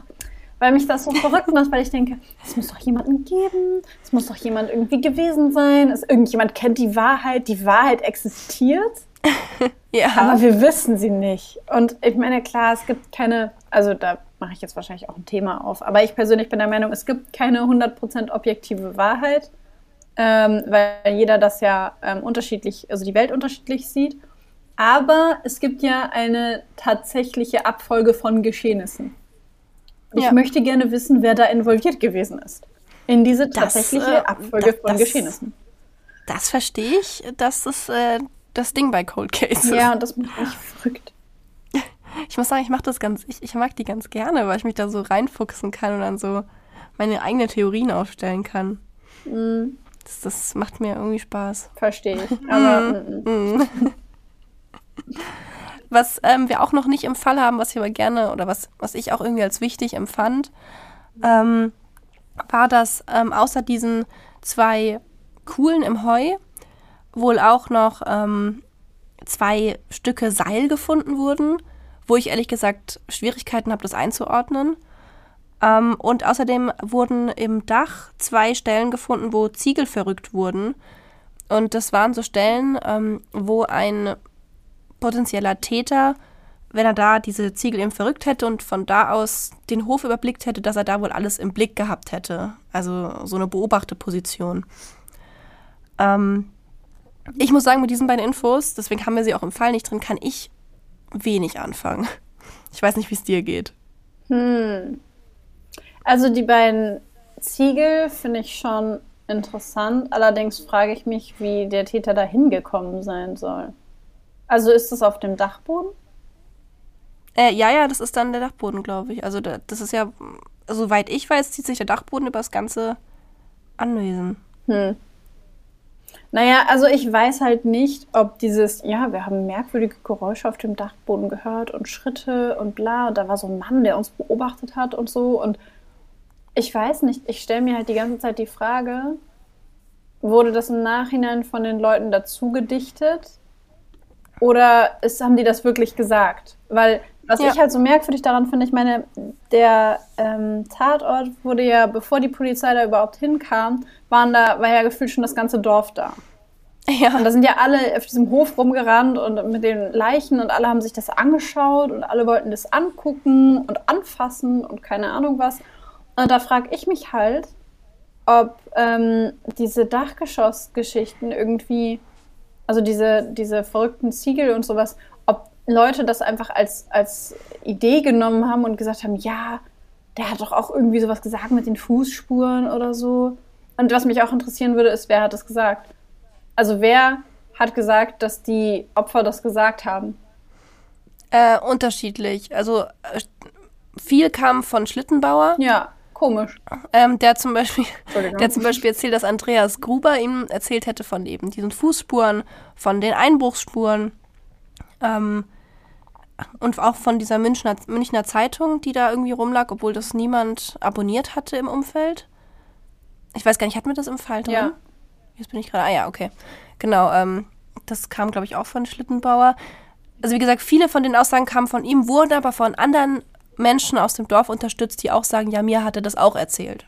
weil 0.59 0.73
mich 0.73 0.85
das 0.85 1.05
so 1.05 1.11
verrückt 1.11 1.51
macht, 1.53 1.71
weil 1.71 1.81
ich 1.81 1.89
denke, 1.89 2.17
es 2.45 2.55
muss 2.55 2.67
doch 2.67 2.79
jemanden 2.79 3.23
geben, 3.23 3.81
es 4.03 4.11
muss 4.11 4.27
doch 4.27 4.35
jemand 4.35 4.69
irgendwie 4.69 5.01
gewesen 5.01 5.51
sein, 5.53 5.89
es, 5.89 6.03
irgendjemand 6.03 6.53
kennt 6.53 6.77
die 6.77 6.95
Wahrheit, 6.95 7.47
die 7.47 7.65
Wahrheit 7.65 8.01
existiert. 8.01 8.91
ja. 9.93 10.09
Aber 10.17 10.41
wir 10.41 10.61
wissen 10.61 10.97
sie 10.97 11.09
nicht. 11.09 11.59
Und 11.73 11.95
ich 12.01 12.15
meine, 12.15 12.43
klar, 12.43 12.73
es 12.73 12.85
gibt 12.85 13.11
keine, 13.11 13.51
also 13.71 13.93
da 13.93 14.19
mache 14.39 14.53
ich 14.53 14.61
jetzt 14.61 14.75
wahrscheinlich 14.75 15.09
auch 15.09 15.17
ein 15.17 15.25
Thema 15.25 15.63
auf, 15.65 15.81
aber 15.81 16.03
ich 16.03 16.15
persönlich 16.15 16.49
bin 16.49 16.59
der 16.59 16.67
Meinung, 16.67 16.91
es 16.91 17.05
gibt 17.05 17.33
keine 17.33 17.61
100% 17.61 18.31
objektive 18.31 18.97
Wahrheit, 18.97 19.51
ähm, 20.15 20.63
weil 20.67 21.15
jeder 21.15 21.37
das 21.37 21.61
ja 21.61 21.95
ähm, 22.01 22.23
unterschiedlich, 22.23 22.89
also 22.89 23.05
die 23.05 23.13
Welt 23.13 23.31
unterschiedlich 23.31 23.87
sieht. 23.87 24.17
Aber 24.75 25.39
es 25.43 25.59
gibt 25.59 25.81
ja 25.81 26.09
eine 26.13 26.63
tatsächliche 26.77 27.65
Abfolge 27.65 28.13
von 28.13 28.41
Geschehnissen. 28.41 29.13
Ich 30.13 30.23
ja. 30.23 30.31
möchte 30.31 30.61
gerne 30.61 30.91
wissen, 30.91 31.21
wer 31.21 31.35
da 31.35 31.45
involviert 31.45 31.99
gewesen 31.99 32.39
ist. 32.39 32.65
In 33.05 33.23
diese 33.23 33.49
tatsächliche 33.49 34.05
das, 34.05 34.23
äh, 34.23 34.25
Abfolge 34.25 34.71
das, 34.71 34.81
von 34.81 34.91
das, 34.91 34.99
Geschehnissen. 34.99 35.53
Das 36.27 36.49
verstehe 36.49 36.99
ich. 36.99 37.23
Das 37.37 37.65
ist 37.65 37.89
äh, 37.89 38.19
das 38.53 38.73
Ding 38.73 38.91
bei 38.91 39.03
Cold 39.03 39.31
Cases. 39.31 39.69
Ja, 39.69 39.93
und 39.93 40.03
das 40.03 40.15
macht 40.15 40.39
mich 40.39 40.49
verrückt. 40.49 41.13
Ich 42.27 42.37
muss 42.37 42.49
sagen, 42.49 42.61
ich 42.61 42.69
mache 42.69 42.83
das 42.83 42.99
ganz, 42.99 43.23
ich, 43.27 43.41
ich 43.41 43.53
mag 43.55 43.75
die 43.75 43.83
ganz 43.83 44.09
gerne, 44.09 44.47
weil 44.47 44.57
ich 44.57 44.63
mich 44.63 44.75
da 44.75 44.89
so 44.89 45.01
reinfuchsen 45.01 45.71
kann 45.71 45.93
und 45.93 46.01
dann 46.01 46.17
so 46.17 46.43
meine 46.97 47.21
eigenen 47.21 47.47
Theorien 47.47 47.91
aufstellen 47.91 48.43
kann. 48.43 48.79
Mm. 49.25 49.77
Das, 50.03 50.21
das, 50.21 50.55
macht 50.55 50.79
mir 50.79 50.95
irgendwie 50.95 51.19
Spaß. 51.19 51.71
Verstehe 51.75 52.23
ich. 52.23 52.31
Aber. 52.49 53.03
Mm. 53.03 53.67
Was 55.89 56.19
ähm, 56.23 56.49
wir 56.49 56.61
auch 56.61 56.71
noch 56.71 56.85
nicht 56.85 57.03
im 57.03 57.15
Fall 57.15 57.41
haben, 57.41 57.57
was 57.57 57.71
ich 57.71 57.77
aber 57.77 57.89
gerne 57.89 58.31
oder 58.31 58.45
was, 58.45 58.69
was 58.77 58.93
ich 58.93 59.11
auch 59.11 59.21
irgendwie 59.21 59.41
als 59.41 59.59
wichtig 59.59 59.95
empfand, 59.95 60.51
ähm, 61.23 61.71
war, 62.47 62.67
dass 62.67 63.03
ähm, 63.11 63.33
außer 63.33 63.63
diesen 63.63 64.05
zwei 64.41 64.99
Kuhlen 65.45 65.81
im 65.81 66.03
Heu 66.03 66.37
wohl 67.13 67.39
auch 67.39 67.71
noch 67.71 68.03
ähm, 68.05 68.61
zwei 69.25 69.79
Stücke 69.89 70.31
Seil 70.31 70.67
gefunden 70.67 71.17
wurden, 71.17 71.57
wo 72.09 72.15
ich 72.15 72.27
ehrlich 72.27 72.47
gesagt 72.47 72.99
Schwierigkeiten 73.07 73.71
habe, 73.71 73.83
das 73.83 73.93
einzuordnen. 73.93 74.75
Ähm, 75.61 75.95
und 75.97 76.25
außerdem 76.25 76.71
wurden 76.81 77.29
im 77.29 77.65
Dach 77.65 78.11
zwei 78.17 78.53
Stellen 78.53 78.91
gefunden, 78.91 79.33
wo 79.33 79.47
Ziegel 79.47 79.85
verrückt 79.85 80.33
wurden. 80.33 80.75
Und 81.49 81.73
das 81.73 81.93
waren 81.93 82.13
so 82.13 82.21
Stellen, 82.21 82.79
ähm, 82.83 83.21
wo 83.31 83.63
ein 83.63 84.15
potenzieller 84.99 85.59
Täter, 85.61 86.15
wenn 86.71 86.85
er 86.85 86.93
da 86.93 87.19
diese 87.19 87.53
Ziegel 87.53 87.79
eben 87.79 87.91
verrückt 87.91 88.25
hätte 88.25 88.45
und 88.45 88.61
von 88.61 88.85
da 88.85 89.11
aus 89.11 89.51
den 89.69 89.85
Hof 89.85 90.03
überblickt 90.03 90.45
hätte, 90.45 90.61
dass 90.61 90.75
er 90.75 90.83
da 90.83 91.01
wohl 91.01 91.11
alles 91.11 91.39
im 91.39 91.53
Blick 91.53 91.75
gehabt 91.75 92.11
hätte. 92.11 92.53
Also 92.71 93.25
so 93.25 93.35
eine 93.35 93.47
Beobachterposition. 93.47 94.65
Ähm, 95.97 96.51
ich 97.37 97.51
muss 97.51 97.63
sagen, 97.63 97.81
mit 97.81 97.89
diesen 97.89 98.07
beiden 98.07 98.25
Infos, 98.25 98.73
deswegen 98.75 99.05
haben 99.05 99.15
wir 99.15 99.23
sie 99.23 99.33
auch 99.33 99.43
im 99.43 99.51
Fall 99.51 99.71
nicht 99.71 99.89
drin, 99.89 99.99
kann 99.99 100.17
ich 100.21 100.49
wenig 101.11 101.59
anfangen. 101.59 102.07
Ich 102.71 102.81
weiß 102.81 102.97
nicht, 102.97 103.09
wie 103.09 103.15
es 103.15 103.23
dir 103.23 103.41
geht. 103.41 103.73
Hm. 104.27 104.99
Also 106.03 106.29
die 106.29 106.43
beiden 106.43 107.01
Ziegel 107.39 108.09
finde 108.09 108.41
ich 108.41 108.55
schon 108.55 108.99
interessant. 109.27 110.11
Allerdings 110.11 110.59
frage 110.59 110.93
ich 110.93 111.05
mich, 111.05 111.39
wie 111.39 111.67
der 111.67 111.85
Täter 111.85 112.13
da 112.13 112.23
hingekommen 112.23 113.03
sein 113.03 113.37
soll. 113.37 113.73
Also 114.47 114.71
ist 114.71 114.91
das 114.91 115.01
auf 115.01 115.19
dem 115.19 115.37
Dachboden? 115.37 115.91
Äh, 117.35 117.53
ja, 117.53 117.69
ja, 117.69 117.87
das 117.87 117.99
ist 117.99 118.17
dann 118.17 118.31
der 118.31 118.41
Dachboden, 118.41 118.83
glaube 118.83 119.13
ich. 119.13 119.23
Also 119.23 119.39
das 119.39 119.81
ist 119.81 119.93
ja, 119.93 120.11
soweit 120.67 121.09
ich 121.09 121.29
weiß, 121.29 121.51
zieht 121.51 121.65
sich 121.65 121.77
der 121.77 121.85
Dachboden 121.85 122.27
über 122.27 122.39
das 122.39 122.51
ganze 122.51 122.97
Anwesen. 123.77 124.37
Hm. 124.67 124.95
Naja, 126.31 126.65
also 126.67 126.85
ich 126.85 127.11
weiß 127.11 127.41
halt 127.41 127.65
nicht, 127.65 128.07
ob 128.13 128.37
dieses, 128.37 128.83
ja, 128.83 129.11
wir 129.11 129.25
haben 129.25 129.47
merkwürdige 129.47 129.95
Geräusche 130.03 130.47
auf 130.47 130.57
dem 130.57 130.75
Dachboden 130.75 131.27
gehört 131.27 131.71
und 131.71 131.87
Schritte 131.87 132.55
und 132.59 132.75
bla. 132.75 133.07
Und 133.07 133.17
da 133.17 133.27
war 133.27 133.37
so 133.37 133.47
ein 133.47 133.57
Mann, 133.57 133.83
der 133.83 133.97
uns 133.97 134.09
beobachtet 134.09 134.75
hat 134.75 134.93
und 134.93 135.09
so. 135.09 135.41
Und 135.41 135.57
ich 136.53 136.73
weiß 136.73 137.01
nicht, 137.03 137.21
ich 137.27 137.41
stelle 137.41 137.61
mir 137.61 137.75
halt 137.75 137.89
die 137.89 137.95
ganze 137.95 138.19
Zeit 138.19 138.37
die 138.37 138.45
Frage, 138.45 139.15
wurde 140.21 140.51
das 140.51 140.69
im 140.69 140.83
Nachhinein 140.83 141.43
von 141.43 141.63
den 141.63 141.79
Leuten 141.79 142.11
dazu 142.11 142.51
gedichtet? 142.51 143.31
Oder 144.39 144.97
ist, 145.01 145.21
haben 145.21 145.35
die 145.35 145.43
das 145.43 145.63
wirklich 145.63 145.95
gesagt? 145.95 146.57
Weil 146.69 147.01
was 147.29 147.39
ja. 147.39 147.51
ich 147.51 147.59
halt 147.59 147.71
so 147.71 147.77
merkwürdig 147.77 148.23
daran 148.23 148.47
finde, 148.47 148.65
ich 148.65 148.71
meine, 148.71 149.03
der 149.51 149.99
ähm, 150.17 150.67
Tatort 150.67 151.29
wurde 151.43 151.61
ja, 151.61 151.85
bevor 151.85 152.19
die 152.19 152.27
Polizei 152.27 152.73
da 152.73 152.83
überhaupt 152.83 153.17
hinkam, 153.17 153.85
waren 154.09 154.33
da, 154.33 154.59
war 154.59 154.67
ja 154.67 154.81
gefühlt 154.81 155.11
schon 155.11 155.21
das 155.21 155.35
ganze 155.35 155.59
Dorf 155.59 155.93
da. 155.93 156.13
Ja. 156.89 157.15
Und 157.15 157.23
da 157.23 157.29
sind 157.29 157.45
ja 157.45 157.57
alle 157.59 157.77
auf 157.95 158.07
diesem 158.07 158.31
Hof 158.31 158.57
rumgerannt 158.57 159.19
und 159.19 159.51
mit 159.51 159.63
den 159.63 159.93
Leichen 159.93 160.39
und 160.39 160.49
alle 160.49 160.67
haben 160.67 160.81
sich 160.81 160.91
das 160.91 161.11
angeschaut 161.11 161.91
und 161.91 162.03
alle 162.03 162.25
wollten 162.25 162.49
das 162.49 162.73
angucken 162.73 163.59
und 163.59 163.87
anfassen 163.87 164.65
und 164.65 164.81
keine 164.81 165.11
Ahnung 165.11 165.37
was. 165.37 165.59
Und 166.15 166.31
da 166.31 166.39
frage 166.39 166.69
ich 166.71 166.87
mich 166.87 167.13
halt, 167.13 167.47
ob 168.25 168.57
ähm, 168.75 169.33
diese 169.59 169.85
Dachgeschossgeschichten 169.85 171.31
irgendwie, 171.31 171.99
also 172.65 172.81
diese, 172.81 173.27
diese 173.33 173.63
verrückten 173.63 174.11
Ziegel 174.11 174.55
und 174.55 174.65
sowas, 174.65 174.97
Leute 175.69 176.03
das 176.03 176.21
einfach 176.21 176.49
als, 176.49 176.87
als 176.89 177.35
Idee 177.63 178.01
genommen 178.01 178.49
haben 178.49 178.63
und 178.63 178.77
gesagt 178.77 179.03
haben, 179.03 179.15
ja, 179.15 179.59
der 180.17 180.31
hat 180.31 180.41
doch 180.41 180.51
auch 180.51 180.69
irgendwie 180.69 180.99
sowas 180.99 181.21
gesagt 181.21 181.51
mit 181.51 181.65
den 181.65 181.75
Fußspuren 181.77 182.69
oder 182.69 182.93
so. 182.93 183.37
Und 183.77 183.91
was 183.91 184.05
mich 184.05 184.21
auch 184.21 184.33
interessieren 184.33 184.75
würde, 184.75 184.89
ist, 184.89 185.07
wer 185.09 185.21
hat 185.21 185.33
das 185.33 185.45
gesagt? 185.45 185.89
Also 186.55 186.81
wer 186.81 187.19
hat 187.57 187.75
gesagt, 187.75 188.23
dass 188.23 188.41
die 188.43 188.87
Opfer 188.95 189.23
das 189.23 189.41
gesagt 189.41 189.85
haben? 189.85 190.17
Äh, 191.31 191.59
unterschiedlich. 191.59 192.53
Also 192.55 192.83
äh, 192.83 193.21
viel 193.97 194.29
kam 194.29 194.63
von 194.63 194.87
Schlittenbauer. 194.87 195.55
Ja, 195.59 195.93
komisch. 196.13 196.59
Ähm, 196.91 197.19
der 197.19 197.35
zum 197.35 197.53
Beispiel, 197.53 197.85
der 198.39 198.49
zum 198.49 198.63
Beispiel 198.63 198.89
erzählt, 198.89 199.13
dass 199.13 199.23
Andreas 199.23 199.79
Gruber 199.79 200.19
ihm 200.19 200.47
erzählt 200.49 200.85
hätte 200.87 201.03
von 201.03 201.25
eben 201.25 201.51
diesen 201.51 201.71
Fußspuren, 201.71 202.43
von 202.75 202.99
den 202.99 203.13
Einbruchsspuren. 203.13 204.11
Ähm, 205.01 205.45
und 206.59 206.79
auch 206.79 206.95
von 206.95 207.19
dieser 207.19 207.37
Münchner, 207.37 207.75
Münchner 207.87 208.23
Zeitung, 208.23 208.81
die 208.81 208.91
da 208.91 209.09
irgendwie 209.09 209.31
rumlag, 209.31 209.71
obwohl 209.71 209.93
das 209.93 210.13
niemand 210.13 210.77
abonniert 210.79 211.35
hatte 211.35 211.57
im 211.57 211.67
Umfeld. 211.67 212.27
Ich 213.35 213.45
weiß 213.45 213.57
gar 213.57 213.67
nicht, 213.67 213.75
hatten 213.75 213.89
wir 213.89 213.95
das 213.95 214.07
im 214.07 214.17
Fall 214.17 214.43
drin? 214.43 214.53
Ja. 214.53 214.71
Jetzt 215.35 215.51
bin 215.51 215.59
ich 215.59 215.71
gerade. 215.71 215.85
Ah 215.85 215.91
ja, 215.91 216.07
okay. 216.07 216.31
Genau, 216.79 217.11
ähm, 217.11 217.47
das 217.85 218.09
kam, 218.09 218.31
glaube 218.31 218.45
ich, 218.45 218.55
auch 218.55 218.65
von 218.65 218.85
Schlittenbauer. 218.85 219.55
Also 220.21 220.35
wie 220.35 220.39
gesagt, 220.39 220.61
viele 220.61 220.89
von 220.89 221.03
den 221.03 221.15
Aussagen 221.15 221.45
kamen 221.45 221.67
von 221.67 221.85
ihm, 221.85 222.07
wurden 222.07 222.33
aber 222.33 222.51
von 222.51 222.75
anderen 222.75 223.23
Menschen 223.57 223.97
aus 223.97 224.13
dem 224.13 224.27
Dorf 224.27 224.49
unterstützt, 224.49 225.03
die 225.03 225.11
auch 225.11 225.23
sagen, 225.23 225.51
ja, 225.51 225.61
mir 225.61 225.83
hatte 225.83 226.01
das 226.01 226.15
auch 226.15 226.35
erzählt. 226.35 226.85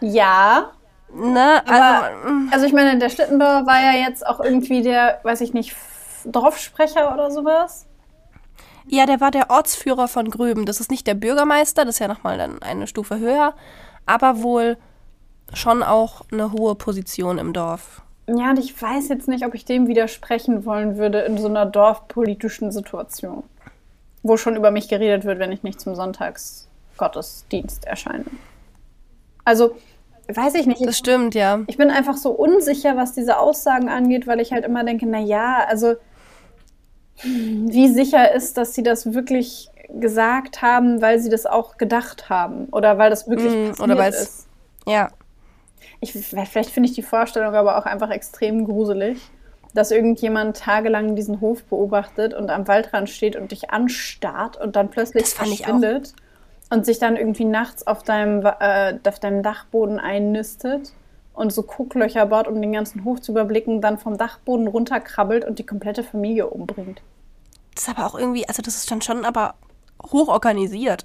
Ja. 0.00 0.70
Ne? 1.12 1.62
Also, 1.66 1.82
aber, 1.82 2.10
also 2.50 2.66
ich 2.66 2.72
meine, 2.72 2.98
der 2.98 3.08
Schlittenbauer 3.08 3.66
war 3.66 3.80
ja 3.80 3.92
jetzt 4.06 4.26
auch 4.26 4.40
irgendwie 4.40 4.82
der, 4.82 5.20
weiß 5.22 5.40
ich 5.40 5.54
nicht, 5.54 5.74
Dorfsprecher 6.24 7.12
oder 7.14 7.30
sowas. 7.30 7.87
Ja, 8.90 9.06
der 9.06 9.20
war 9.20 9.30
der 9.30 9.50
Ortsführer 9.50 10.08
von 10.08 10.30
Gröben. 10.30 10.66
Das 10.66 10.80
ist 10.80 10.90
nicht 10.90 11.06
der 11.06 11.14
Bürgermeister, 11.14 11.84
das 11.84 11.96
ist 11.96 11.98
ja 11.98 12.08
nochmal 12.08 12.38
dann 12.38 12.62
eine 12.62 12.86
Stufe 12.86 13.18
höher, 13.18 13.54
aber 14.06 14.42
wohl 14.42 14.76
schon 15.54 15.82
auch 15.82 16.22
eine 16.32 16.52
hohe 16.52 16.74
Position 16.74 17.38
im 17.38 17.52
Dorf. 17.52 18.02
Ja, 18.26 18.50
und 18.50 18.58
ich 18.58 18.80
weiß 18.80 19.08
jetzt 19.08 19.28
nicht, 19.28 19.44
ob 19.46 19.54
ich 19.54 19.64
dem 19.64 19.88
widersprechen 19.88 20.66
wollen 20.66 20.98
würde 20.98 21.20
in 21.20 21.38
so 21.38 21.48
einer 21.48 21.64
dorfpolitischen 21.64 22.72
Situation, 22.72 23.42
wo 24.22 24.36
schon 24.36 24.56
über 24.56 24.70
mich 24.70 24.88
geredet 24.88 25.24
wird, 25.24 25.38
wenn 25.38 25.52
ich 25.52 25.62
nicht 25.62 25.80
zum 25.80 25.94
Sonntagsgottesdienst 25.94 27.86
erscheine. 27.86 28.26
Also, 29.46 29.76
weiß 30.28 30.56
ich 30.56 30.66
nicht. 30.66 30.84
Das 30.84 30.98
stimmt, 30.98 31.34
ja. 31.34 31.60
Ich 31.68 31.78
bin 31.78 31.90
einfach 31.90 32.18
so 32.18 32.30
unsicher, 32.30 32.98
was 32.98 33.14
diese 33.14 33.38
Aussagen 33.38 33.88
angeht, 33.88 34.26
weil 34.26 34.40
ich 34.40 34.52
halt 34.52 34.66
immer 34.66 34.84
denke, 34.84 35.06
na 35.06 35.20
ja, 35.20 35.64
also 35.66 35.94
wie 37.22 37.88
sicher 37.88 38.32
ist, 38.32 38.56
dass 38.56 38.74
sie 38.74 38.82
das 38.82 39.12
wirklich 39.12 39.70
gesagt 39.88 40.62
haben, 40.62 41.00
weil 41.00 41.18
sie 41.18 41.30
das 41.30 41.46
auch 41.46 41.78
gedacht 41.78 42.28
haben 42.28 42.66
oder 42.66 42.98
weil 42.98 43.10
das 43.10 43.28
wirklich 43.28 43.52
mm, 43.52 43.68
passiert 43.70 43.90
oder 43.90 44.08
ist. 44.08 44.46
Ja. 44.86 45.10
Ich, 46.00 46.12
vielleicht 46.12 46.70
finde 46.70 46.88
ich 46.88 46.94
die 46.94 47.02
Vorstellung 47.02 47.54
aber 47.54 47.78
auch 47.78 47.86
einfach 47.86 48.10
extrem 48.10 48.64
gruselig, 48.64 49.18
dass 49.74 49.90
irgendjemand 49.90 50.58
tagelang 50.58 51.16
diesen 51.16 51.40
Hof 51.40 51.64
beobachtet 51.64 52.34
und 52.34 52.50
am 52.50 52.68
Waldrand 52.68 53.10
steht 53.10 53.34
und 53.34 53.50
dich 53.50 53.70
anstarrt 53.70 54.60
und 54.60 54.76
dann 54.76 54.90
plötzlich 54.90 55.26
verschwindet 55.26 56.14
und 56.70 56.86
sich 56.86 56.98
dann 56.98 57.16
irgendwie 57.16 57.44
nachts 57.44 57.86
auf 57.86 58.02
deinem, 58.02 58.44
äh, 58.44 58.98
auf 59.06 59.18
deinem 59.18 59.42
Dachboden 59.42 59.98
einnistet 59.98 60.92
und 61.38 61.52
so 61.52 61.62
Gucklöcher 61.62 62.26
baut, 62.26 62.48
um 62.48 62.60
den 62.60 62.72
ganzen 62.72 63.04
Hof 63.04 63.20
zu 63.20 63.32
überblicken, 63.32 63.80
dann 63.80 63.98
vom 63.98 64.18
Dachboden 64.18 64.66
runterkrabbelt 64.66 65.44
und 65.44 65.58
die 65.58 65.66
komplette 65.66 66.02
Familie 66.02 66.48
umbringt. 66.48 67.00
Das 67.74 67.84
ist 67.84 67.88
aber 67.88 68.06
auch 68.06 68.18
irgendwie, 68.18 68.46
also 68.48 68.60
das 68.60 68.76
ist 68.76 68.90
dann 68.90 69.02
schon 69.02 69.24
aber 69.24 69.54
hoch 70.10 70.28
organisiert. 70.28 71.02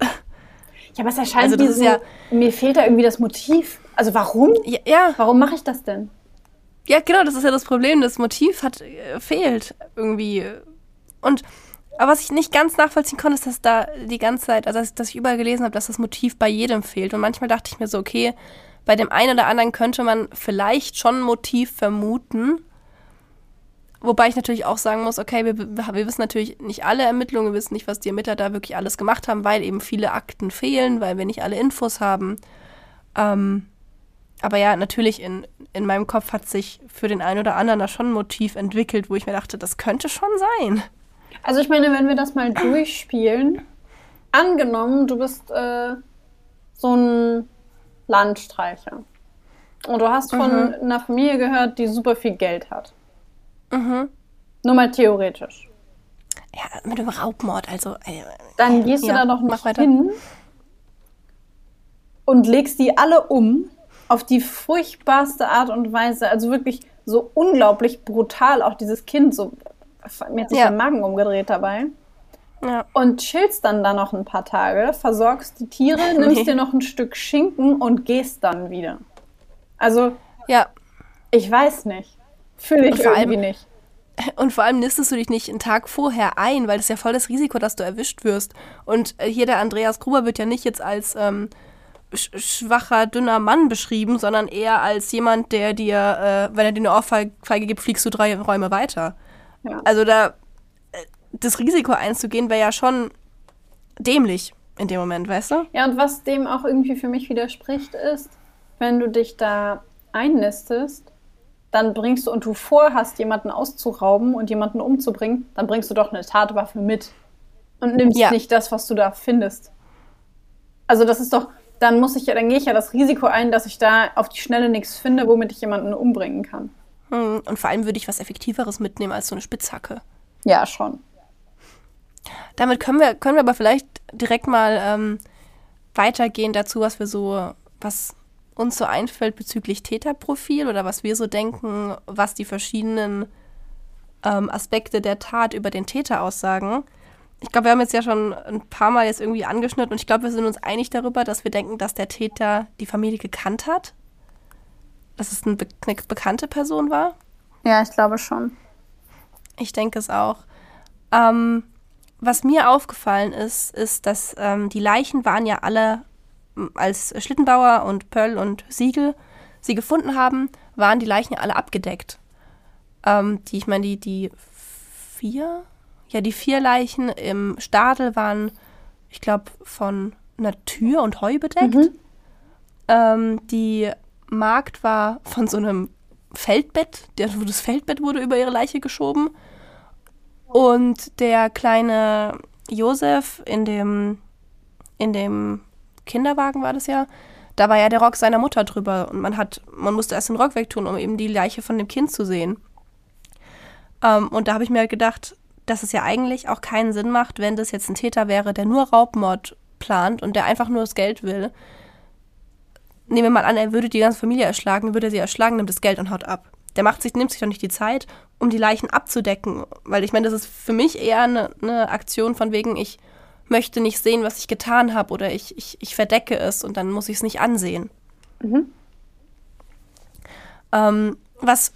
Ja, 0.96 1.00
aber 1.00 1.08
es 1.08 1.18
erscheint 1.18 1.52
also, 1.52 1.72
so, 1.72 1.82
ja, 1.82 1.98
mir 2.30 2.52
fehlt 2.52 2.76
da 2.76 2.84
irgendwie 2.84 3.02
das 3.02 3.18
Motiv. 3.18 3.80
Also 3.96 4.14
warum? 4.14 4.54
Ja. 4.64 4.78
ja. 4.84 5.14
Warum 5.16 5.38
mache 5.38 5.54
ich 5.54 5.64
das 5.64 5.82
denn? 5.82 6.08
Ja, 6.86 7.00
genau, 7.00 7.24
das 7.24 7.34
ist 7.34 7.42
ja 7.42 7.50
das 7.50 7.64
Problem. 7.64 8.00
Das 8.00 8.18
Motiv 8.18 8.62
hat 8.62 8.80
äh, 8.80 9.18
fehlt 9.18 9.74
irgendwie. 9.96 10.44
Und 11.20 11.42
aber 11.98 12.12
was 12.12 12.20
ich 12.20 12.32
nicht 12.32 12.52
ganz 12.52 12.76
nachvollziehen 12.76 13.18
konnte, 13.18 13.36
ist, 13.36 13.46
dass 13.46 13.60
da 13.60 13.86
die 14.06 14.18
ganze 14.18 14.46
Zeit, 14.46 14.66
also 14.66 14.80
dass, 14.80 14.94
dass 14.94 15.08
ich 15.10 15.16
überall 15.16 15.36
gelesen 15.36 15.64
habe, 15.64 15.72
dass 15.72 15.86
das 15.86 15.98
Motiv 15.98 16.36
bei 16.38 16.48
jedem 16.48 16.82
fehlt. 16.82 17.14
Und 17.14 17.20
manchmal 17.20 17.48
dachte 17.48 17.70
ich 17.72 17.78
mir 17.78 17.86
so, 17.86 17.98
okay, 17.98 18.34
bei 18.84 18.96
dem 18.96 19.10
einen 19.10 19.34
oder 19.38 19.46
anderen 19.46 19.72
könnte 19.72 20.04
man 20.04 20.28
vielleicht 20.32 20.98
schon 20.98 21.16
ein 21.16 21.22
Motiv 21.22 21.70
vermuten. 21.70 22.64
Wobei 24.00 24.28
ich 24.28 24.36
natürlich 24.36 24.66
auch 24.66 24.76
sagen 24.76 25.02
muss, 25.02 25.18
okay, 25.18 25.46
wir, 25.46 25.56
wir 25.56 26.06
wissen 26.06 26.20
natürlich 26.20 26.60
nicht 26.60 26.84
alle 26.84 27.04
Ermittlungen, 27.04 27.52
wir 27.52 27.56
wissen 27.56 27.72
nicht, 27.72 27.86
was 27.86 28.00
die 28.00 28.10
Ermittler 28.10 28.36
da 28.36 28.52
wirklich 28.52 28.76
alles 28.76 28.98
gemacht 28.98 29.28
haben, 29.28 29.44
weil 29.44 29.62
eben 29.62 29.80
viele 29.80 30.12
Akten 30.12 30.50
fehlen, 30.50 31.00
weil 31.00 31.16
wir 31.16 31.24
nicht 31.24 31.42
alle 31.42 31.58
Infos 31.58 32.00
haben. 32.00 32.36
Ähm, 33.16 33.66
aber 34.42 34.58
ja, 34.58 34.76
natürlich 34.76 35.22
in, 35.22 35.46
in 35.72 35.86
meinem 35.86 36.06
Kopf 36.06 36.32
hat 36.32 36.46
sich 36.46 36.80
für 36.86 37.08
den 37.08 37.22
einen 37.22 37.40
oder 37.40 37.56
anderen 37.56 37.80
da 37.80 37.88
schon 37.88 38.08
ein 38.08 38.12
Motiv 38.12 38.56
entwickelt, 38.56 39.08
wo 39.08 39.14
ich 39.14 39.24
mir 39.24 39.32
dachte, 39.32 39.56
das 39.56 39.78
könnte 39.78 40.10
schon 40.10 40.28
sein. 40.36 40.82
Also 41.42 41.60
ich 41.60 41.70
meine, 41.70 41.90
wenn 41.90 42.06
wir 42.08 42.14
das 42.14 42.34
mal 42.34 42.52
durchspielen, 42.54 43.62
angenommen, 44.32 45.06
du 45.06 45.16
bist 45.16 45.50
äh, 45.50 45.94
so 46.74 46.94
ein 46.94 47.48
Landstreicher. 48.06 49.02
Und 49.86 49.98
du 49.98 50.08
hast 50.08 50.30
von 50.30 50.68
mhm. 50.68 50.74
einer 50.82 51.00
Familie 51.00 51.38
gehört, 51.38 51.78
die 51.78 51.86
super 51.86 52.16
viel 52.16 52.32
Geld 52.32 52.70
hat. 52.70 52.92
Mhm. 53.70 54.08
Nur 54.64 54.74
mal 54.74 54.90
theoretisch. 54.90 55.68
Ja, 56.54 56.80
mit 56.84 56.98
dem 56.98 57.08
Raubmord, 57.08 57.68
also. 57.68 57.94
Äh, 58.04 58.22
Dann 58.56 58.84
gehst 58.84 59.04
ja, 59.04 59.12
du 59.12 59.18
da 59.18 59.24
noch 59.24 59.40
nicht 59.40 59.76
hin 59.76 60.10
und 62.24 62.46
legst 62.46 62.78
die 62.78 62.96
alle 62.96 63.24
um 63.24 63.68
auf 64.08 64.24
die 64.24 64.40
furchtbarste 64.40 65.48
Art 65.48 65.70
und 65.70 65.92
Weise. 65.92 66.30
Also 66.30 66.50
wirklich 66.50 66.80
so 67.04 67.30
unglaublich 67.34 68.04
brutal. 68.04 68.62
Auch 68.62 68.74
dieses 68.74 69.04
Kind, 69.06 69.34
so. 69.34 69.52
Mir 70.30 70.42
hat 70.42 70.50
sich 70.50 70.58
ja. 70.58 70.68
der 70.68 70.76
Magen 70.76 71.02
umgedreht 71.02 71.50
dabei. 71.50 71.86
Ja. 72.62 72.86
Und 72.92 73.20
chillst 73.20 73.64
dann 73.64 73.84
da 73.84 73.92
noch 73.92 74.12
ein 74.12 74.24
paar 74.24 74.44
Tage, 74.44 74.92
versorgst 74.92 75.60
die 75.60 75.68
Tiere, 75.68 76.00
nimmst 76.18 76.36
nee. 76.36 76.44
dir 76.44 76.54
noch 76.54 76.72
ein 76.72 76.80
Stück 76.80 77.16
Schinken 77.16 77.76
und 77.76 78.04
gehst 78.04 78.42
dann 78.42 78.70
wieder. 78.70 78.98
Also, 79.78 80.12
ja. 80.48 80.66
ich 81.30 81.50
weiß 81.50 81.84
nicht. 81.86 82.16
Fühle 82.56 82.88
ich 82.88 83.00
irgendwie 83.00 83.36
allem, 83.36 83.40
nicht. 83.40 83.66
Und 84.36 84.52
vor 84.52 84.64
allem 84.64 84.78
nistest 84.78 85.10
du 85.10 85.16
dich 85.16 85.28
nicht 85.28 85.48
einen 85.48 85.58
Tag 85.58 85.88
vorher 85.88 86.38
ein, 86.38 86.68
weil 86.68 86.76
das 86.76 86.86
ist 86.86 86.90
ja 86.90 86.96
voll 86.96 87.12
das 87.12 87.28
Risiko, 87.28 87.58
dass 87.58 87.76
du 87.76 87.82
erwischt 87.82 88.24
wirst. 88.24 88.54
Und 88.84 89.14
äh, 89.18 89.28
hier 89.28 89.46
der 89.46 89.58
Andreas 89.58 89.98
Gruber 89.98 90.24
wird 90.24 90.38
ja 90.38 90.46
nicht 90.46 90.64
jetzt 90.64 90.80
als 90.80 91.14
ähm, 91.16 91.50
schwacher, 92.14 93.06
dünner 93.06 93.38
Mann 93.38 93.68
beschrieben, 93.68 94.18
sondern 94.18 94.48
eher 94.48 94.82
als 94.82 95.10
jemand, 95.12 95.52
der 95.52 95.72
dir, 95.72 96.50
äh, 96.52 96.56
wenn 96.56 96.66
er 96.66 96.72
dir 96.72 96.80
eine 96.80 96.92
Ohrfeige 96.92 97.66
gibt, 97.66 97.80
fliegst 97.80 98.06
du 98.06 98.10
drei 98.10 98.36
Räume 98.36 98.70
weiter. 98.70 99.16
Ja. 99.64 99.80
Also 99.84 100.04
da 100.04 100.34
das 101.40 101.58
Risiko 101.58 101.92
einzugehen, 101.92 102.50
wäre 102.50 102.60
ja 102.60 102.72
schon 102.72 103.10
dämlich 103.98 104.54
in 104.78 104.88
dem 104.88 105.00
Moment, 105.00 105.28
weißt 105.28 105.50
du? 105.52 105.66
Ja, 105.72 105.84
und 105.84 105.96
was 105.96 106.22
dem 106.24 106.46
auch 106.46 106.64
irgendwie 106.64 106.96
für 106.96 107.08
mich 107.08 107.28
widerspricht, 107.28 107.94
ist, 107.94 108.30
wenn 108.78 108.98
du 108.98 109.08
dich 109.08 109.36
da 109.36 109.84
einnistest, 110.12 111.12
dann 111.70 111.94
bringst 111.94 112.26
du 112.26 112.32
und 112.32 112.44
du 112.44 112.54
vorhast, 112.54 113.18
jemanden 113.18 113.50
auszurauben 113.50 114.34
und 114.34 114.50
jemanden 114.50 114.80
umzubringen, 114.80 115.48
dann 115.54 115.66
bringst 115.66 115.90
du 115.90 115.94
doch 115.94 116.12
eine 116.12 116.24
Tatwaffe 116.24 116.78
mit 116.78 117.10
und 117.80 117.96
nimmst 117.96 118.18
ja. 118.18 118.30
nicht 118.30 118.50
das, 118.52 118.70
was 118.70 118.86
du 118.86 118.94
da 118.94 119.10
findest. 119.10 119.72
Also 120.86 121.04
das 121.04 121.20
ist 121.20 121.32
doch, 121.32 121.48
dann 121.80 122.00
muss 122.00 122.14
ich 122.16 122.26
ja, 122.26 122.34
dann 122.34 122.48
gehe 122.48 122.58
ich 122.58 122.66
ja 122.66 122.72
das 122.72 122.92
Risiko 122.92 123.26
ein, 123.26 123.50
dass 123.50 123.66
ich 123.66 123.78
da 123.78 124.10
auf 124.14 124.28
die 124.28 124.40
Schnelle 124.40 124.68
nichts 124.68 124.96
finde, 124.96 125.26
womit 125.26 125.50
ich 125.50 125.60
jemanden 125.60 125.94
umbringen 125.94 126.44
kann. 126.44 126.70
Hm, 127.10 127.42
und 127.44 127.58
vor 127.58 127.70
allem 127.70 127.84
würde 127.84 127.96
ich 127.96 128.06
was 128.06 128.20
Effektiveres 128.20 128.80
mitnehmen 128.80 129.12
als 129.12 129.28
so 129.28 129.34
eine 129.34 129.42
Spitzhacke. 129.42 130.00
Ja, 130.44 130.66
schon. 130.66 131.00
Damit 132.56 132.80
können 132.80 133.00
wir, 133.00 133.14
können 133.14 133.36
wir 133.36 133.42
aber 133.42 133.54
vielleicht 133.54 133.86
direkt 134.12 134.46
mal 134.46 134.78
ähm, 134.80 135.18
weitergehen 135.94 136.52
dazu, 136.52 136.80
was 136.80 136.98
wir 136.98 137.06
so, 137.06 137.52
was 137.80 138.14
uns 138.54 138.76
so 138.76 138.84
einfällt 138.84 139.36
bezüglich 139.36 139.82
Täterprofil 139.82 140.68
oder 140.68 140.84
was 140.84 141.02
wir 141.02 141.16
so 141.16 141.26
denken, 141.26 141.96
was 142.06 142.34
die 142.34 142.44
verschiedenen 142.44 143.26
ähm, 144.22 144.48
Aspekte 144.50 145.00
der 145.00 145.18
Tat 145.18 145.54
über 145.54 145.70
den 145.70 145.86
Täter 145.86 146.22
aussagen. 146.22 146.84
Ich 147.40 147.50
glaube, 147.50 147.66
wir 147.66 147.72
haben 147.72 147.80
jetzt 147.80 147.92
ja 147.92 148.02
schon 148.02 148.32
ein 148.32 148.66
paar 148.68 148.90
Mal 148.90 149.06
jetzt 149.06 149.20
irgendwie 149.20 149.44
angeschnitten 149.44 149.92
und 149.92 150.00
ich 150.00 150.06
glaube, 150.06 150.24
wir 150.24 150.30
sind 150.30 150.46
uns 150.46 150.56
einig 150.62 150.90
darüber, 150.90 151.24
dass 151.24 151.44
wir 151.44 151.50
denken, 151.50 151.78
dass 151.78 151.94
der 151.94 152.08
Täter 152.08 152.68
die 152.80 152.86
Familie 152.86 153.18
gekannt 153.18 153.66
hat. 153.66 153.92
Dass 155.16 155.30
es 155.30 155.44
eine, 155.44 155.56
be 155.56 155.66
eine 155.86 155.96
bekannte 156.08 156.48
Person 156.48 156.90
war. 156.90 157.14
Ja, 157.64 157.82
ich 157.82 157.90
glaube 157.90 158.18
schon. 158.18 158.56
Ich 159.58 159.72
denke 159.72 159.98
es 159.98 160.10
auch. 160.10 160.38
Ähm, 161.12 161.64
was 162.24 162.44
mir 162.44 162.70
aufgefallen 162.70 163.32
ist, 163.32 163.74
ist, 163.74 164.06
dass 164.06 164.34
ähm, 164.38 164.68
die 164.68 164.80
Leichen 164.80 165.24
waren 165.24 165.46
ja 165.46 165.58
alle, 165.58 166.02
als 166.74 167.14
Schlittenbauer 167.22 167.84
und 167.84 168.10
Pöll 168.10 168.38
und 168.38 168.64
Siegel 168.68 169.14
sie 169.60 169.74
gefunden 169.74 170.14
haben, 170.14 170.50
waren 170.76 171.00
die 171.00 171.06
Leichen 171.06 171.36
alle 171.36 171.56
abgedeckt. 171.56 172.18
Ähm, 173.04 173.44
die, 173.46 173.58
ich 173.58 173.66
meine, 173.66 173.82
die, 173.84 173.98
die 173.98 174.30
vier, 175.16 175.62
ja, 176.08 176.20
die 176.20 176.32
vier 176.32 176.60
Leichen 176.60 177.08
im 177.08 177.56
Stadel 177.58 178.14
waren, 178.16 178.52
ich 179.08 179.20
glaube, 179.20 179.50
von 179.62 180.14
einer 180.36 180.52
Tür 180.64 181.02
und 181.02 181.20
Heu 181.20 181.38
bedeckt. 181.38 181.74
Mhm. 181.74 181.88
Ähm, 182.88 183.46
die 183.46 183.90
Magd 184.28 184.82
war 184.82 185.20
von 185.24 185.46
so 185.46 185.56
einem 185.56 185.90
Feldbett, 186.34 187.08
das 187.16 187.60
Feldbett 187.60 188.02
wurde 188.02 188.20
über 188.20 188.36
ihre 188.36 188.50
Leiche 188.50 188.80
geschoben. 188.80 189.30
Und 190.54 191.18
der 191.18 191.50
kleine 191.50 192.38
Josef 192.70 193.42
in 193.44 193.64
dem, 193.64 194.18
in 194.98 195.12
dem 195.12 195.62
Kinderwagen 196.06 196.62
war 196.62 196.72
das 196.72 196.86
ja, 196.86 197.08
da 197.56 197.68
war 197.68 197.76
ja 197.76 197.88
der 197.88 197.98
Rock 197.98 198.14
seiner 198.14 198.38
Mutter 198.38 198.62
drüber 198.62 199.08
und 199.10 199.20
man 199.20 199.36
hat, 199.36 199.62
man 199.76 199.94
musste 199.94 200.14
erst 200.14 200.28
den 200.28 200.36
Rock 200.36 200.54
wegtun, 200.54 200.86
um 200.86 200.96
eben 200.96 201.16
die 201.16 201.26
Leiche 201.26 201.60
von 201.60 201.76
dem 201.76 201.88
Kind 201.88 202.12
zu 202.12 202.24
sehen. 202.24 202.58
Ähm, 204.00 204.28
und 204.28 204.46
da 204.46 204.54
habe 204.54 204.62
ich 204.62 204.70
mir 204.70 204.78
halt 204.78 204.90
gedacht, 204.90 205.36
dass 205.66 205.82
es 205.82 205.90
ja 205.90 206.04
eigentlich 206.04 206.48
auch 206.48 206.60
keinen 206.60 206.92
Sinn 206.92 207.10
macht, 207.10 207.40
wenn 207.40 207.56
das 207.56 207.72
jetzt 207.72 207.88
ein 207.88 207.96
Täter 207.96 208.28
wäre, 208.28 208.54
der 208.54 208.64
nur 208.64 208.90
Raubmord 208.90 209.56
plant 209.80 210.22
und 210.22 210.36
der 210.36 210.44
einfach 210.44 210.68
nur 210.68 210.82
das 210.82 210.94
Geld 210.94 211.24
will. 211.24 211.50
Nehmen 213.08 213.24
wir 213.24 213.30
mal 213.30 213.44
an, 213.44 213.56
er 213.56 213.72
würde 213.72 213.88
die 213.88 213.98
ganze 213.98 214.20
Familie 214.20 214.44
erschlagen, 214.44 214.94
würde 214.94 215.10
sie 215.10 215.18
erschlagen, 215.18 215.56
nimmt 215.56 215.68
das 215.68 215.80
Geld 215.80 215.98
und 215.98 216.10
haut 216.10 216.22
ab 216.22 216.53
der 216.76 216.84
macht 216.84 217.02
sich, 217.02 217.14
nimmt 217.14 217.30
sich 217.30 217.40
doch 217.40 217.46
nicht 217.46 217.62
die 217.62 217.68
Zeit, 217.68 218.06
um 218.38 218.50
die 218.50 218.58
Leichen 218.58 218.90
abzudecken. 218.90 219.64
Weil 219.84 220.04
ich 220.04 220.12
meine, 220.12 220.28
das 220.28 220.34
ist 220.34 220.46
für 220.46 220.72
mich 220.72 221.00
eher 221.00 221.22
eine, 221.22 221.50
eine 221.62 221.88
Aktion 221.88 222.34
von 222.34 222.52
wegen, 222.52 222.76
ich 222.76 222.98
möchte 223.48 223.80
nicht 223.80 223.98
sehen, 223.98 224.22
was 224.22 224.38
ich 224.38 224.48
getan 224.48 224.94
habe 224.94 225.12
oder 225.12 225.32
ich, 225.32 225.56
ich, 225.56 225.76
ich 225.80 225.94
verdecke 225.94 226.38
es 226.38 226.64
und 226.64 226.76
dann 226.76 226.90
muss 226.90 227.08
ich 227.08 227.16
es 227.16 227.22
nicht 227.22 227.40
ansehen. 227.40 227.90
Mhm. 228.42 228.66
Ähm, 230.72 231.16
was 231.40 231.72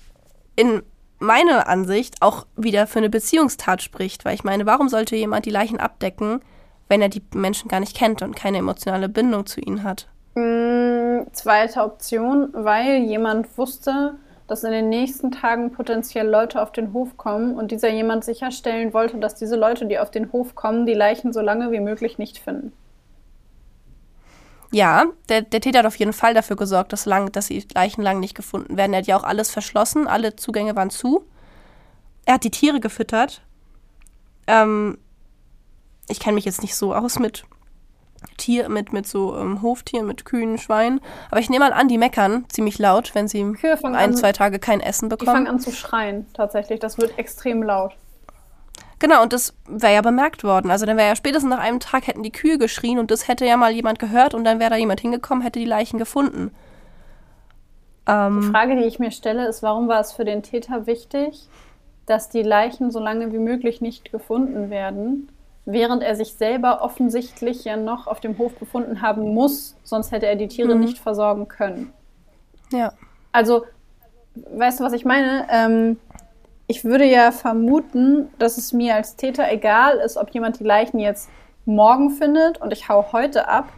in 0.57 0.82
meiner 1.18 1.68
Ansicht 1.68 2.20
auch 2.20 2.46
wieder 2.57 2.86
für 2.86 2.99
eine 2.99 3.11
Beziehungstat 3.11 3.82
spricht, 3.82 4.24
weil 4.24 4.34
ich 4.34 4.44
meine, 4.44 4.66
warum 4.66 4.88
sollte 4.88 5.16
jemand 5.16 5.46
die 5.46 5.51
Leichen 5.51 5.80
abdecken, 5.80 6.40
wenn 6.88 7.03
er 7.03 7.09
die 7.09 7.22
Menschen 7.34 7.68
gar 7.68 7.80
nicht 7.80 7.96
kennt 7.96 8.22
und 8.22 8.34
keine 8.34 8.59
emotionale 8.59 9.09
Bindung 9.09 9.46
zu 9.46 9.61
ihnen 9.61 9.84
hat? 9.84 10.09
Mm, 10.34 11.26
zweite 11.32 11.82
Option, 11.82 12.51
weil 12.53 13.03
jemand 13.03 13.59
wusste, 13.59 14.14
dass 14.49 14.64
in 14.64 14.72
den 14.72 14.88
nächsten 14.88 15.30
Tagen 15.30 15.70
potenziell 15.70 16.26
Leute 16.26 16.61
auf 16.61 16.72
den 16.72 16.92
Hof 16.92 17.16
kommen 17.16 17.55
und 17.55 17.70
dieser 17.70 17.90
jemand 17.90 18.24
sicherstellen 18.24 18.94
wollte, 18.94 19.18
dass 19.18 19.34
diese 19.34 19.57
Leute, 19.57 19.86
die 19.86 19.99
auf 19.99 20.11
den 20.11 20.32
Hof 20.32 20.55
kommen, 20.55 20.86
die 20.86 20.94
Leichen 20.94 21.32
so 21.32 21.40
lange 21.40 21.70
wie 21.70 21.80
möglich 21.80 22.18
nicht 22.18 22.38
finden. 22.38 22.72
Ja, 24.70 25.05
der, 25.28 25.42
der 25.42 25.61
Täter 25.61 25.80
hat 25.80 25.86
auf 25.86 25.96
jeden 25.96 26.12
Fall 26.12 26.34
dafür 26.34 26.57
gesorgt, 26.57 26.92
dass, 26.92 27.07
lang, 27.07 27.30
dass 27.32 27.46
die 27.49 27.66
Leichen 27.74 28.03
lang 28.03 28.20
nicht 28.20 28.34
gefunden 28.34 28.76
werden. 28.76 28.92
Er 28.92 29.01
hat 29.01 29.07
ja 29.07 29.18
auch 29.18 29.24
alles 29.24 29.51
verschlossen, 29.51 30.07
alle 30.07 30.36
Zugänge 30.36 30.74
waren 30.76 30.90
zu. 30.90 31.26
Er 32.24 32.34
hat 32.34 32.44
die 32.44 32.51
Tiere 32.51 32.80
gefüttert. 32.80 33.42
Ähm, 34.46 34.99
ich 36.09 36.20
kenne 36.20 36.34
mich 36.34 36.46
jetzt 36.46 36.62
nicht 36.62 36.74
so 36.74 36.94
aus 36.94 37.18
mit 37.18 37.44
Tier, 38.37 38.69
mit, 38.69 38.93
mit 38.93 39.07
so 39.07 39.37
ähm, 39.37 39.62
Hoftieren, 39.62 40.07
mit 40.07 40.25
Kühen, 40.25 40.59
Schweinen. 40.59 41.01
Aber 41.31 41.41
ich 41.41 41.51
nehme 41.51 41.69
mal 41.69 41.73
an, 41.73 41.89
die 41.89 41.99
meckern 41.99 42.45
ziemlich 42.49 42.79
laut, 42.79 43.14
wenn 43.14 43.29
sie 43.29 43.43
ein, 43.43 43.95
an, 43.95 44.14
zwei 44.14 44.33
Tage 44.33 44.59
kein 44.59 44.81
Essen 44.81 45.09
bekommen. 45.09 45.29
Die 45.29 45.33
fangen 45.33 45.47
an 45.49 45.61
zu 45.61 45.73
schreien, 45.73 46.27
tatsächlich. 46.35 46.81
Das 46.81 46.99
wird 46.99 47.19
extrem 47.19 47.62
laut. 47.62 47.95
Genau, 49.01 49.23
und 49.23 49.33
das 49.33 49.55
wäre 49.69 49.95
ja 49.95 50.03
bemerkt 50.03 50.43
worden. 50.43 50.71
Also 50.71 50.87
dann 50.87 50.97
wäre 50.97 51.09
ja 51.09 51.16
spätestens 51.16 51.51
nach 51.51 51.61
einem 51.61 51.79
Tag 51.79 52.07
hätten 52.07 52.23
die 52.23 52.33
Kühe 52.33 52.59
geschrien 52.59 52.99
und 52.99 53.11
das 53.11 53.29
hätte 53.29 53.47
ja 53.47 53.57
mal 53.57 53.71
jemand 53.71 53.99
gehört 53.99 54.35
und 54.35 54.45
dann 54.45 54.59
wäre 54.59 54.71
da 54.71 54.77
jemand 54.77 55.01
hingekommen, 55.01 55.43
hätte 55.43 55.61
die 55.61 55.64
Leichen 55.64 55.99
gefunden. 55.99 56.51
Ähm, 58.07 58.41
die 58.41 58.51
Frage, 58.51 58.77
die 58.77 58.85
ich 58.85 58.99
mir 58.99 59.12
stelle, 59.12 59.47
ist, 59.47 59.62
warum 59.62 59.87
war 59.87 60.01
es 60.01 60.12
für 60.12 60.25
den 60.25 60.43
Täter 60.43 60.87
wichtig, 60.87 61.49
dass 62.07 62.29
die 62.29 62.43
Leichen 62.43 62.91
so 62.91 62.99
lange 62.99 63.33
wie 63.33 63.39
möglich 63.39 63.81
nicht 63.81 64.11
gefunden 64.11 64.71
werden? 64.71 65.29
Während 65.71 66.03
er 66.03 66.16
sich 66.16 66.33
selber 66.33 66.81
offensichtlich 66.81 67.64
ja 67.64 67.77
noch 67.77 68.07
auf 68.07 68.21
dem 68.21 68.39
Hof 68.39 68.55
befunden 68.55 69.03
haben 69.03 69.35
muss, 69.35 69.77
sonst 69.85 70.12
hätte 70.12 70.25
er 70.27 70.35
die 70.35 70.49
Tiere 70.49 70.75
mhm. 70.75 70.81
nicht 70.81 70.99
versorgen 70.99 71.47
können. 71.47 71.93
Ja. 72.73 72.95
Also, 73.33 73.66
weißt 74.35 74.81
du, 74.81 74.85
was 74.85 74.95
ich 74.95 75.05
meine? 75.05 75.47
Ähm, 75.51 75.99
ich 76.69 76.85
würde 76.85 77.05
ja 77.05 77.33
vermuten, 77.33 78.31
dass 78.39 78.57
es 78.57 78.73
mir 78.73 78.95
als 78.95 79.16
Täter 79.16 79.51
egal 79.53 79.99
ist, 79.99 80.16
ob 80.16 80.31
jemand 80.31 80.59
die 80.59 80.64
Leichen 80.64 81.01
jetzt 81.01 81.29
morgen 81.66 82.11
findet 82.12 82.62
und 82.62 82.73
ich 82.73 82.89
hau 82.89 83.12
heute 83.12 83.47
ab 83.47 83.69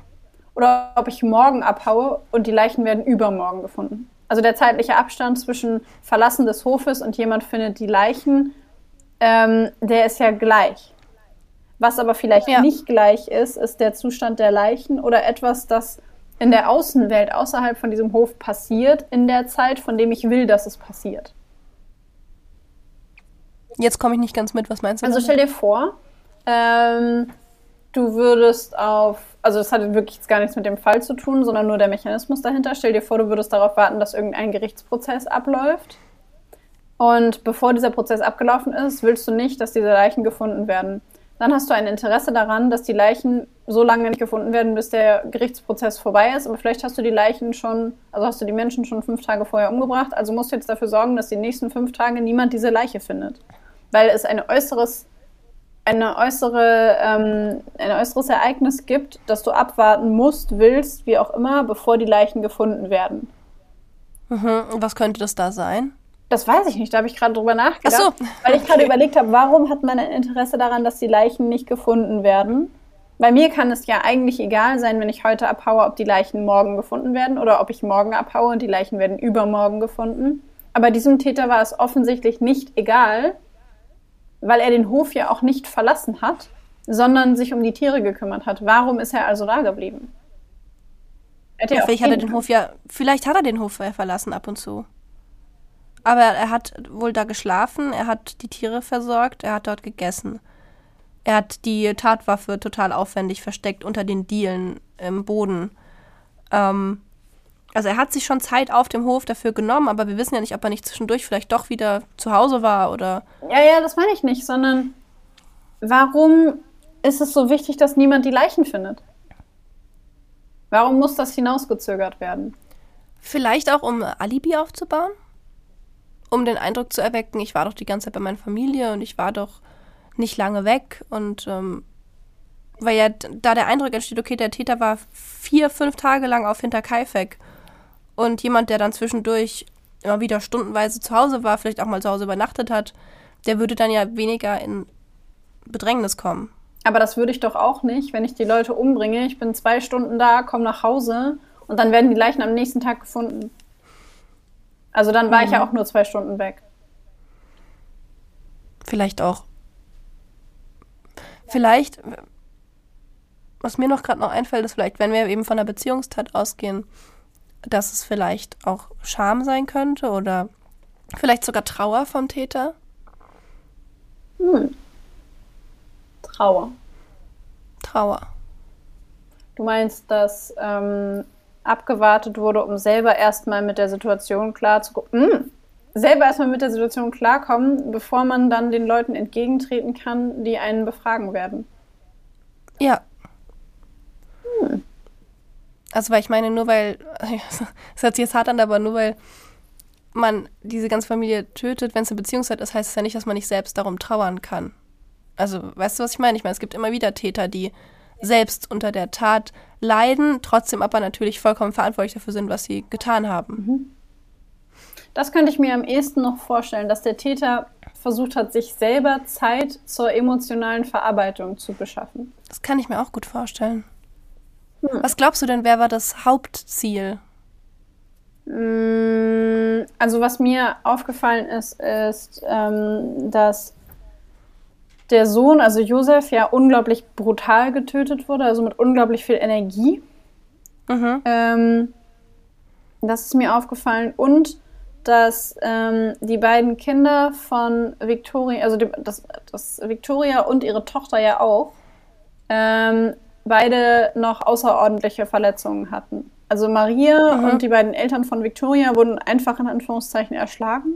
oder 0.55 0.93
ob 0.95 1.09
ich 1.09 1.24
morgen 1.24 1.64
abhaue 1.64 2.20
und 2.30 2.47
die 2.47 2.53
Leichen 2.53 2.84
werden 2.84 3.05
übermorgen 3.05 3.62
gefunden. 3.62 4.09
Also 4.28 4.43
der 4.43 4.55
zeitliche 4.55 4.97
Abstand 4.97 5.41
zwischen 5.41 5.80
Verlassen 6.03 6.47
des 6.47 6.64
Hofes 6.64 7.03
und 7.03 7.16
jemand 7.16 7.43
findet 7.43 7.80
die 7.80 7.88
Leichen, 7.88 8.55
ähm, 9.18 9.70
der 9.80 10.07
ist 10.07 10.20
ja 10.20 10.30
gleich. 10.30 10.95
Was 11.80 11.98
aber 11.98 12.14
vielleicht 12.14 12.46
ja. 12.46 12.60
nicht 12.60 12.84
gleich 12.84 13.26
ist, 13.28 13.56
ist 13.56 13.80
der 13.80 13.94
Zustand 13.94 14.38
der 14.38 14.50
Leichen 14.50 15.00
oder 15.00 15.24
etwas, 15.24 15.66
das 15.66 15.98
in 16.38 16.50
der 16.50 16.68
Außenwelt 16.68 17.32
außerhalb 17.32 17.76
von 17.76 17.90
diesem 17.90 18.12
Hof 18.12 18.38
passiert, 18.38 19.06
in 19.10 19.26
der 19.26 19.46
Zeit, 19.46 19.80
von 19.80 19.96
dem 19.96 20.12
ich 20.12 20.28
will, 20.28 20.46
dass 20.46 20.66
es 20.66 20.76
passiert. 20.76 21.34
Jetzt 23.78 23.98
komme 23.98 24.14
ich 24.14 24.20
nicht 24.20 24.34
ganz 24.34 24.52
mit, 24.52 24.68
was 24.68 24.82
meinst 24.82 25.02
du? 25.02 25.06
Also 25.06 25.20
damit? 25.20 25.24
stell 25.24 25.46
dir 25.46 25.50
vor, 25.50 25.94
ähm, 26.44 27.30
du 27.92 28.12
würdest 28.12 28.78
auf, 28.78 29.18
also 29.40 29.58
das 29.58 29.72
hat 29.72 29.94
wirklich 29.94 30.16
jetzt 30.16 30.28
gar 30.28 30.40
nichts 30.40 30.56
mit 30.56 30.66
dem 30.66 30.76
Fall 30.76 31.02
zu 31.02 31.14
tun, 31.14 31.46
sondern 31.46 31.66
nur 31.66 31.78
der 31.78 31.88
Mechanismus 31.88 32.42
dahinter. 32.42 32.74
Stell 32.74 32.92
dir 32.92 33.02
vor, 33.02 33.16
du 33.16 33.28
würdest 33.28 33.54
darauf 33.54 33.78
warten, 33.78 33.98
dass 33.98 34.12
irgendein 34.12 34.52
Gerichtsprozess 34.52 35.26
abläuft. 35.26 35.96
Und 36.98 37.42
bevor 37.42 37.72
dieser 37.72 37.90
Prozess 37.90 38.20
abgelaufen 38.20 38.74
ist, 38.74 39.02
willst 39.02 39.26
du 39.26 39.32
nicht, 39.32 39.62
dass 39.62 39.72
diese 39.72 39.88
Leichen 39.88 40.24
gefunden 40.24 40.68
werden 40.68 41.00
dann 41.41 41.55
hast 41.55 41.70
du 41.70 41.74
ein 41.74 41.86
Interesse 41.86 42.32
daran, 42.32 42.68
dass 42.68 42.82
die 42.82 42.93
Leichen 42.93 43.47
so 43.66 43.82
lange 43.82 44.07
nicht 44.11 44.18
gefunden 44.18 44.53
werden, 44.53 44.74
bis 44.74 44.91
der 44.91 45.24
Gerichtsprozess 45.30 45.99
vorbei 45.99 46.34
ist. 46.36 46.47
Aber 46.47 46.59
vielleicht 46.59 46.84
hast 46.84 46.99
du 46.99 47.03
die 47.03 47.09
Leichen 47.09 47.55
schon, 47.55 47.95
also 48.12 48.26
hast 48.26 48.43
du 48.43 48.45
die 48.45 48.53
Menschen 48.53 48.84
schon 48.84 49.03
fünf 49.03 49.24
Tage 49.24 49.47
vorher 49.47 49.72
umgebracht. 49.72 50.12
Also 50.12 50.34
musst 50.34 50.53
du 50.53 50.57
jetzt 50.57 50.68
dafür 50.68 50.86
sorgen, 50.86 51.16
dass 51.16 51.30
die 51.30 51.36
nächsten 51.36 51.70
fünf 51.70 51.93
Tage 51.93 52.20
niemand 52.20 52.53
diese 52.53 52.68
Leiche 52.68 53.01
findet. 53.01 53.41
Weil 53.91 54.11
es 54.11 54.26
ein 54.26 54.43
äußeres, 54.47 55.07
eine 55.86 56.18
äußere, 56.18 56.99
ähm, 57.01 57.61
ein 57.78 57.91
äußeres 57.91 58.28
Ereignis 58.28 58.84
gibt, 58.84 59.18
das 59.26 59.43
du 59.43 59.51
abwarten 59.51 60.11
musst, 60.11 60.59
willst, 60.59 61.07
wie 61.07 61.16
auch 61.16 61.30
immer, 61.30 61.64
bevor 61.64 61.97
die 61.97 62.05
Leichen 62.05 62.43
gefunden 62.43 62.91
werden. 62.91 63.30
Mhm. 64.28 64.64
Was 64.76 64.95
könnte 64.95 65.20
das 65.20 65.34
da 65.36 65.53
sein? 65.53 65.95
Das 66.30 66.46
weiß 66.46 66.68
ich 66.68 66.76
nicht, 66.76 66.94
da 66.94 66.98
habe 66.98 67.08
ich 67.08 67.16
gerade 67.16 67.34
drüber 67.34 67.54
nachgedacht. 67.54 68.00
Ach 68.00 68.12
so. 68.16 68.24
Weil 68.44 68.56
ich 68.56 68.64
gerade 68.64 68.84
überlegt 68.84 69.16
habe, 69.16 69.32
warum 69.32 69.68
hat 69.68 69.82
man 69.82 69.98
ein 69.98 70.12
Interesse 70.12 70.56
daran, 70.58 70.84
dass 70.84 71.00
die 71.00 71.08
Leichen 71.08 71.48
nicht 71.48 71.66
gefunden 71.66 72.22
werden? 72.22 72.72
Bei 73.18 73.32
mir 73.32 73.50
kann 73.50 73.70
es 73.72 73.86
ja 73.86 74.02
eigentlich 74.04 74.38
egal 74.38 74.78
sein, 74.78 75.00
wenn 75.00 75.08
ich 75.08 75.24
heute 75.24 75.48
abhaue, 75.48 75.84
ob 75.84 75.96
die 75.96 76.04
Leichen 76.04 76.44
morgen 76.44 76.76
gefunden 76.76 77.14
werden 77.14 77.36
oder 77.36 77.60
ob 77.60 77.68
ich 77.68 77.82
morgen 77.82 78.14
abhaue 78.14 78.52
und 78.52 78.62
die 78.62 78.68
Leichen 78.68 78.98
werden 79.00 79.18
übermorgen 79.18 79.80
gefunden. 79.80 80.42
Aber 80.72 80.92
diesem 80.92 81.18
Täter 81.18 81.48
war 81.48 81.60
es 81.60 81.78
offensichtlich 81.78 82.40
nicht 82.40 82.78
egal, 82.78 83.34
weil 84.40 84.60
er 84.60 84.70
den 84.70 84.88
Hof 84.88 85.12
ja 85.14 85.30
auch 85.30 85.42
nicht 85.42 85.66
verlassen 85.66 86.22
hat, 86.22 86.48
sondern 86.86 87.36
sich 87.36 87.52
um 87.52 87.62
die 87.62 87.72
Tiere 87.72 88.02
gekümmert 88.02 88.46
hat. 88.46 88.64
Warum 88.64 89.00
ist 89.00 89.12
er 89.12 89.26
also 89.26 89.46
da 89.46 89.62
geblieben? 89.62 90.12
Ja, 91.58 91.82
vielleicht 91.84 92.04
hat 92.04 92.10
er 92.10 92.16
den 92.16 92.32
Hof 92.32 92.48
ja, 92.48 92.70
vielleicht 92.88 93.26
hat 93.26 93.34
er 93.34 93.42
den 93.42 93.60
Hof 93.60 93.72
verlassen 93.72 94.32
ab 94.32 94.46
und 94.46 94.56
zu. 94.56 94.86
Aber 96.05 96.20
er 96.22 96.51
hat 96.51 96.72
wohl 96.90 97.12
da 97.12 97.24
geschlafen, 97.24 97.92
er 97.92 98.07
hat 98.07 98.42
die 98.42 98.48
Tiere 98.48 98.82
versorgt, 98.82 99.44
er 99.44 99.55
hat 99.55 99.66
dort 99.66 99.82
gegessen. 99.82 100.40
Er 101.24 101.36
hat 101.36 101.64
die 101.66 101.92
Tatwaffe 101.94 102.59
total 102.59 102.92
aufwendig 102.92 103.42
versteckt 103.42 103.84
unter 103.84 104.05
den 104.05 104.26
Dielen 104.26 104.80
im 104.96 105.24
Boden. 105.24 105.70
Ähm, 106.51 107.03
Also 107.74 107.88
er 107.88 107.96
hat 107.98 108.12
sich 108.12 108.24
schon 108.24 108.40
Zeit 108.40 108.72
auf 108.72 108.88
dem 108.88 109.05
Hof 109.05 109.24
dafür 109.26 109.53
genommen, 109.53 109.88
aber 109.88 110.09
wir 110.09 110.16
wissen 110.16 110.34
ja 110.34 110.40
nicht, 110.40 110.55
ob 110.55 110.64
er 110.64 110.70
nicht 110.70 110.86
zwischendurch 110.86 111.24
vielleicht 111.26 111.53
doch 111.53 111.68
wieder 111.70 112.03
zu 112.16 112.32
Hause 112.32 112.62
war 112.62 112.90
oder. 112.90 113.22
Ja, 113.48 113.61
ja, 113.61 113.80
das 113.80 113.94
meine 113.96 114.12
ich 114.12 114.22
nicht, 114.24 114.44
sondern 114.44 114.92
warum 115.80 116.55
ist 117.03 117.20
es 117.20 117.32
so 117.32 117.48
wichtig, 117.48 117.76
dass 117.76 117.96
niemand 117.96 118.24
die 118.24 118.30
Leichen 118.32 118.64
findet? 118.64 119.03
Warum 120.70 120.98
muss 120.98 121.14
das 121.14 121.34
hinausgezögert 121.34 122.20
werden? 122.20 122.57
Vielleicht 123.18 123.70
auch, 123.70 123.82
um 123.82 124.03
Alibi 124.03 124.57
aufzubauen? 124.57 125.11
Um 126.30 126.44
den 126.44 126.56
Eindruck 126.56 126.92
zu 126.92 127.02
erwecken, 127.02 127.40
ich 127.40 127.54
war 127.54 127.64
doch 127.64 127.74
die 127.74 127.86
ganze 127.86 128.06
Zeit 128.06 128.14
bei 128.14 128.20
meiner 128.20 128.38
Familie 128.38 128.92
und 128.92 129.00
ich 129.00 129.18
war 129.18 129.32
doch 129.32 129.60
nicht 130.16 130.36
lange 130.36 130.64
weg 130.64 131.04
und 131.10 131.46
ähm, 131.48 131.84
weil 132.78 132.96
ja 132.96 133.08
da 133.08 133.54
der 133.54 133.66
Eindruck 133.66 133.92
entsteht, 133.92 134.18
okay, 134.18 134.36
der 134.36 134.50
Täter 134.50 134.80
war 134.80 134.98
vier, 135.12 135.70
fünf 135.70 135.96
Tage 135.96 136.26
lang 136.26 136.46
auf 136.46 136.60
Hinterkaifeck 136.60 137.38
und 138.16 138.42
jemand, 138.42 138.70
der 138.70 138.78
dann 138.78 138.92
zwischendurch 138.92 139.66
immer 140.02 140.20
wieder 140.20 140.40
stundenweise 140.40 141.00
zu 141.00 141.14
Hause 141.14 141.42
war, 141.42 141.58
vielleicht 141.58 141.80
auch 141.80 141.86
mal 141.86 142.02
zu 142.02 142.10
Hause 142.10 142.24
übernachtet 142.24 142.70
hat, 142.70 142.94
der 143.46 143.58
würde 143.58 143.74
dann 143.74 143.90
ja 143.90 144.16
weniger 144.16 144.60
in 144.60 144.86
Bedrängnis 145.66 146.16
kommen. 146.16 146.50
Aber 146.84 146.98
das 146.98 147.16
würde 147.16 147.32
ich 147.32 147.40
doch 147.40 147.54
auch 147.54 147.82
nicht, 147.82 148.12
wenn 148.12 148.24
ich 148.24 148.34
die 148.34 148.44
Leute 148.44 148.74
umbringe. 148.74 149.26
Ich 149.26 149.38
bin 149.38 149.54
zwei 149.54 149.80
Stunden 149.80 150.18
da, 150.18 150.42
komme 150.42 150.64
nach 150.64 150.82
Hause 150.82 151.38
und 151.66 151.78
dann 151.78 151.92
werden 151.92 152.10
die 152.10 152.16
Leichen 152.16 152.42
am 152.42 152.54
nächsten 152.54 152.80
Tag 152.80 153.00
gefunden. 153.00 153.50
Also 154.93 155.12
dann 155.12 155.30
war 155.30 155.41
mhm. 155.41 155.45
ich 155.45 155.51
ja 155.53 155.59
mhm. 155.59 155.68
auch 155.68 155.72
nur 155.72 155.84
zwei 155.84 156.05
Stunden 156.05 156.38
weg. 156.38 156.62
Vielleicht 158.86 159.22
auch. 159.22 159.45
Vielleicht, 161.47 162.01
was 163.61 163.78
mir 163.78 163.88
noch 163.88 164.03
gerade 164.03 164.20
noch 164.20 164.30
einfällt, 164.30 164.64
ist 164.64 164.74
vielleicht, 164.74 164.99
wenn 164.99 165.12
wir 165.12 165.26
eben 165.26 165.45
von 165.45 165.57
der 165.57 165.64
Beziehungstat 165.64 166.34
ausgehen, 166.34 166.84
dass 167.62 167.93
es 167.93 168.05
vielleicht 168.05 168.57
auch 168.66 168.88
Scham 169.03 169.45
sein 169.45 169.66
könnte 169.66 170.11
oder 170.11 170.49
vielleicht 171.16 171.45
sogar 171.45 171.64
Trauer 171.64 172.07
vom 172.07 172.28
Täter. 172.28 172.74
Hm. 174.38 174.74
Trauer. 176.22 176.72
Trauer. 177.82 178.20
Du 179.57 179.64
meinst, 179.64 180.11
dass 180.11 180.55
ähm, 180.59 181.24
abgewartet 181.70 182.36
wurde, 182.36 182.64
um 182.64 182.76
selber 182.78 183.16
erstmal 183.16 183.62
mit 183.62 183.78
der 183.78 183.88
Situation 183.88 184.52
klarzukommen. 184.52 185.30
Hm. 185.32 185.50
Selber 185.94 186.24
erstmal 186.24 186.48
mit 186.48 186.62
der 186.62 186.70
Situation 186.70 187.10
klarkommen, 187.10 187.90
bevor 187.90 188.24
man 188.24 188.50
dann 188.50 188.70
den 188.70 188.86
Leuten 188.86 189.14
entgegentreten 189.14 189.94
kann, 189.94 190.44
die 190.44 190.58
einen 190.58 190.84
befragen 190.84 191.32
werden. 191.32 191.66
Ja. 192.80 193.00
Hm. 194.60 194.82
Also, 195.92 196.12
weil 196.12 196.20
ich 196.20 196.28
meine, 196.28 196.50
nur 196.50 196.66
weil, 196.66 196.98
es 197.96 198.02
hört 198.02 198.16
sich 198.16 198.24
jetzt 198.24 198.34
hart 198.34 198.48
an, 198.48 198.60
aber 198.60 198.78
nur 198.78 198.94
weil 198.94 199.16
man 200.12 200.48
diese 200.62 200.88
ganze 200.88 201.06
Familie 201.06 201.52
tötet, 201.54 201.94
wenn 201.94 202.02
es 202.02 202.10
eine 202.10 202.16
Beziehungszeit 202.16 202.60
ist, 202.60 202.74
heißt 202.74 202.90
es 202.90 202.94
ja 202.96 203.02
nicht, 203.02 203.14
dass 203.14 203.26
man 203.26 203.34
nicht 203.34 203.46
selbst 203.46 203.78
darum 203.78 203.98
trauern 203.98 204.42
kann. 204.42 204.72
Also, 205.36 205.70
weißt 205.76 205.98
du, 205.98 206.02
was 206.02 206.12
ich 206.12 206.18
meine? 206.18 206.36
Ich 206.36 206.44
meine, 206.44 206.52
es 206.52 206.60
gibt 206.60 206.74
immer 206.74 206.90
wieder 206.92 207.14
Täter, 207.14 207.48
die 207.48 207.72
selbst 208.20 208.70
unter 208.70 208.92
der 208.92 209.10
Tat 209.10 209.52
leiden, 209.80 210.40
trotzdem 210.42 210.82
aber 210.82 211.00
natürlich 211.00 211.40
vollkommen 211.40 211.72
verantwortlich 211.72 212.14
dafür 212.14 212.32
sind, 212.32 212.48
was 212.48 212.64
sie 212.64 212.84
getan 212.90 213.28
haben. 213.28 213.54
Mhm. 213.54 213.90
Das 215.14 215.32
könnte 215.32 215.50
ich 215.50 215.58
mir 215.58 215.74
am 215.74 215.84
ehesten 215.84 216.22
noch 216.22 216.38
vorstellen, 216.38 216.88
dass 216.88 217.02
der 217.02 217.16
Täter 217.16 217.66
versucht 218.00 218.36
hat, 218.36 218.52
sich 218.52 218.74
selber 218.74 219.20
Zeit 219.26 219.78
zur 219.84 220.12
emotionalen 220.12 220.84
Verarbeitung 220.84 221.58
zu 221.58 221.72
beschaffen. 221.72 222.32
Das 222.48 222.62
kann 222.62 222.78
ich 222.78 222.88
mir 222.88 223.00
auch 223.00 223.12
gut 223.12 223.26
vorstellen. 223.26 223.84
Hm. 224.82 225.02
Was 225.02 225.16
glaubst 225.16 225.42
du 225.42 225.46
denn, 225.46 225.64
wer 225.64 225.78
war 225.78 225.88
das 225.88 226.24
Hauptziel? 226.24 227.18
Mm, 228.46 229.86
also 229.98 230.20
was 230.20 230.38
mir 230.38 230.76
aufgefallen 230.84 231.46
ist, 231.46 231.80
ist, 231.80 232.42
ähm, 232.48 233.30
dass 233.30 233.74
der 235.11 235.26
Sohn, 235.26 235.61
also 235.61 235.80
Josef, 235.80 236.30
ja 236.30 236.44
unglaublich 236.44 237.04
brutal 237.16 237.72
getötet 237.72 238.28
wurde, 238.28 238.44
also 238.44 238.62
mit 238.62 238.78
unglaublich 238.78 239.24
viel 239.24 239.36
Energie. 239.36 240.02
Mhm. 240.88 241.22
Ähm, 241.24 241.94
das 243.00 243.26
ist 243.26 243.34
mir 243.34 243.56
aufgefallen. 243.56 244.12
Und 244.16 244.58
dass 245.04 245.56
ähm, 245.62 246.12
die 246.20 246.38
beiden 246.38 246.76
Kinder 246.76 247.32
von 247.32 247.96
Victoria, 248.00 248.62
also 248.64 248.76
die, 248.76 248.88
das, 248.98 249.22
das 249.50 249.80
Victoria 249.82 250.40
und 250.40 250.62
ihre 250.62 250.84
Tochter 250.84 251.18
ja 251.18 251.40
auch, 251.40 251.72
ähm, 252.48 253.14
beide 253.44 254.12
noch 254.14 254.42
außerordentliche 254.42 255.24
Verletzungen 255.26 255.90
hatten. 255.90 256.30
Also 256.48 256.68
Maria 256.68 257.36
mhm. 257.36 257.44
und 257.44 257.62
die 257.62 257.68
beiden 257.68 257.94
Eltern 257.94 258.24
von 258.24 258.42
Victoria 258.42 258.94
wurden 258.94 259.18
einfach 259.18 259.58
in 259.61 259.68
Anführungszeichen 259.68 260.36
erschlagen. 260.36 260.94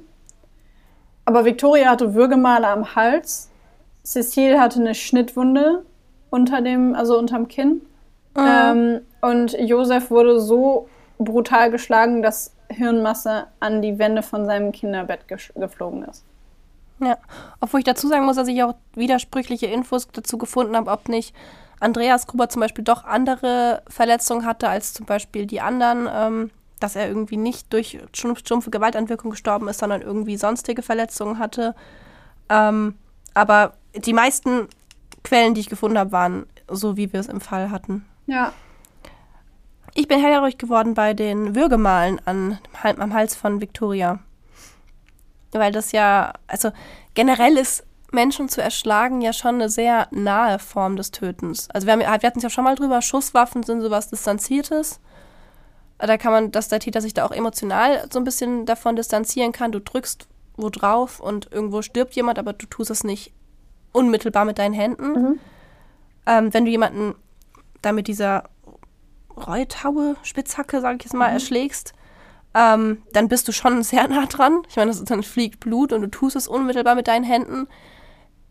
Aber 1.25 1.45
Victoria 1.45 1.91
hatte 1.91 2.15
Würgemale 2.15 2.69
am 2.69 2.95
Hals. 2.95 3.51
Cecile 4.05 4.61
hatte 4.61 4.81
eine 4.81 4.95
Schnittwunde 4.95 5.85
unter 6.31 6.61
dem, 6.61 6.95
also 6.95 7.19
unterm 7.19 7.49
Kinn. 7.49 7.83
Mhm. 8.37 8.47
Ähm, 8.47 9.01
und 9.21 9.53
Josef 9.59 10.11
wurde 10.11 10.41
so 10.41 10.89
brutal 11.19 11.71
geschlagen, 11.71 12.23
dass 12.23 12.53
Hirnmasse 12.69 13.47
an 13.61 13.83
die 13.83 13.99
Wände 13.99 14.23
von 14.23 14.47
seinem 14.47 14.73
Kinderbett 14.73 15.27
geflogen 15.29 16.05
ist. 16.05 16.25
Ja, 17.01 17.19
obwohl 17.61 17.81
ich 17.81 17.85
dazu 17.85 18.09
sagen 18.09 18.25
muss, 18.25 18.37
dass 18.37 18.49
ich 18.49 18.63
auch 18.63 18.75
widersprüchliche 18.95 19.67
Infos 19.67 20.09
dazu 20.13 20.39
gefunden 20.39 20.77
habe, 20.77 20.91
ob 20.91 21.09
nicht 21.09 21.35
Andreas 21.81 22.27
Gruber 22.27 22.49
zum 22.49 22.61
Beispiel 22.61 22.85
doch 22.85 23.05
andere 23.05 23.83
Verletzungen 23.89 24.47
hatte 24.47 24.69
als 24.69 24.95
zum 24.95 25.07
Beispiel 25.07 25.47
die 25.47 25.61
anderen, 25.61 26.09
ähm, 26.13 26.51
dass 26.81 26.97
er 26.97 27.09
irgendwie 27.09 27.37
nicht 27.37 27.73
durch 27.73 27.99
stumpfe 28.13 28.71
Gewalteinwirkung 28.71 29.31
gestorben 29.31 29.69
ist, 29.69 29.81
sondern 29.81 30.03
irgendwie 30.03 30.37
sonstige 30.37 30.83
Verletzungen 30.83 31.39
hatte. 31.39 31.75
Ähm, 32.49 32.95
aber 33.35 33.75
die 33.97 34.13
meisten 34.13 34.69
Quellen, 35.23 35.55
die 35.55 35.61
ich 35.61 35.69
gefunden 35.69 35.99
habe, 35.99 36.13
waren 36.13 36.47
so, 36.69 36.97
wie 36.97 37.13
wir 37.13 37.21
es 37.21 37.29
im 37.29 37.41
Fall 37.41 37.71
hatten. 37.71 38.05
Ja. 38.27 38.53
Ich 39.95 40.09
bin 40.09 40.21
hellhörig 40.21 40.59
geworden 40.59 40.95
bei 40.95 41.15
den 41.15 41.55
Würgemalen 41.55 42.21
an, 42.27 42.59
am 42.83 43.15
Hals 43.15 43.35
von 43.37 43.61
Victoria. 43.61 44.19
Weil 45.53 45.73
das 45.73 45.93
ja, 45.93 46.33
also 46.49 46.73
generell 47.15 47.57
ist 47.57 47.85
Menschen 48.11 48.49
zu 48.49 48.61
erschlagen 48.61 49.21
ja 49.21 49.33
schon 49.33 49.57
eine 49.57 49.69
sehr 49.69 50.09
nahe 50.11 50.59
Form 50.59 50.97
des 50.97 51.11
Tötens. 51.11 51.69
Also 51.71 51.87
wir, 51.87 51.93
haben, 51.93 52.01
wir 52.01 52.09
hatten 52.09 52.39
es 52.39 52.43
ja 52.43 52.51
schon 52.51 52.65
mal 52.65 52.75
drüber, 52.75 53.03
Schusswaffen 53.03 53.63
sind 53.63 53.83
sowas 53.83 54.09
Distanziertes. 54.09 55.01
Da 55.99 56.17
kann 56.19 56.33
man, 56.33 56.51
dass 56.51 56.69
der 56.69 56.81
Täter 56.81 57.01
sich 57.01 57.15
da 57.15 57.25
auch 57.25 57.31
emotional 57.31 58.07
so 58.13 58.19
ein 58.19 58.25
bisschen 58.25 58.67
davon 58.67 58.97
distanzieren 58.97 59.53
kann. 59.53 59.73
Du 59.73 59.81
drückst 59.81 60.29
wo 60.57 60.71
drauf 60.71 61.21
und 61.21 61.51
irgendwo 61.51 61.83
stirbt 61.83 62.15
jemand, 62.15 62.39
aber 62.39 62.53
du 62.53 62.67
tust 62.67 62.91
es 62.91 63.05
nicht 63.05 63.33
unmittelbar 63.95 64.45
mit 64.45 64.59
deinen 64.59 64.75
Händen. 64.75 65.13
Mhm. 65.13 65.41
Ähm, 66.27 66.55
wenn 66.55 66.65
du 66.65 66.71
jemanden 66.71 67.15
da 67.83 67.93
mit 67.93 68.09
dieser 68.09 68.45
Reutaue, 69.37 70.17
Spitzhacke, 70.23 70.81
sag 70.81 70.97
ich 70.97 71.05
jetzt 71.05 71.15
mal, 71.15 71.29
mhm. 71.29 71.35
erschlägst, 71.35 71.93
ähm, 72.55 73.03
dann 73.13 73.29
bist 73.29 73.49
du 73.49 73.53
schon 73.53 73.83
sehr 73.83 74.07
nah 74.09 74.27
dran. 74.27 74.63
Ich 74.69 74.77
meine, 74.77 74.93
dann 74.95 75.23
fliegt 75.23 75.61
Blut 75.61 75.93
und 75.93 76.03
du 76.03 76.11
tust 76.11 76.37
es 76.37 76.49
unmittelbar 76.49 76.95
mit 76.95 77.09
deinen 77.09 77.25
Händen. 77.25 77.67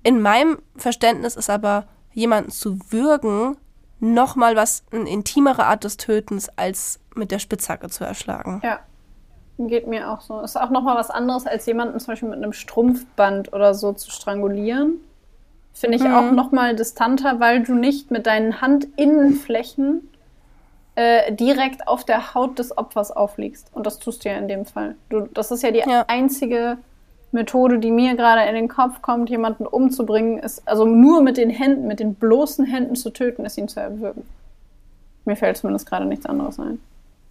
In 0.04 0.22
meinem 0.22 0.60
Verständnis 0.76 1.36
ist 1.36 1.50
aber 1.50 1.88
jemanden 2.14 2.52
zu 2.52 2.80
würgen 2.89 3.58
nochmal 4.00 4.56
was, 4.56 4.84
eine 4.91 5.10
intimere 5.10 5.66
Art 5.66 5.86
des 5.86 5.96
Tötens, 5.98 6.50
als 6.58 7.00
mit 7.16 7.32
der 7.32 7.39
Spitzhacke 7.39 7.89
zu 7.89 8.04
erschlagen. 8.04 8.60
Ja, 8.64 8.80
geht 9.58 9.88
mir 9.88 10.12
auch 10.12 10.22
so. 10.22 10.41
Ist 10.41 10.60
auch 10.60 10.70
nochmal 10.70 10.98
was 10.98 11.10
anderes, 11.10 11.48
als 11.48 11.66
jemanden 11.66 12.00
zum 12.00 12.12
Beispiel 12.12 12.30
mit 12.30 12.38
einem 12.38 12.54
Strumpfband 12.54 13.54
oder 13.54 13.74
so 13.74 13.94
zu 13.94 14.12
strangulieren. 14.12 15.00
Finde 15.74 15.97
ich 15.97 16.03
mhm. 16.03 16.13
auch 16.13 16.32
nochmal 16.32 16.76
distanter, 16.76 17.39
weil 17.39 17.63
du 17.63 17.74
nicht 17.74 18.11
mit 18.11 18.28
deinen 18.28 18.61
Handinnenflächen 18.61 20.07
äh, 20.95 21.34
direkt 21.34 21.88
auf 21.88 22.05
der 22.05 22.36
Haut 22.36 22.59
des 22.59 22.78
Opfers 22.78 23.11
aufliegst. 23.11 23.69
Und 23.74 23.86
das 23.86 23.99
tust 23.99 24.24
du 24.24 24.30
ja 24.30 24.38
in 24.38 24.47
dem 24.47 24.65
Fall. 24.65 24.95
Du, 25.09 25.28
das 25.34 25.51
ist 25.51 25.63
ja 25.63 25.71
die 25.71 25.80
ja. 25.80 26.05
einzige 26.07 26.78
Methode, 27.32 27.80
die 27.80 27.89
mir 27.89 28.15
gerade 28.15 28.47
in 28.47 28.53
den 28.53 28.67
Kopf 28.67 29.01
kommt, 29.01 29.30
jemanden 29.30 29.65
umzubringen, 29.65 30.38
ist, 30.38 30.61
also 30.67 30.86
nur 30.86 31.21
mit 31.21 31.38
den 31.38 31.49
Händen, 31.49 31.88
mit 31.88 31.99
den 31.99 32.13
bloßen 32.13 32.65
Händen 32.65 32.95
zu 32.95 33.09
töten, 33.09 33.43
ist 33.43 33.57
ihn 33.57 33.67
zu 33.67 33.80
erwürgen. 33.80 34.24
Mir 35.26 35.36
fällt 35.36 35.57
zumindest 35.57 35.89
gerade 35.89 36.05
nichts 36.05 36.28
anderes 36.28 36.59
ein. 36.59 36.80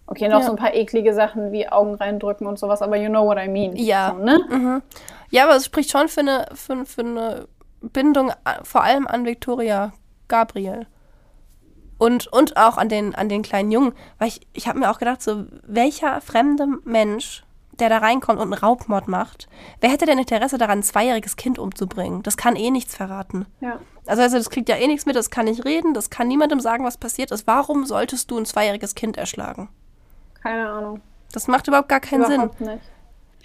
Okay, 0.05 0.27
noch 0.27 0.39
ja. 0.39 0.45
so 0.45 0.51
ein 0.51 0.57
paar 0.57 0.73
eklige 0.73 1.13
Sachen 1.13 1.53
wie 1.53 1.69
Augen 1.69 1.95
reindrücken 1.95 2.45
und 2.45 2.59
sowas, 2.59 2.81
aber 2.81 2.97
you 2.97 3.07
know 3.07 3.25
what 3.25 3.37
I 3.37 3.47
mean. 3.47 3.77
Ja. 3.77 4.13
So, 4.17 4.23
ne? 4.23 4.39
Mhm. 4.49 4.81
Ja, 5.29 5.45
aber 5.45 5.55
es 5.55 5.65
spricht 5.65 5.89
schon 5.89 6.09
für 6.09 6.19
eine, 6.19 6.45
für, 6.53 6.85
für 6.85 7.01
eine 7.01 7.47
Bindung 7.91 8.31
vor 8.63 8.83
allem 8.83 9.07
an 9.07 9.25
Victoria 9.25 9.93
Gabriel. 10.27 10.87
Und, 11.97 12.27
und 12.27 12.57
auch 12.57 12.77
an 12.77 12.89
den, 12.89 13.15
an 13.15 13.29
den 13.29 13.43
kleinen 13.43 13.71
Jungen. 13.71 13.93
Weil 14.17 14.29
ich, 14.29 14.41
ich 14.53 14.67
habe 14.67 14.79
mir 14.79 14.89
auch 14.89 14.99
gedacht, 14.99 15.21
so, 15.21 15.45
welcher 15.63 16.19
fremde 16.21 16.67
Mensch 16.83 17.43
der 17.79 17.89
da 17.89 17.97
reinkommt 17.97 18.39
und 18.39 18.53
einen 18.53 18.61
Raubmord 18.61 19.07
macht, 19.07 19.47
wer 19.81 19.89
hätte 19.89 20.05
denn 20.05 20.19
Interesse 20.19 20.57
daran, 20.57 20.79
ein 20.79 20.83
zweijähriges 20.83 21.37
Kind 21.37 21.57
umzubringen? 21.57 22.21
Das 22.23 22.37
kann 22.37 22.55
eh 22.55 22.69
nichts 22.69 22.95
verraten. 22.95 23.45
Ja. 23.61 23.79
Also, 24.05 24.21
also 24.21 24.37
das 24.37 24.49
kriegt 24.49 24.69
ja 24.69 24.75
eh 24.75 24.87
nichts 24.87 25.05
mit, 25.05 25.15
das 25.15 25.29
kann 25.31 25.45
nicht 25.45 25.65
reden, 25.65 25.93
das 25.93 26.09
kann 26.09 26.27
niemandem 26.27 26.59
sagen, 26.59 26.83
was 26.85 26.97
passiert 26.97 27.31
ist. 27.31 27.47
Warum 27.47 27.85
solltest 27.85 28.29
du 28.29 28.37
ein 28.37 28.45
zweijähriges 28.45 28.95
Kind 28.95 29.17
erschlagen? 29.17 29.69
Keine 30.41 30.69
Ahnung. 30.69 31.01
Das 31.31 31.47
macht 31.47 31.67
überhaupt 31.67 31.89
gar 31.89 31.99
keinen 31.99 32.25
Überhaupt 32.25 32.57
Sinn. 32.57 32.67
nicht. 32.67 32.83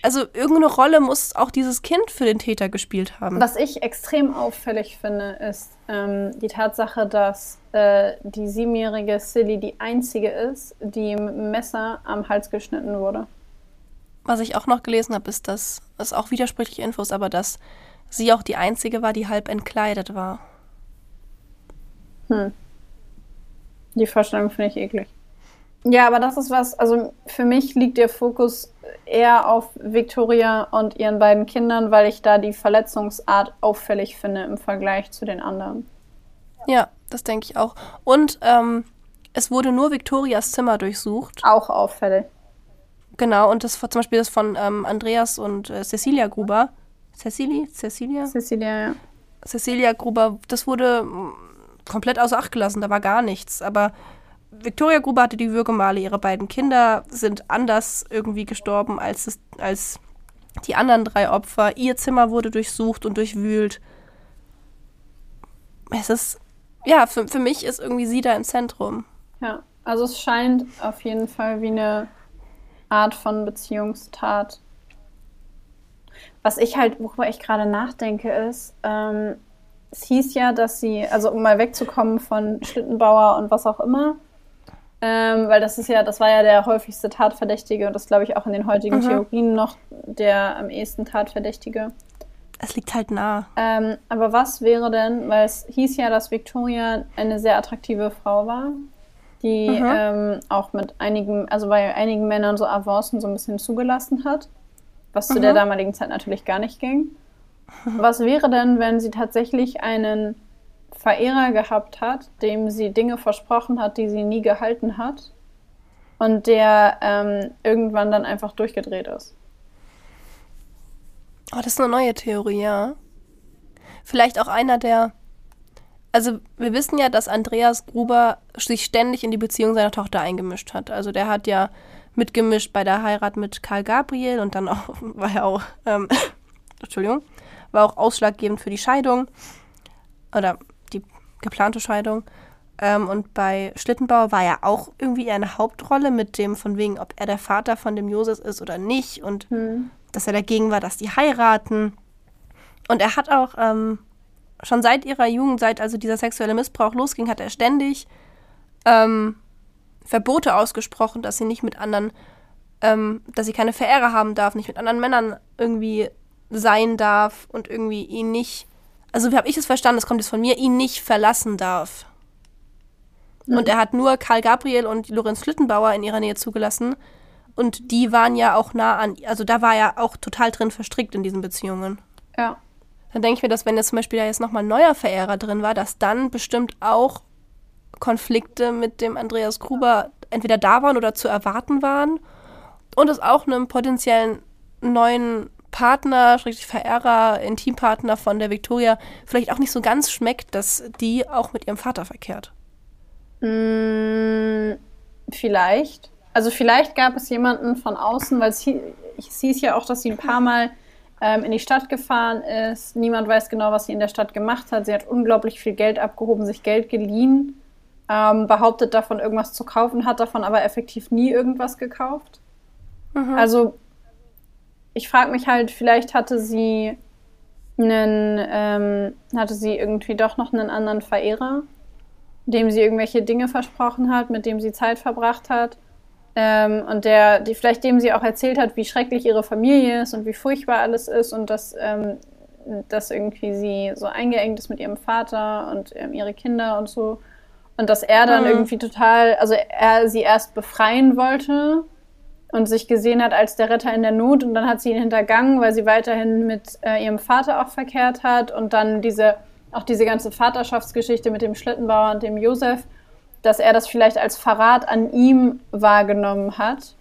Also 0.03 0.21
irgendeine 0.33 0.67
Rolle 0.67 1.01
muss 1.01 1.35
auch 1.35 1.51
dieses 1.51 1.83
Kind 1.83 2.11
für 2.11 2.25
den 2.25 2.39
Täter 2.39 2.69
gespielt 2.69 3.21
haben. 3.21 3.41
Was 3.41 3.57
ich 3.57 3.83
extrem 3.83 4.33
auffällig 4.33 4.97
finde, 5.01 5.33
ist 5.33 5.73
ähm, 5.89 6.39
die 6.39 6.47
Tatsache, 6.47 7.07
dass 7.07 7.59
äh, 7.73 8.13
die 8.23 8.49
siebenjährige 8.49 9.19
Silly 9.19 9.59
die 9.59 9.79
einzige 9.81 10.31
ist, 10.31 10.77
die 10.81 11.17
mit 11.17 11.35
dem 11.35 11.51
Messer 11.51 12.01
am 12.05 12.29
Hals 12.29 12.51
geschnitten 12.51 12.99
wurde. 13.01 13.27
Was 14.25 14.41
ich 14.41 14.55
auch 14.55 14.67
noch 14.67 14.83
gelesen 14.83 15.15
habe, 15.15 15.29
ist, 15.29 15.49
dass, 15.49 15.81
das 15.97 16.09
ist 16.09 16.13
auch 16.13 16.31
widersprüchliche 16.31 16.83
Infos, 16.83 17.11
aber 17.11 17.29
dass 17.29 17.59
sie 18.09 18.33
auch 18.33 18.43
die 18.43 18.57
einzige 18.57 19.03
war, 19.03 19.13
die 19.13 19.27
halb 19.27 19.49
entkleidet 19.49 20.15
war. 20.15 20.39
Hm. 22.29 22.53
Die 23.95 24.07
Vorstellung 24.07 24.51
finde 24.51 24.71
ich 24.71 24.77
eklig. 24.77 25.09
Ja, 25.85 26.07
aber 26.07 26.19
das 26.21 26.37
ist 26.37 26.51
was, 26.51 26.79
also 26.79 27.15
für 27.27 27.45
mich 27.45 27.75
liegt 27.75 27.99
der 27.99 28.09
Fokus 28.09 28.73
eher 29.07 29.49
auf 29.49 29.71
Victoria 29.75 30.65
und 30.65 30.99
ihren 30.99 31.19
beiden 31.19 31.47
Kindern, 31.47 31.91
weil 31.91 32.09
ich 32.09 32.21
da 32.21 32.39
die 32.39 32.53
Verletzungsart 32.53 33.55
auffällig 33.61 34.17
finde 34.17 34.43
im 34.43 34.59
Vergleich 34.59 35.11
zu 35.11 35.25
den 35.25 35.41
anderen. 35.41 35.89
Ja, 36.67 36.89
das 37.11 37.25
denke 37.25 37.47
ich 37.47 37.57
auch. 37.57 37.75
Und 38.05 38.39
ähm, 38.43 38.85
es 39.33 39.51
wurde 39.51 39.73
nur 39.73 39.91
Victorias 39.91 40.53
Zimmer 40.53 40.79
durchsucht. 40.79 41.43
Auch 41.45 41.71
auffällig. 41.71 42.27
Genau, 43.17 43.51
und 43.51 43.65
das 43.65 43.81
war 43.83 43.91
zum 43.91 44.01
Beispiel 44.01 44.19
das 44.19 44.29
von 44.29 44.57
ähm, 44.61 44.85
Andreas 44.85 45.39
und 45.39 45.71
äh, 45.71 45.83
Cecilia 45.83 46.29
Gruber. 46.29 46.71
Cecily? 47.17 47.69
Cecilia? 47.73 48.27
Cecilia, 48.27 48.81
ja. 48.81 48.95
Cecilia 49.45 49.93
Gruber, 49.93 50.39
das 50.49 50.67
wurde 50.67 51.03
mm, 51.03 51.33
komplett 51.91 52.19
außer 52.19 52.39
Acht 52.39 52.53
gelassen, 52.53 52.81
da 52.81 52.91
war 52.91 53.01
gar 53.01 53.23
nichts. 53.23 53.61
Aber 53.61 53.93
Victoria 54.51 54.99
Gruber 54.99 55.23
hatte 55.23 55.37
die 55.37 55.53
Würgemale, 55.53 56.01
ihre 56.01 56.19
beiden 56.19 56.49
Kinder 56.49 57.05
sind 57.09 57.51
anders 57.51 58.05
irgendwie 58.11 58.47
gestorben 58.47 58.99
als, 58.99 59.27
es, 59.27 59.41
als 59.59 60.01
die 60.67 60.75
anderen 60.75 61.05
drei 61.05 61.31
Opfer. 61.31 61.77
Ihr 61.77 61.97
Zimmer 61.97 62.31
wurde 62.31 62.51
durchsucht 62.51 63.05
und 63.05 63.17
durchwühlt. 63.17 63.81
Es 65.91 66.11
ist, 66.11 66.41
ja, 66.85 67.07
für, 67.07 67.29
für 67.29 67.39
mich 67.39 67.65
ist 67.65 67.79
irgendwie 67.79 68.07
sie 68.07 68.21
da 68.21 68.35
im 68.35 68.45
Zentrum. 68.45 69.05
Ja, 69.41 69.63
also 69.85 70.05
es 70.05 70.21
scheint 70.21 70.67
auf 70.83 71.03
jeden 71.03 71.29
Fall 71.29 71.61
wie 71.63 71.69
eine 71.69 72.09
Art 72.89 73.15
von 73.15 73.45
Beziehungstat. 73.45 74.61
Was 76.43 76.59
ich 76.59 76.77
halt, 76.77 76.99
worüber 77.01 77.29
ich 77.29 77.39
gerade 77.39 77.67
nachdenke, 77.67 78.31
ist, 78.31 78.75
ähm, 78.83 79.37
es 79.91 80.05
hieß 80.05 80.35
ja, 80.35 80.53
dass 80.53 80.81
sie, 80.81 81.07
also 81.07 81.31
um 81.31 81.43
mal 81.43 81.59
wegzukommen 81.59 82.21
von 82.21 82.63
Schlittenbauer 82.63 83.39
und 83.39 83.51
was 83.51 83.67
auch 83.67 83.81
immer, 83.81 84.17
ähm, 85.01 85.49
weil 85.49 85.61
das 85.61 85.79
ist 85.79 85.89
ja, 85.89 86.03
das 86.03 86.21
war 86.21 86.29
ja 86.31 86.43
der 86.43 86.67
häufigste 86.67 87.09
Tatverdächtige 87.09 87.87
und 87.87 87.93
das 87.93 88.07
glaube 88.07 88.25
ich 88.25 88.37
auch 88.37 88.47
in 88.47 88.53
den 88.53 88.67
heutigen 88.67 88.97
Mhm. 88.97 89.03
Theorien 89.09 89.55
noch 89.55 89.77
der 89.91 90.57
am 90.57 90.71
ehesten 90.71 91.05
Tatverdächtige. 91.05 91.93
Es 92.61 92.75
liegt 92.75 92.93
halt 92.95 93.11
nah. 93.13 93.47
Ähm, 93.57 93.99
aber 94.09 94.33
was 94.33 94.63
wäre 94.63 94.91
denn, 94.91 95.29
weil 95.29 95.45
es 95.45 95.65
hieß 95.69 95.97
ja, 95.97 96.11
dass 96.11 96.31
Victoria 96.33 97.05
eine 97.15 97.39
sehr 97.39 97.57
attraktive 97.57 98.11
Frau 98.11 98.47
war, 98.49 98.71
die 99.43 99.69
Mhm. 99.81 99.87
ähm, 99.89 100.41
auch 100.49 100.73
mit 100.73 100.95
einigen, 100.99 101.49
also 101.49 101.69
bei 101.69 101.95
einigen 101.95 102.27
Männern 102.27 102.57
so 102.57 102.67
Avancen 102.67 103.21
so 103.21 103.29
ein 103.29 103.33
bisschen 103.35 103.61
zugelassen 103.61 104.25
hat, 104.25 104.49
was 105.13 105.29
zu 105.29 105.39
Mhm. 105.39 105.43
der 105.43 105.55
damaligen 105.55 105.95
Zeit 105.95 106.09
natürlich 106.09 106.45
gar 106.45 106.59
nicht 106.59 106.81
ging. 106.81 107.11
Was 107.85 108.19
wäre 108.21 108.51
denn, 108.51 108.81
wenn 108.81 108.99
sie 108.99 109.11
tatsächlich 109.13 109.83
einen 109.83 110.35
Verehrer 110.99 111.53
gehabt 111.53 112.01
hat, 112.01 112.29
dem 112.43 112.71
sie 112.71 112.91
Dinge 112.91 113.19
versprochen 113.19 113.81
hat, 113.81 113.97
die 113.97 114.09
sie 114.09 114.25
nie 114.25 114.43
gehalten 114.43 114.99
hat 114.99 115.33
und 116.19 116.49
der 116.49 116.99
ähm, 117.01 117.53
irgendwann 117.63 118.11
dann 118.11 118.25
einfach 118.25 118.53
durchgedreht 118.53 119.07
ist? 119.07 119.37
Oh, 121.53 121.59
das 121.59 121.69
ist 121.69 121.81
eine 121.81 121.89
neue 121.89 122.15
Theorie, 122.15 122.63
ja. 122.63 122.95
Vielleicht 124.05 124.41
auch 124.41 124.49
einer 124.49 124.79
der. 124.79 125.13
Also, 126.11 126.41
wir 126.57 126.73
wissen 126.73 126.99
ja, 126.99 127.11
dass 127.11 127.29
Andreas 127.29 127.87
Gruber 127.87 128.39
sich 128.57 128.85
ständig 128.85 129.23
in 129.23 129.31
die 129.31 129.37
Beziehung 129.37 129.75
seiner 129.75 129.91
Tochter 129.91 130.21
eingemischt 130.21 130.75
hat. 130.75 130.91
Also, 130.91 131.13
der 131.13 131.29
hat 131.29 131.47
ja 131.47 131.71
mitgemischt 132.17 132.73
bei 132.73 132.83
der 132.83 133.03
Heirat 133.03 133.37
mit 133.37 133.63
Karl 133.63 133.85
Gabriel 133.85 134.41
und 134.41 134.57
dann 134.57 134.69
auch, 134.69 134.89
war 135.01 135.31
ja 135.31 135.45
auch, 135.45 135.63
ähm, 135.87 136.09
Entschuldigung, 136.83 137.23
war 137.71 137.85
auch 137.85 137.97
ausschlaggebend 137.97 138.61
für 138.61 138.71
die 138.71 138.79
Scheidung 138.79 139.29
oder 140.35 140.59
geplante 141.41 141.81
Scheidung. 141.81 142.25
Ähm, 142.81 143.09
und 143.09 143.35
bei 143.35 143.73
Schlittenbauer 143.77 144.33
war 144.33 144.45
ja 144.45 144.59
auch 144.63 144.93
irgendwie 144.99 145.31
eine 145.31 145.59
Hauptrolle 145.59 146.11
mit 146.11 146.39
dem, 146.39 146.57
von 146.57 146.77
wegen, 146.77 146.99
ob 146.99 147.15
er 147.17 147.27
der 147.27 147.39
Vater 147.39 147.77
von 147.77 147.97
dem 147.97 148.09
Josef 148.09 148.39
ist 148.39 148.63
oder 148.63 148.79
nicht 148.79 149.23
und 149.23 149.49
dass 150.13 150.27
er 150.27 150.33
dagegen 150.33 150.71
war, 150.71 150.81
dass 150.81 150.97
die 150.97 151.11
heiraten. 151.11 151.93
Und 152.89 153.03
er 153.03 153.17
hat 153.17 153.31
auch 153.31 153.55
ähm, 153.59 153.99
schon 154.63 154.83
seit 154.83 155.05
ihrer 155.05 155.27
Jugend, 155.27 155.61
seit 155.61 155.81
also 155.81 155.97
dieser 155.97 156.17
sexuelle 156.17 156.55
Missbrauch 156.55 156.95
losging, 156.95 157.29
hat 157.29 157.41
er 157.41 157.51
ständig 157.51 158.07
ähm, 158.85 159.37
Verbote 160.05 160.55
ausgesprochen, 160.55 161.23
dass 161.23 161.37
sie 161.37 161.45
nicht 161.45 161.63
mit 161.63 161.79
anderen, 161.79 162.13
ähm, 162.81 163.23
dass 163.35 163.47
sie 163.47 163.53
keine 163.53 163.73
Verehrer 163.73 164.13
haben 164.13 164.35
darf, 164.35 164.55
nicht 164.55 164.69
mit 164.69 164.79
anderen 164.79 165.01
Männern 165.01 165.37
irgendwie 165.59 166.09
sein 166.51 166.97
darf 166.97 167.47
und 167.51 167.69
irgendwie 167.69 168.05
ihn 168.05 168.31
nicht, 168.31 168.67
also 169.13 169.33
wie 169.33 169.37
habe 169.37 169.49
ich 169.49 169.57
es 169.57 169.67
verstanden, 169.67 169.97
das 169.97 170.07
kommt 170.07 170.21
jetzt 170.21 170.31
von 170.31 170.41
mir, 170.41 170.59
ihn 170.59 170.77
nicht 170.77 171.01
verlassen 171.01 171.57
darf. 171.57 172.07
Und 173.47 173.67
er 173.67 173.79
hat 173.79 173.95
nur 173.95 174.19
Karl 174.19 174.43
Gabriel 174.43 174.87
und 174.87 175.09
Lorenz 175.09 175.43
Schlittenbauer 175.43 175.95
in 175.95 176.03
ihrer 176.03 176.21
Nähe 176.21 176.35
zugelassen. 176.35 176.97
Und 177.55 177.91
die 177.91 178.13
waren 178.13 178.37
ja 178.37 178.55
auch 178.55 178.75
nah 178.75 178.97
an, 178.97 179.17
also 179.27 179.43
da 179.43 179.63
war 179.63 179.75
er 179.75 179.99
auch 179.99 180.17
total 180.17 180.51
drin 180.51 180.71
verstrickt 180.71 181.15
in 181.15 181.23
diesen 181.23 181.41
Beziehungen. 181.41 181.99
Ja. 182.37 182.59
Dann 183.13 183.23
denke 183.23 183.39
ich 183.39 183.43
mir, 183.43 183.49
dass 183.49 183.65
wenn 183.65 183.77
jetzt 183.77 183.89
zum 183.89 183.97
Beispiel 183.97 184.19
da 184.19 184.27
jetzt 184.27 184.41
nochmal 184.41 184.63
ein 184.63 184.69
neuer 184.69 184.95
Verehrer 184.95 185.39
drin 185.39 185.63
war, 185.63 185.75
dass 185.75 185.99
dann 185.99 186.31
bestimmt 186.31 186.77
auch 186.81 187.23
Konflikte 187.99 188.71
mit 188.71 189.01
dem 189.01 189.17
Andreas 189.17 189.59
Gruber 189.59 190.11
entweder 190.31 190.59
da 190.59 190.83
waren 190.83 190.97
oder 190.97 191.15
zu 191.15 191.27
erwarten 191.27 191.83
waren. 191.83 192.21
Und 192.95 193.09
es 193.09 193.19
auch 193.19 193.47
einem 193.47 193.67
potenziellen 193.67 194.43
neuen 194.81 195.51
Partner, 195.71 196.39
Verehrer, 196.39 197.41
Intimpartner 197.41 198.17
von 198.17 198.39
der 198.39 198.51
Victoria 198.51 198.99
vielleicht 199.27 199.53
auch 199.53 199.59
nicht 199.59 199.73
so 199.73 199.81
ganz 199.81 200.11
schmeckt, 200.11 200.55
dass 200.55 200.85
die 201.01 201.29
auch 201.29 201.53
mit 201.53 201.67
ihrem 201.67 201.77
Vater 201.77 202.05
verkehrt. 202.05 202.53
Mm, 203.41 204.73
vielleicht. 205.31 206.11
Also 206.33 206.51
vielleicht 206.51 206.95
gab 206.95 207.17
es 207.17 207.29
jemanden 207.29 207.77
von 207.77 207.97
außen, 207.97 208.41
weil 208.41 208.51
es, 208.51 208.61
hie 208.61 208.81
es 209.17 209.41
hieß 209.41 209.61
ja 209.61 209.75
auch, 209.75 209.85
dass 209.85 210.03
sie 210.03 210.13
ein 210.13 210.17
paar 210.17 210.41
Mal 210.41 210.71
ähm, 211.21 211.43
in 211.43 211.51
die 211.51 211.59
Stadt 211.59 211.89
gefahren 211.89 212.43
ist. 212.43 212.95
Niemand 212.95 213.27
weiß 213.27 213.49
genau, 213.49 213.73
was 213.73 213.87
sie 213.87 213.93
in 213.93 213.99
der 213.99 214.09
Stadt 214.09 214.35
gemacht 214.35 214.71
hat. 214.71 214.87
Sie 214.87 214.95
hat 214.95 215.07
unglaublich 215.07 215.61
viel 215.61 215.73
Geld 215.73 215.99
abgehoben, 215.99 216.47
sich 216.47 216.63
Geld 216.63 216.89
geliehen, 216.89 217.61
ähm, 218.09 218.47
behauptet 218.47 218.95
davon 218.95 219.19
irgendwas 219.19 219.53
zu 219.53 219.65
kaufen, 219.65 220.07
hat 220.07 220.21
davon 220.21 220.45
aber 220.45 220.65
effektiv 220.65 221.11
nie 221.11 221.31
irgendwas 221.31 221.79
gekauft. 221.79 222.41
Also 223.37 223.79
ich 224.99 225.09
frage 225.09 225.31
mich 225.31 225.47
halt, 225.47 225.71
vielleicht 225.71 226.13
hatte 226.13 226.41
sie 226.41 226.99
einen, 227.79 228.45
ähm, 228.51 229.15
hatte 229.37 229.55
sie 229.55 229.79
irgendwie 229.79 230.17
doch 230.17 230.37
noch 230.37 230.53
einen 230.53 230.71
anderen 230.71 231.03
Verehrer, 231.03 231.63
dem 232.47 232.73
sie 232.73 232.81
irgendwelche 232.81 233.23
Dinge 233.23 233.47
versprochen 233.47 234.13
hat, 234.13 234.29
mit 234.29 234.45
dem 234.45 234.59
sie 234.61 234.73
Zeit 234.73 234.99
verbracht 234.99 235.51
hat. 235.51 235.79
Ähm, 236.35 236.83
und 236.89 237.05
der, 237.05 237.39
die, 237.39 237.55
vielleicht 237.55 237.85
dem 237.85 238.01
sie 238.01 238.13
auch 238.13 238.25
erzählt 238.25 238.59
hat, 238.59 238.77
wie 238.77 238.85
schrecklich 238.85 239.25
ihre 239.25 239.45
Familie 239.45 240.03
ist 240.03 240.15
und 240.15 240.27
wie 240.27 240.35
furchtbar 240.35 240.79
alles 240.79 241.07
ist 241.07 241.33
und 241.33 241.49
dass, 241.49 241.77
ähm, 241.79 242.19
dass 242.89 243.13
irgendwie 243.13 243.55
sie 243.55 243.93
so 243.95 244.07
eingeengt 244.07 244.59
ist 244.59 244.69
mit 244.69 244.81
ihrem 244.81 244.97
Vater 244.97 245.71
und 245.71 245.93
ähm, 245.95 246.13
ihre 246.13 246.35
Kinder 246.35 246.77
und 246.79 246.89
so. 246.89 247.21
Und 247.77 247.89
dass 247.89 248.03
er 248.03 248.27
dann 248.27 248.43
Mhm. 248.43 248.51
irgendwie 248.51 248.79
total, 248.79 249.37
also 249.37 249.55
er 249.55 250.09
sie 250.09 250.23
erst 250.23 250.55
befreien 250.55 251.17
wollte 251.17 251.85
und 252.53 252.67
sich 252.67 252.89
gesehen 252.89 253.23
hat 253.23 253.33
als 253.33 253.57
der 253.57 253.71
Retter 253.71 253.93
in 253.93 254.03
der 254.03 254.13
Not. 254.13 254.45
Und 254.45 254.55
dann 254.55 254.69
hat 254.69 254.81
sie 254.81 254.91
ihn 254.91 255.01
hintergangen, 255.01 255.61
weil 255.61 255.73
sie 255.73 255.87
weiterhin 255.87 256.47
mit 256.47 256.79
äh, 256.83 257.05
ihrem 257.05 257.19
Vater 257.19 257.61
auch 257.61 257.69
verkehrt 257.69 258.23
hat. 258.23 258.51
Und 258.51 258.73
dann 258.73 259.03
diese 259.03 259.37
auch 259.73 259.83
diese 259.83 260.05
ganze 260.05 260.31
Vaterschaftsgeschichte 260.31 261.31
mit 261.31 261.43
dem 261.43 261.55
Schlittenbauer 261.55 262.13
und 262.13 262.23
dem 262.23 262.37
Josef, 262.37 262.85
dass 263.43 263.59
er 263.59 263.73
das 263.73 263.87
vielleicht 263.87 264.19
als 264.19 264.37
Verrat 264.37 264.89
an 264.89 265.13
ihm 265.13 265.61
wahrgenommen 265.71 266.59
hat 266.59 266.95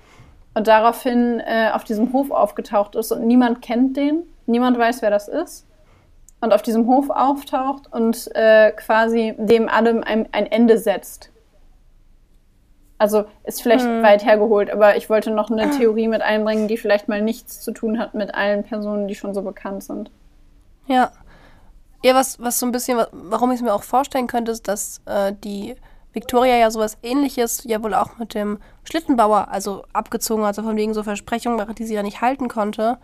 und 0.54 0.68
daraufhin 0.68 1.40
äh, 1.40 1.72
auf 1.74 1.84
diesem 1.84 2.14
Hof 2.14 2.32
aufgetaucht 2.32 2.96
ist. 2.96 3.12
Und 3.12 3.26
niemand 3.26 3.62
kennt 3.62 3.98
den, 3.98 4.24
niemand 4.46 4.78
weiß, 4.78 5.02
wer 5.02 5.10
das 5.10 5.28
ist. 5.28 5.66
Und 6.40 6.54
auf 6.54 6.62
diesem 6.62 6.86
Hof 6.86 7.10
auftaucht 7.10 7.92
und 7.92 8.30
äh, 8.36 8.72
quasi 8.72 9.34
dem 9.40 9.68
allem 9.68 10.04
ein, 10.04 10.28
ein 10.32 10.46
Ende 10.46 10.78
setzt. 10.78 11.32
Also 13.00 13.26
ist 13.44 13.62
vielleicht 13.62 13.86
weit 13.86 14.26
hergeholt, 14.26 14.72
aber 14.72 14.98
ich 14.98 15.08
wollte 15.10 15.30
noch 15.30 15.52
eine 15.52 15.70
Theorie 15.70 16.08
mit 16.08 16.22
einbringen, 16.22 16.68
die 16.68 16.78
vielleicht 16.78 17.08
mal 17.08 17.22
nichts 17.22 17.62
zu 17.62 17.72
tun 17.72 18.00
hat 18.00 18.16
mit 18.16 18.34
allen 18.34 18.64
Personen, 18.64 19.08
die 19.08 19.14
schon 19.16 19.36
so 19.36 19.44
bekannt 19.44 19.84
sind. 19.84 20.10
Ja. 20.88 21.12
Ja, 22.04 22.16
was, 22.16 22.40
was 22.40 22.60
so 22.60 22.66
ein 22.66 22.72
bisschen, 22.72 22.98
wa- 22.98 23.08
warum 23.12 23.52
ich 23.52 23.58
es 23.58 23.64
mir 23.64 23.74
auch 23.74 23.84
vorstellen 23.84 24.28
könnte, 24.28 24.52
ist, 24.52 24.68
dass 24.68 25.02
äh, 25.06 25.34
die 25.44 25.76
Victoria 26.14 26.56
ja 26.56 26.72
sowas 26.72 26.98
ähnliches 27.04 27.64
ja 27.66 27.84
wohl 27.84 27.94
auch 27.94 28.18
mit 28.18 28.34
dem 28.34 28.60
Schlittenbauer, 28.84 29.50
also 29.50 29.84
abgezogen, 29.94 30.44
also 30.44 30.64
von 30.64 30.76
wegen 30.78 30.94
so 30.96 31.04
Versprechungen, 31.04 31.76
die 31.76 31.84
sie 31.86 31.94
ja 31.96 32.04
nicht 32.04 32.22
halten 32.22 32.48
konnte. 32.48 32.98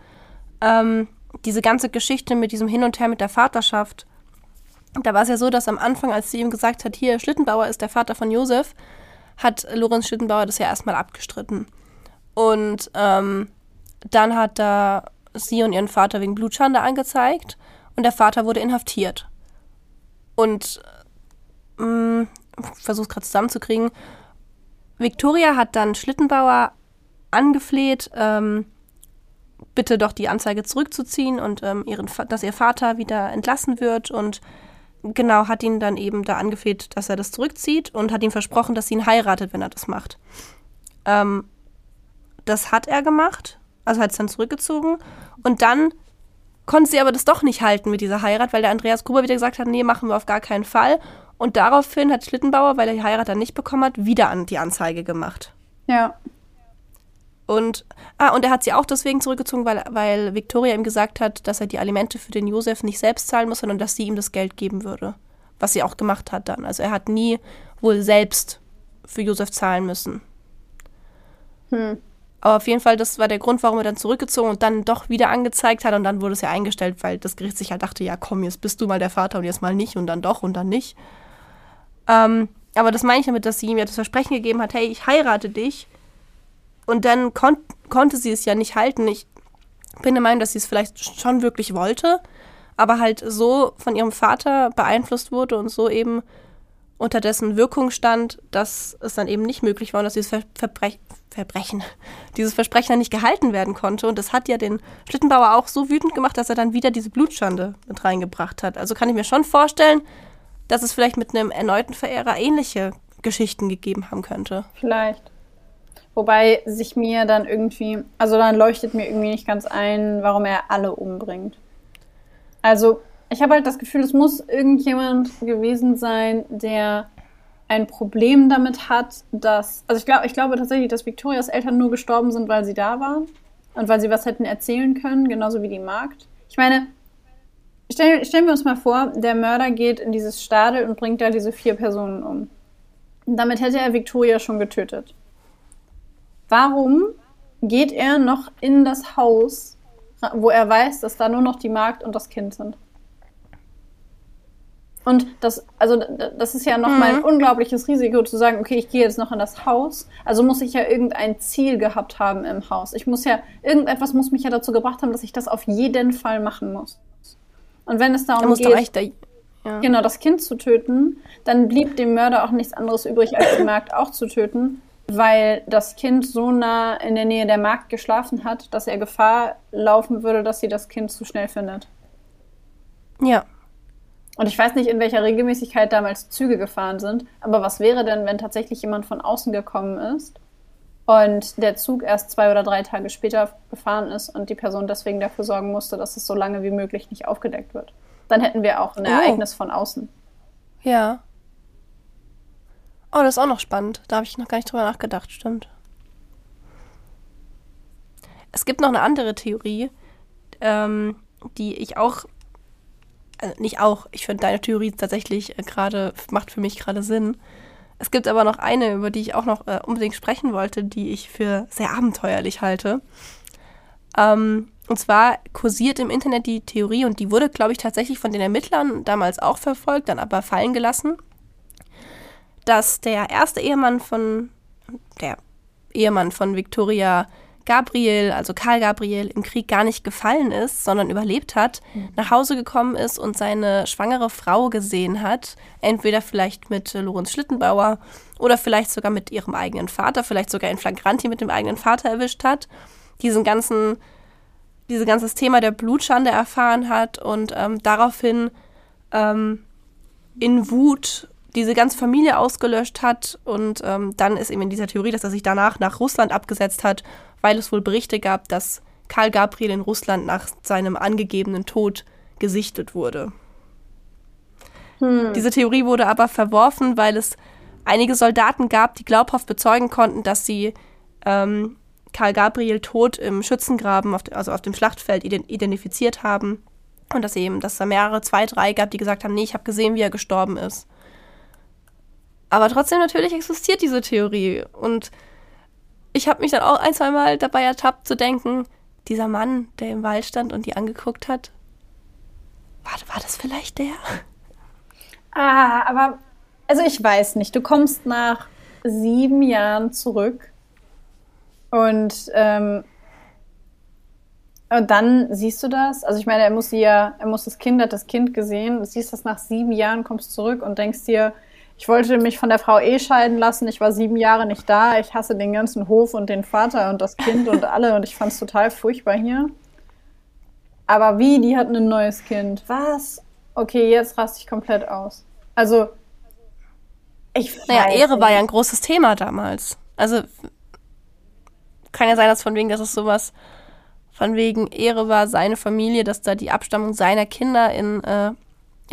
Ähm, 0.62 1.08
diese 1.46 1.62
ganze 1.62 1.90
Geschichte 1.90 2.36
mit 2.36 2.52
diesem 2.52 2.68
Hin 2.68 2.84
und 2.84 3.00
Her 3.00 3.08
mit 3.10 3.22
der 3.22 3.30
Vaterschaft, 3.30 4.08
da 5.04 5.14
war 5.14 5.24
es 5.24 5.30
ja 5.30 5.38
so, 5.38 5.50
dass 5.50 5.68
am 5.68 5.78
Anfang, 5.80 6.12
als 6.12 6.32
sie 6.32 6.40
ihm 6.40 6.50
gesagt 6.52 6.86
hat, 6.86 6.96
hier, 6.96 7.20
Schlittenbauer 7.20 7.68
ist 7.68 7.82
der 7.82 7.90
Vater 7.90 8.16
von 8.16 8.32
Josef, 8.32 8.74
hat 9.38 9.68
Lorenz 9.74 10.08
Schlittenbauer 10.08 10.46
das 10.46 10.58
ja 10.58 10.68
erstmal 10.68 10.96
abgestritten. 10.96 11.68
Und 12.34 12.90
ähm, 12.94 13.50
dann 14.10 14.36
hat 14.36 14.60
da 14.60 15.06
sie 15.34 15.64
und 15.64 15.74
ihren 15.74 15.88
Vater 15.88 16.22
wegen 16.22 16.36
Blutschande 16.36 16.82
angezeigt 16.82 17.58
und 17.96 18.04
der 18.04 18.12
Vater 18.12 18.46
wurde 18.46 18.60
inhaftiert. 18.60 19.28
Und 20.36 20.82
ähm, 21.80 22.28
versuche 22.74 23.08
gerade 23.08 23.26
zusammenzukriegen. 23.26 23.92
Victoria 24.98 25.56
hat 25.56 25.76
dann 25.76 25.96
Schlittenbauer 25.96 26.72
angefleht, 27.32 28.10
ähm, 28.16 28.66
bitte 29.76 29.98
doch 29.98 30.12
die 30.12 30.30
Anzeige 30.30 30.64
zurückzuziehen 30.64 31.40
und 31.40 31.62
ähm, 31.64 31.84
ihren, 31.88 32.08
dass 32.30 32.44
ihr 32.44 32.54
Vater 32.54 32.98
wieder 32.98 33.32
entlassen 33.32 33.80
wird 33.80 34.12
und 34.12 34.42
genau 35.04 35.48
hat 35.48 35.64
ihn 35.64 35.80
dann 35.80 35.98
eben 35.98 36.24
da 36.24 36.38
angefleht, 36.38 36.96
dass 36.96 37.10
er 37.10 37.16
das 37.16 37.32
zurückzieht 37.32 37.94
und 37.94 38.12
hat 38.12 38.24
ihm 38.24 38.32
versprochen, 38.32 38.76
dass 38.76 38.88
sie 38.88 38.96
ihn 38.96 39.06
heiratet, 39.06 39.54
wenn 39.54 39.62
er 39.62 39.70
das 39.70 39.88
macht. 39.88 40.18
Ähm, 41.06 41.46
das 42.46 42.72
hat 42.72 42.88
er 42.88 43.02
gemacht, 43.02 43.60
also 43.86 44.02
hat 44.02 44.12
es 44.12 44.18
dann 44.18 44.28
zurückgezogen 44.28 44.98
und 45.44 45.62
dann 45.62 45.94
konnte 46.66 46.92
sie 46.92 47.00
aber 47.00 47.12
das 47.12 47.26
doch 47.26 47.44
nicht 47.44 47.62
halten 47.62 47.90
mit 47.90 48.02
dieser 48.02 48.22
Heirat, 48.22 48.54
weil 48.54 48.62
der 48.62 48.72
Andreas 48.72 49.04
Gruber 49.04 49.24
wieder 49.24 49.34
gesagt 49.34 49.60
hat, 49.60 49.68
nee, 49.68 49.84
machen 49.84 50.10
wir 50.10 50.16
auf 50.16 50.26
gar 50.26 50.40
keinen 50.40 50.64
Fall. 50.64 51.00
Und 51.38 51.58
daraufhin 51.58 52.12
hat 52.12 52.24
Schlittenbauer, 52.24 52.78
weil 52.78 52.88
er 52.88 52.94
die 52.94 53.04
Heirat 53.04 53.28
dann 53.28 53.40
nicht 53.40 53.54
bekommen 53.54 53.84
hat, 53.84 54.06
wieder 54.06 54.30
an 54.30 54.46
die 54.46 54.58
Anzeige 54.58 55.04
gemacht. 55.04 55.54
Ja. 55.88 56.16
Und, 57.46 57.86
ah, 58.18 58.34
und 58.34 58.46
er 58.46 58.52
hat 58.52 58.64
sie 58.64 58.74
auch 58.74 58.86
deswegen 58.86 59.20
zurückgezogen, 59.20 59.66
weil, 59.66 59.84
weil 59.90 60.34
Victoria 60.34 60.74
ihm 60.74 60.84
gesagt 60.84 61.20
hat, 61.20 61.46
dass 61.48 61.60
er 61.60 61.68
die 61.68 61.80
Alimente 61.80 62.18
für 62.18 62.32
den 62.32 62.48
Josef 62.48 62.84
nicht 62.84 63.00
selbst 63.00 63.28
zahlen 63.28 63.50
muss, 63.50 63.60
sondern 63.60 63.80
dass 63.80 63.96
sie 63.96 64.04
ihm 64.04 64.16
das 64.16 64.32
Geld 64.32 64.56
geben 64.56 64.84
würde. 64.84 65.16
Was 65.60 65.74
sie 65.74 65.84
auch 65.84 65.98
gemacht 65.98 66.32
hat 66.32 66.48
dann. 66.48 66.66
Also 66.66 66.84
er 66.84 66.92
hat 66.92 67.10
nie 67.10 67.40
wohl 67.82 68.02
selbst 68.02 68.60
für 69.06 69.22
Josef 69.22 69.52
zahlen 69.52 69.86
müssen. 69.86 70.22
Hm. 71.70 71.98
Aber 72.40 72.58
auf 72.58 72.68
jeden 72.68 72.82
Fall, 72.82 72.98
das 72.98 73.20
war 73.20 73.30
der 73.30 73.40
Grund, 73.40 73.64
warum 73.64 73.78
er 73.78 73.86
dann 73.86 73.96
zurückgezogen 73.96 74.50
und 74.50 74.64
dann 74.64 74.84
doch 74.84 75.08
wieder 75.08 75.30
angezeigt 75.30 75.86
hat. 75.86 75.94
Und 75.94 76.04
dann 76.04 76.22
wurde 76.22 76.34
es 76.34 76.42
ja 76.42 76.50
eingestellt, 76.50 76.98
weil 77.02 77.18
das 77.18 77.36
Gericht 77.38 77.58
sich 77.58 77.72
halt 77.72 77.84
dachte, 77.84 78.04
ja 78.04 78.18
komm, 78.18 78.44
jetzt 78.44 78.60
bist 78.60 78.82
du 78.82 78.88
mal 78.88 79.00
der 79.00 79.10
Vater 79.10 79.38
und 79.38 79.46
jetzt 79.46 79.62
mal 79.62 79.74
nicht 79.74 79.96
und 79.96 80.08
dann 80.08 80.22
doch 80.22 80.44
und 80.44 80.54
dann 80.54 80.68
nicht. 80.68 80.98
Ähm, 82.08 82.50
aber 82.76 82.92
das 82.92 83.04
meine 83.04 83.22
ich 83.22 83.26
damit, 83.26 83.46
dass 83.46 83.60
sie 83.60 83.68
ihm 83.68 83.78
ja 83.78 83.86
das 83.86 83.96
Versprechen 83.96 84.36
gegeben 84.36 84.62
hat, 84.62 84.74
hey, 84.74 84.86
ich 84.86 85.08
heirate 85.08 85.50
dich. 85.50 85.88
Und 86.86 87.06
dann 87.06 87.34
kon 87.34 87.58
konnte 87.90 88.18
sie 88.18 88.32
es 88.32 88.46
ja 88.46 88.56
nicht 88.56 88.76
halten. 88.76 89.08
Ich 89.08 89.28
bin 90.02 90.16
der 90.16 90.22
Meinung, 90.22 90.40
dass 90.40 90.54
sie 90.54 90.58
es 90.58 90.66
vielleicht 90.66 91.20
schon 91.20 91.42
wirklich 91.42 91.74
wollte, 91.76 92.20
aber 92.76 93.00
halt 93.00 93.24
so 93.26 93.74
von 93.78 93.96
ihrem 93.96 94.12
Vater 94.12 94.72
beeinflusst 94.76 95.32
wurde 95.32 95.58
und 95.58 95.70
so 95.70 95.90
eben 95.90 96.24
unter 96.98 97.22
dessen 97.22 97.58
Wirkung 97.58 97.92
stand, 97.92 98.40
dass 98.50 98.98
es 99.02 99.16
dann 99.16 99.28
eben 99.28 99.44
nicht 99.44 99.62
möglich 99.62 99.94
war 99.94 100.00
und 100.00 100.06
dass 100.06 100.14
dieses 100.14 100.30
Ver 100.30 100.44
Verbrech 100.56 101.00
Verbrechen, 101.30 101.84
dieses 102.38 102.54
Versprechen 102.54 102.90
dann 102.90 103.00
nicht 103.00 103.12
gehalten 103.12 103.54
werden 103.54 103.74
konnte. 103.74 104.08
Und 104.08 104.18
das 104.18 104.34
hat 104.34 104.48
ja 104.48 104.58
den 104.58 104.80
Schlittenbauer 105.10 105.56
auch 105.56 105.68
so 105.68 105.90
wütend 105.90 106.16
gemacht, 106.16 106.38
dass 106.38 106.50
er 106.50 106.56
dann 106.56 106.74
wieder 106.74 106.92
diese 106.92 107.10
Blutschande 107.10 107.74
mit 107.88 108.04
reingebracht 108.04 108.64
hat. 108.64 108.78
Also 108.78 108.94
kann 108.96 109.10
ich 109.10 109.16
mir 109.16 109.24
schon 109.24 109.44
vorstellen, 109.44 110.02
dass 110.68 110.84
es 110.84 110.94
vielleicht 110.94 111.18
mit 111.18 111.36
einem 111.36 111.52
erneuten 111.52 111.94
Verehrer 111.94 112.38
ähnliche 112.38 112.92
Geschichten 113.22 113.68
gegeben 113.70 114.12
haben 114.12 114.22
könnte. 114.22 114.66
Vielleicht. 114.76 115.33
Wobei 116.16 116.62
sich 116.66 116.96
mir 116.96 117.26
dann 117.26 117.46
irgendwie, 117.46 118.04
also 118.18 118.38
dann 118.38 118.56
leuchtet 118.56 118.94
mir 118.94 119.08
irgendwie 119.08 119.30
nicht 119.30 119.48
ganz 119.48 119.66
ein, 119.66 120.22
warum 120.22 120.46
er 120.46 120.70
alle 120.70 120.96
umbringt. 120.96 121.58
Also, 122.62 123.02
ich 123.30 123.42
habe 123.42 123.56
halt 123.56 123.66
das 123.66 123.80
Gefühl, 123.80 124.02
es 124.02 124.14
muss 124.14 124.40
irgendjemand 124.42 125.40
gewesen 125.40 125.98
sein, 125.98 126.46
der 126.50 127.10
ein 127.68 127.88
Problem 127.88 128.48
damit 128.50 128.90
hat, 128.90 129.24
dass, 129.32 129.84
also 129.88 129.98
ich 129.98 130.06
glaube, 130.06 130.28
ich 130.28 130.34
glaube 130.34 130.56
tatsächlich, 130.56 130.90
dass 130.90 131.06
Victorias 131.06 131.50
Eltern 131.50 131.78
nur 131.78 131.90
gestorben 131.90 132.32
sind, 132.32 132.48
weil 132.48 132.64
sie 132.64 132.76
da 132.76 133.00
waren 133.00 133.28
und 133.74 133.90
weil 133.90 134.00
sie 134.00 134.12
was 134.12 134.26
hätten 134.28 134.46
erzählen 134.46 134.94
können, 134.94 135.28
genauso 135.28 135.64
wie 135.64 135.70
die 135.70 135.80
Magd. 135.80 136.28
Ich 136.50 136.58
meine, 136.58 136.88
Stell, 137.92 138.26
stellen 138.26 138.46
wir 138.46 138.54
uns 138.54 138.64
mal 138.64 138.76
vor, 138.76 139.14
der 139.16 139.36
Mörder 139.36 139.70
geht 139.70 140.00
in 140.00 140.12
dieses 140.12 140.44
Stadel 140.44 140.90
und 140.90 140.98
bringt 140.98 141.22
da 141.22 141.30
diese 141.30 141.52
vier 141.52 141.76
Personen 141.76 142.24
um. 142.24 142.50
Damit 143.26 143.62
hätte 143.62 143.80
er 143.80 143.94
Victoria 143.94 144.40
schon 144.40 144.58
getötet. 144.58 145.14
Warum 146.54 147.06
geht 147.64 147.92
er 147.92 148.20
noch 148.20 148.52
in 148.62 148.86
das 148.86 149.18
Haus, 149.18 149.76
wo 150.36 150.52
er 150.52 150.70
weiß, 150.70 151.00
dass 151.00 151.18
da 151.18 151.28
nur 151.28 151.42
noch 151.42 151.56
die 151.56 151.68
Magd 151.68 152.04
und 152.04 152.14
das 152.14 152.30
Kind 152.30 152.54
sind? 152.54 152.78
Und 155.04 155.26
das, 155.40 155.66
also 155.80 155.98
das 156.38 156.54
ist 156.54 156.68
ja 156.68 156.78
nochmal 156.78 157.14
mhm. 157.14 157.18
ein 157.18 157.24
unglaubliches 157.24 157.88
Risiko 157.88 158.22
zu 158.22 158.38
sagen, 158.38 158.60
okay, 158.60 158.76
ich 158.76 158.90
gehe 158.90 159.02
jetzt 159.02 159.18
noch 159.18 159.32
in 159.32 159.40
das 159.40 159.66
Haus. 159.66 160.08
Also 160.26 160.44
muss 160.44 160.62
ich 160.62 160.74
ja 160.74 160.88
irgendein 160.88 161.40
Ziel 161.40 161.80
gehabt 161.80 162.20
haben 162.20 162.46
im 162.46 162.70
Haus. 162.70 162.94
Ich 162.94 163.08
muss 163.08 163.26
ja, 163.26 163.40
irgendetwas 163.64 164.14
muss 164.14 164.32
mich 164.32 164.44
ja 164.44 164.52
dazu 164.52 164.72
gebracht 164.72 165.02
haben, 165.02 165.12
dass 165.12 165.24
ich 165.24 165.34
das 165.34 165.48
auf 165.48 165.64
jeden 165.64 166.14
Fall 166.14 166.40
machen 166.40 166.72
muss. 166.72 167.00
Und 167.86 168.00
wenn 168.00 168.14
es 168.14 168.28
darum 168.28 168.54
geht, 168.54 168.96
da, 168.96 169.02
ja. 169.02 169.80
genau 169.80 170.02
das 170.02 170.20
Kind 170.20 170.40
zu 170.40 170.54
töten, 170.54 171.18
dann 171.46 171.68
blieb 171.68 171.98
dem 171.98 172.14
Mörder 172.14 172.44
auch 172.44 172.52
nichts 172.52 172.74
anderes 172.74 173.08
übrig, 173.08 173.36
als 173.36 173.58
die 173.58 173.64
Magd 173.64 173.92
auch 173.92 174.12
zu 174.12 174.28
töten, 174.28 174.84
weil 175.08 175.64
das 175.68 175.96
Kind 175.96 176.26
so 176.26 176.52
nah 176.52 176.96
in 176.96 177.16
der 177.16 177.26
Nähe 177.26 177.46
der 177.46 177.58
Magd 177.58 177.90
geschlafen 177.90 178.44
hat, 178.44 178.74
dass 178.74 178.88
er 178.88 178.98
Gefahr 178.98 179.58
laufen 179.72 180.24
würde, 180.24 180.44
dass 180.44 180.60
sie 180.60 180.68
das 180.68 180.88
Kind 180.88 181.12
zu 181.12 181.26
schnell 181.26 181.48
findet. 181.48 181.88
Ja. 183.22 183.46
Und 184.38 184.48
ich 184.48 184.58
weiß 184.58 184.76
nicht, 184.76 184.88
in 184.88 185.00
welcher 185.00 185.22
Regelmäßigkeit 185.24 185.94
damals 185.94 186.30
Züge 186.30 186.58
gefahren 186.58 187.00
sind, 187.00 187.26
aber 187.42 187.62
was 187.62 187.80
wäre 187.80 188.04
denn, 188.04 188.26
wenn 188.26 188.38
tatsächlich 188.38 188.82
jemand 188.82 189.06
von 189.06 189.22
außen 189.22 189.54
gekommen 189.54 189.98
ist 190.16 190.40
und 191.06 191.62
der 191.62 191.76
Zug 191.76 192.02
erst 192.02 192.32
zwei 192.32 192.50
oder 192.50 192.64
drei 192.64 192.82
Tage 192.82 193.10
später 193.10 193.52
gefahren 193.70 194.08
ist 194.08 194.30
und 194.30 194.50
die 194.50 194.56
Person 194.56 194.88
deswegen 194.88 195.20
dafür 195.20 195.44
sorgen 195.44 195.72
musste, 195.72 195.98
dass 195.98 196.18
es 196.18 196.26
so 196.26 196.34
lange 196.34 196.64
wie 196.64 196.72
möglich 196.72 197.12
nicht 197.12 197.28
aufgedeckt 197.28 197.74
wird. 197.74 197.94
Dann 198.28 198.42
hätten 198.42 198.64
wir 198.64 198.82
auch 198.82 198.96
ein 198.96 199.06
oh. 199.06 199.10
Ereignis 199.10 199.54
von 199.54 199.70
außen. 199.70 200.10
Ja. 200.82 201.20
Oh, 203.14 203.20
das 203.20 203.36
ist 203.36 203.38
auch 203.38 203.48
noch 203.48 203.60
spannend. 203.60 204.02
Da 204.08 204.16
habe 204.18 204.26
ich 204.26 204.38
noch 204.40 204.48
gar 204.48 204.58
nicht 204.58 204.72
drüber 204.72 204.84
nachgedacht, 204.84 205.32
stimmt. 205.32 205.70
Es 208.52 208.66
gibt 208.66 208.82
noch 208.82 208.90
eine 208.90 209.02
andere 209.02 209.36
Theorie, 209.36 209.92
ähm, 210.62 211.16
die 211.58 211.76
ich 211.76 211.98
auch, 211.98 212.26
also 213.40 213.62
nicht 213.62 213.80
auch, 213.80 214.08
ich 214.12 214.26
finde 214.26 214.42
deine 214.42 214.62
Theorie 214.62 214.92
tatsächlich 214.92 215.60
äh, 215.60 215.62
gerade, 215.62 216.14
macht 216.32 216.52
für 216.52 216.60
mich 216.60 216.80
gerade 216.80 217.04
Sinn. 217.04 217.38
Es 218.00 218.10
gibt 218.10 218.28
aber 218.28 218.44
noch 218.44 218.58
eine, 218.58 218.94
über 218.94 219.12
die 219.12 219.22
ich 219.22 219.36
auch 219.36 219.46
noch 219.46 219.68
äh, 219.68 219.80
unbedingt 219.86 220.16
sprechen 220.16 220.52
wollte, 220.52 220.84
die 220.84 221.12
ich 221.12 221.30
für 221.30 221.68
sehr 221.70 221.92
abenteuerlich 221.92 222.62
halte. 222.62 223.02
Ähm, 224.18 224.70
und 224.88 224.98
zwar 224.98 225.38
kursiert 225.54 226.00
im 226.00 226.10
Internet 226.10 226.48
die 226.48 226.62
Theorie, 226.62 227.06
und 227.06 227.20
die 227.20 227.32
wurde, 227.32 227.50
glaube 227.50 227.72
ich, 227.72 227.78
tatsächlich 227.78 228.18
von 228.18 228.32
den 228.32 228.42
Ermittlern 228.42 229.04
damals 229.04 229.40
auch 229.40 229.58
verfolgt, 229.58 230.10
dann 230.10 230.20
aber 230.20 230.42
fallen 230.42 230.74
gelassen, 230.74 231.18
dass 232.66 233.02
der 233.02 233.30
erste 233.30 233.62
Ehemann 233.62 234.00
von, 234.00 234.50
der 235.22 235.38
Ehemann 235.94 236.32
von 236.32 236.56
Victoria 236.56 237.28
Gabriel, 237.66 238.32
also 238.32 238.54
Karl 238.54 238.80
Gabriel, 238.80 239.28
im 239.28 239.42
Krieg 239.42 239.68
gar 239.68 239.84
nicht 239.84 240.04
gefallen 240.04 240.52
ist, 240.52 240.84
sondern 240.84 241.10
überlebt 241.10 241.56
hat, 241.56 241.82
mhm. 241.94 242.10
nach 242.16 242.30
Hause 242.30 242.56
gekommen 242.56 242.96
ist 242.96 243.18
und 243.18 243.38
seine 243.38 243.88
schwangere 243.88 244.30
Frau 244.30 244.70
gesehen 244.70 245.22
hat, 245.22 245.56
entweder 245.80 246.22
vielleicht 246.22 246.70
mit 246.70 246.94
Lorenz 246.94 247.32
Schlittenbauer 247.32 248.00
oder 248.38 248.58
vielleicht 248.58 248.92
sogar 248.92 249.12
mit 249.12 249.32
ihrem 249.32 249.56
eigenen 249.56 249.88
Vater, 249.88 250.24
vielleicht 250.24 250.50
sogar 250.50 250.70
in 250.70 250.78
Flagranti 250.78 251.30
mit 251.30 251.40
dem 251.40 251.50
eigenen 251.50 251.78
Vater 251.78 252.10
erwischt 252.10 252.44
hat, 252.44 252.68
diesen 253.22 253.46
ganzen, 253.46 253.98
dieses 254.90 255.06
ganze 255.06 255.34
Thema 255.34 255.62
der 255.62 255.72
Blutschande 255.72 256.32
erfahren 256.32 256.90
hat 256.90 257.18
und 257.18 257.54
ähm, 257.56 257.82
daraufhin 257.82 258.52
ähm, 259.14 259.64
in 260.38 260.70
Wut 260.70 261.30
diese 261.56 261.74
ganze 261.74 261.98
Familie 261.98 262.38
ausgelöscht 262.38 263.02
hat 263.02 263.40
und 263.44 263.82
ähm, 263.84 264.16
dann 264.18 264.38
ist 264.38 264.50
eben 264.50 264.62
in 264.64 264.70
dieser 264.70 264.88
Theorie, 264.88 265.12
dass 265.12 265.24
er 265.24 265.30
sich 265.30 265.44
danach 265.44 265.80
nach 265.80 266.00
Russland 266.00 266.32
abgesetzt 266.32 266.84
hat 266.84 267.04
weil 267.44 267.60
es 267.60 267.72
wohl 267.72 267.82
Berichte 267.82 268.20
gab, 268.20 268.48
dass 268.48 268.82
Karl 269.10 269.30
Gabriel 269.30 269.70
in 269.70 269.82
Russland 269.82 270.26
nach 270.26 270.48
seinem 270.64 270.96
angegebenen 270.96 271.66
Tod 271.66 272.06
gesichtet 272.40 272.96
wurde. 272.96 273.32
Hm. 275.00 275.34
Diese 275.34 275.52
Theorie 275.52 275.86
wurde 275.86 276.08
aber 276.08 276.30
verworfen, 276.30 276.98
weil 276.98 277.18
es 277.18 277.36
einige 277.84 278.16
Soldaten 278.16 278.70
gab, 278.70 278.96
die 278.96 279.04
glaubhaft 279.04 279.46
bezeugen 279.46 279.90
konnten, 279.90 280.24
dass 280.24 280.46
sie 280.46 280.74
ähm, 281.26 281.76
Karl 282.14 282.32
Gabriel 282.32 282.80
tot 282.80 283.18
im 283.18 283.44
Schützengraben, 283.44 284.16
auf, 284.16 284.22
also 284.32 284.54
auf 284.54 284.62
dem 284.62 284.74
Schlachtfeld, 284.74 285.26
identifiziert 285.26 286.24
haben. 286.24 286.64
Und 287.14 287.24
dass 287.24 287.36
eben, 287.36 287.60
dass 287.60 287.78
da 287.78 287.86
mehrere, 287.86 288.22
zwei, 288.22 288.46
drei 288.46 288.72
gab, 288.72 288.90
die 288.92 288.98
gesagt 288.98 289.26
haben, 289.26 289.34
nee, 289.34 289.44
ich 289.44 289.54
habe 289.54 289.66
gesehen, 289.66 289.96
wie 289.96 290.02
er 290.02 290.10
gestorben 290.10 290.56
ist. 290.56 290.88
Aber 292.54 292.70
trotzdem 292.70 293.00
natürlich 293.00 293.34
existiert 293.34 293.82
diese 293.82 294.02
Theorie. 294.02 294.64
Und 294.74 295.10
ich 296.14 296.28
habe 296.28 296.42
mich 296.42 296.52
dann 296.52 296.62
auch 296.62 296.80
ein, 296.80 296.94
zwei 296.94 297.10
Mal 297.10 297.40
dabei 297.40 297.64
ertappt 297.64 298.08
zu 298.08 298.16
denken, 298.16 298.68
dieser 299.08 299.28
Mann, 299.28 299.70
der 299.80 299.90
im 299.90 300.04
Wald 300.04 300.24
stand 300.24 300.54
und 300.54 300.68
die 300.68 300.78
angeguckt 300.78 301.28
hat, 301.28 301.50
war, 302.84 302.94
war 303.12 303.20
das 303.20 303.38
vielleicht 303.38 303.80
der? 303.80 303.94
Ah, 305.32 305.82
aber, 305.90 306.20
also 306.68 306.84
ich 306.86 307.04
weiß 307.04 307.38
nicht, 307.38 307.56
du 307.56 307.62
kommst 307.62 308.06
nach 308.06 308.46
sieben 308.84 309.42
Jahren 309.42 309.92
zurück 309.92 310.52
und, 311.72 312.30
ähm, 312.36 312.84
und 314.70 314.92
dann 314.92 315.34
siehst 315.34 315.64
du 315.64 315.70
das. 315.70 316.04
Also 316.04 316.20
ich 316.20 316.28
meine, 316.28 316.44
er 316.44 316.52
muss 316.52 316.70
ja, 316.70 317.16
er 317.18 317.26
muss 317.26 317.46
das 317.46 317.58
Kind, 317.58 317.82
hat 317.82 317.94
das 317.94 318.06
Kind 318.06 318.36
gesehen, 318.36 318.86
siehst 318.86 319.12
das 319.12 319.24
nach 319.24 319.40
sieben 319.40 319.72
Jahren, 319.72 320.04
kommst 320.04 320.34
zurück 320.34 320.62
und 320.62 320.78
denkst 320.78 321.06
dir, 321.06 321.34
ich 321.84 321.90
wollte 321.90 322.18
mich 322.18 322.40
von 322.40 322.48
der 322.48 322.60
Frau 322.60 322.80
eh 322.80 322.98
scheiden 322.98 323.38
lassen. 323.38 323.68
Ich 323.68 323.82
war 323.82 323.92
sieben 323.92 324.16
Jahre 324.16 324.46
nicht 324.46 324.70
da. 324.70 325.00
Ich 325.00 325.14
hasse 325.14 325.36
den 325.36 325.52
ganzen 325.52 325.90
Hof 325.90 326.14
und 326.14 326.30
den 326.30 326.46
Vater 326.46 326.90
und 326.90 327.02
das 327.02 327.18
Kind 327.18 327.50
und 327.50 327.66
alle. 327.66 327.94
Und 327.94 328.04
ich 328.04 328.16
fand 328.16 328.32
es 328.32 328.40
total 328.40 328.72
furchtbar 328.72 329.16
hier. 329.16 329.50
Aber 330.88 331.18
wie? 331.20 331.42
Die 331.42 331.58
hatten 331.58 331.76
ein 331.76 331.90
neues 331.90 332.24
Kind. 332.24 332.64
Was? 332.68 333.22
Okay, 333.54 333.92
jetzt 333.92 334.18
raste 334.18 334.40
ich 334.40 334.48
komplett 334.48 334.88
aus. 334.88 335.26
Also, 335.56 335.90
ich 337.34 337.54
Naja, 337.68 337.92
Ehre 337.92 338.14
nicht. 338.14 338.22
war 338.22 338.32
ja 338.32 338.40
ein 338.40 338.48
großes 338.48 338.80
Thema 338.80 339.16
damals. 339.16 339.78
Also, 339.98 340.22
kann 341.92 342.08
ja 342.08 342.16
sein, 342.16 342.30
dass 342.30 342.44
von 342.44 342.56
wegen, 342.56 342.70
dass 342.70 342.80
es 342.80 342.94
sowas 342.94 343.34
von 344.14 344.36
wegen 344.36 344.68
Ehre 344.68 345.10
war, 345.10 345.28
seine 345.28 345.58
Familie, 345.58 346.06
dass 346.06 346.22
da 346.22 346.36
die 346.36 346.50
Abstammung 346.50 346.94
seiner 346.94 347.26
Kinder 347.26 347.74
in 347.74 348.02
äh, 348.06 348.32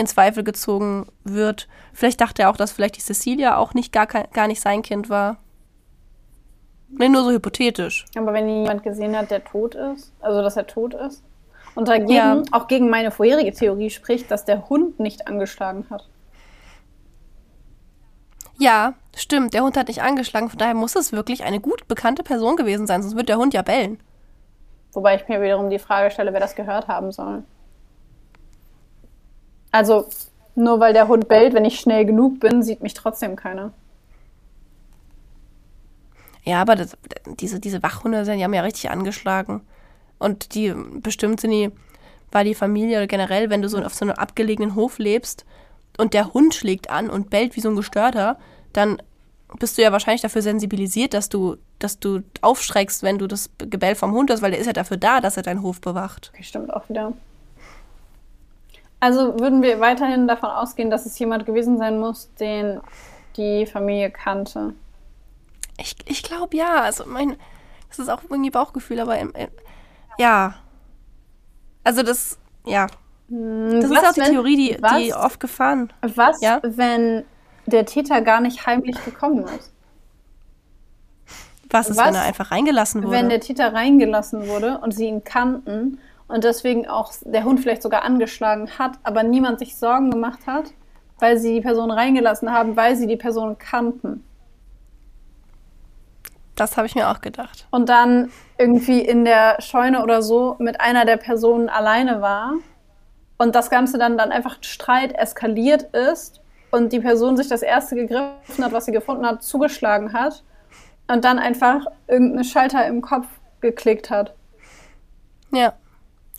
in 0.00 0.06
Zweifel 0.06 0.42
gezogen 0.42 1.06
wird. 1.24 1.68
Vielleicht 1.92 2.20
dachte 2.20 2.42
er 2.42 2.50
auch, 2.50 2.56
dass 2.56 2.72
vielleicht 2.72 2.96
die 2.96 3.00
Cecilia 3.00 3.56
auch 3.56 3.74
nicht 3.74 3.92
gar, 3.92 4.06
gar 4.06 4.46
nicht 4.46 4.60
sein 4.60 4.82
Kind 4.82 5.08
war. 5.08 5.36
Nee, 6.88 7.08
nur 7.08 7.22
so 7.22 7.30
hypothetisch. 7.30 8.04
Aber 8.16 8.32
wenn 8.32 8.48
jemand 8.48 8.82
gesehen 8.82 9.16
hat, 9.16 9.30
der 9.30 9.44
tot 9.44 9.74
ist, 9.76 10.12
also 10.20 10.42
dass 10.42 10.56
er 10.56 10.66
tot 10.66 10.94
ist, 10.94 11.22
und 11.76 11.88
dagegen 11.88 12.10
ja. 12.12 12.42
auch 12.50 12.66
gegen 12.66 12.90
meine 12.90 13.12
vorherige 13.12 13.52
Theorie 13.52 13.90
spricht, 13.90 14.30
dass 14.30 14.44
der 14.44 14.68
Hund 14.68 14.98
nicht 14.98 15.28
angeschlagen 15.28 15.86
hat. 15.88 16.08
Ja, 18.58 18.94
stimmt, 19.16 19.54
der 19.54 19.62
Hund 19.62 19.76
hat 19.76 19.88
nicht 19.88 20.02
angeschlagen, 20.02 20.50
von 20.50 20.58
daher 20.58 20.74
muss 20.74 20.96
es 20.96 21.12
wirklich 21.12 21.44
eine 21.44 21.60
gut 21.60 21.88
bekannte 21.88 22.22
Person 22.22 22.56
gewesen 22.56 22.86
sein, 22.86 23.02
sonst 23.02 23.16
wird 23.16 23.28
der 23.28 23.38
Hund 23.38 23.54
ja 23.54 23.62
bellen. 23.62 24.02
Wobei 24.92 25.14
ich 25.14 25.28
mir 25.28 25.40
wiederum 25.40 25.70
die 25.70 25.78
Frage 25.78 26.10
stelle, 26.10 26.32
wer 26.32 26.40
das 26.40 26.56
gehört 26.56 26.88
haben 26.88 27.12
soll. 27.12 27.44
Also, 29.70 30.08
nur 30.54 30.80
weil 30.80 30.92
der 30.92 31.08
Hund 31.08 31.28
bellt, 31.28 31.54
wenn 31.54 31.64
ich 31.64 31.80
schnell 31.80 32.04
genug 32.04 32.40
bin, 32.40 32.62
sieht 32.62 32.82
mich 32.82 32.94
trotzdem 32.94 33.36
keiner. 33.36 33.72
Ja, 36.44 36.60
aber 36.60 36.76
das, 36.76 36.96
diese, 37.26 37.60
diese 37.60 37.82
Wachhunde, 37.82 38.24
die 38.24 38.42
haben 38.42 38.54
ja 38.54 38.62
richtig 38.62 38.90
angeschlagen. 38.90 39.60
Und 40.18 40.54
die, 40.54 40.74
bestimmt 41.00 41.40
sind 41.40 41.50
die, 41.50 41.70
war 42.32 42.44
die 42.44 42.54
Familie 42.54 42.98
oder 42.98 43.06
generell, 43.06 43.50
wenn 43.50 43.62
du 43.62 43.68
so 43.68 43.78
auf 43.78 43.94
so 43.94 44.04
einem 44.04 44.14
abgelegenen 44.14 44.74
Hof 44.74 44.98
lebst 44.98 45.44
und 45.98 46.14
der 46.14 46.32
Hund 46.32 46.54
schlägt 46.54 46.90
an 46.90 47.10
und 47.10 47.30
bellt 47.30 47.56
wie 47.56 47.60
so 47.60 47.68
ein 47.68 47.76
Gestörter, 47.76 48.38
dann 48.72 49.02
bist 49.58 49.76
du 49.76 49.82
ja 49.82 49.92
wahrscheinlich 49.92 50.22
dafür 50.22 50.42
sensibilisiert, 50.42 51.14
dass 51.14 51.28
du, 51.28 51.56
dass 51.78 51.98
du 51.98 52.22
aufschreckst, 52.40 53.02
wenn 53.02 53.18
du 53.18 53.26
das 53.26 53.50
Gebell 53.58 53.96
vom 53.96 54.12
Hund 54.12 54.30
hast, 54.30 54.42
weil 54.42 54.52
der 54.52 54.60
ist 54.60 54.66
ja 54.66 54.72
dafür 54.72 54.96
da, 54.96 55.20
dass 55.20 55.36
er 55.36 55.42
deinen 55.42 55.62
Hof 55.62 55.80
bewacht. 55.80 56.30
Okay, 56.34 56.44
stimmt 56.44 56.72
auch 56.72 56.88
wieder. 56.88 57.12
Also 59.00 59.40
würden 59.40 59.62
wir 59.62 59.80
weiterhin 59.80 60.28
davon 60.28 60.50
ausgehen, 60.50 60.90
dass 60.90 61.06
es 61.06 61.18
jemand 61.18 61.46
gewesen 61.46 61.78
sein 61.78 61.98
muss, 61.98 62.32
den 62.34 62.80
die 63.36 63.64
Familie 63.66 64.10
kannte? 64.10 64.74
Ich, 65.78 65.96
ich 66.04 66.22
glaube 66.22 66.56
ja. 66.56 66.82
Also 66.82 67.04
mein, 67.06 67.36
das 67.88 67.98
ist 67.98 68.10
auch 68.10 68.22
irgendwie 68.28 68.50
Bauchgefühl, 68.50 69.00
aber 69.00 69.18
im, 69.18 69.32
ja. 70.18 70.54
Also 71.82 72.02
das, 72.02 72.38
ja. 72.66 72.86
Hm, 73.28 73.80
das 73.80 73.90
was, 73.90 74.02
ist 74.02 74.08
auch 74.08 74.12
die 74.12 74.20
wenn, 74.20 74.32
Theorie, 74.32 74.56
die, 74.56 74.82
was, 74.82 74.98
die 74.98 75.14
oft 75.14 75.40
gefahren. 75.40 75.92
Was, 76.02 76.42
ja? 76.42 76.60
wenn 76.62 77.24
der 77.66 77.86
Täter 77.86 78.20
gar 78.20 78.40
nicht 78.40 78.66
heimlich 78.66 79.02
gekommen 79.04 79.44
ist? 79.58 79.72
Was 81.70 81.88
ist, 81.88 81.96
was, 81.96 82.08
wenn 82.08 82.14
er 82.16 82.22
einfach 82.22 82.50
reingelassen 82.50 83.02
wurde? 83.02 83.16
Wenn 83.16 83.28
der 83.28 83.40
Täter 83.40 83.72
reingelassen 83.72 84.48
wurde 84.48 84.78
und 84.78 84.92
sie 84.92 85.06
ihn 85.06 85.24
kannten 85.24 85.98
und 86.30 86.44
deswegen 86.44 86.88
auch 86.88 87.12
der 87.22 87.44
Hund 87.44 87.60
vielleicht 87.60 87.82
sogar 87.82 88.02
angeschlagen 88.02 88.78
hat, 88.78 88.92
aber 89.02 89.22
niemand 89.22 89.58
sich 89.58 89.76
Sorgen 89.76 90.10
gemacht 90.10 90.46
hat, 90.46 90.72
weil 91.18 91.38
sie 91.38 91.54
die 91.54 91.60
Person 91.60 91.90
reingelassen 91.90 92.52
haben, 92.52 92.76
weil 92.76 92.96
sie 92.96 93.06
die 93.06 93.16
Person 93.16 93.58
kannten. 93.58 94.24
Das 96.56 96.76
habe 96.76 96.86
ich 96.86 96.94
mir 96.94 97.08
auch 97.08 97.20
gedacht. 97.20 97.66
Und 97.70 97.88
dann 97.88 98.30
irgendwie 98.58 99.00
in 99.00 99.24
der 99.24 99.60
Scheune 99.60 100.02
oder 100.02 100.22
so 100.22 100.56
mit 100.58 100.80
einer 100.80 101.04
der 101.04 101.16
Personen 101.16 101.68
alleine 101.68 102.20
war 102.20 102.52
und 103.38 103.54
das 103.54 103.70
Ganze 103.70 103.98
dann, 103.98 104.18
dann 104.18 104.30
einfach 104.30 104.58
Streit 104.60 105.12
eskaliert 105.16 105.94
ist 105.94 106.40
und 106.70 106.92
die 106.92 107.00
Person 107.00 107.36
sich 107.36 107.48
das 107.48 107.62
erste 107.62 107.96
gegriffen 107.96 108.64
hat, 108.64 108.72
was 108.72 108.84
sie 108.84 108.92
gefunden 108.92 109.26
hat, 109.26 109.42
zugeschlagen 109.42 110.12
hat 110.12 110.44
und 111.08 111.24
dann 111.24 111.38
einfach 111.38 111.86
irgendeine 112.06 112.44
Schalter 112.44 112.86
im 112.86 113.00
Kopf 113.00 113.26
geklickt 113.60 114.10
hat. 114.10 114.34
Ja. 115.52 115.72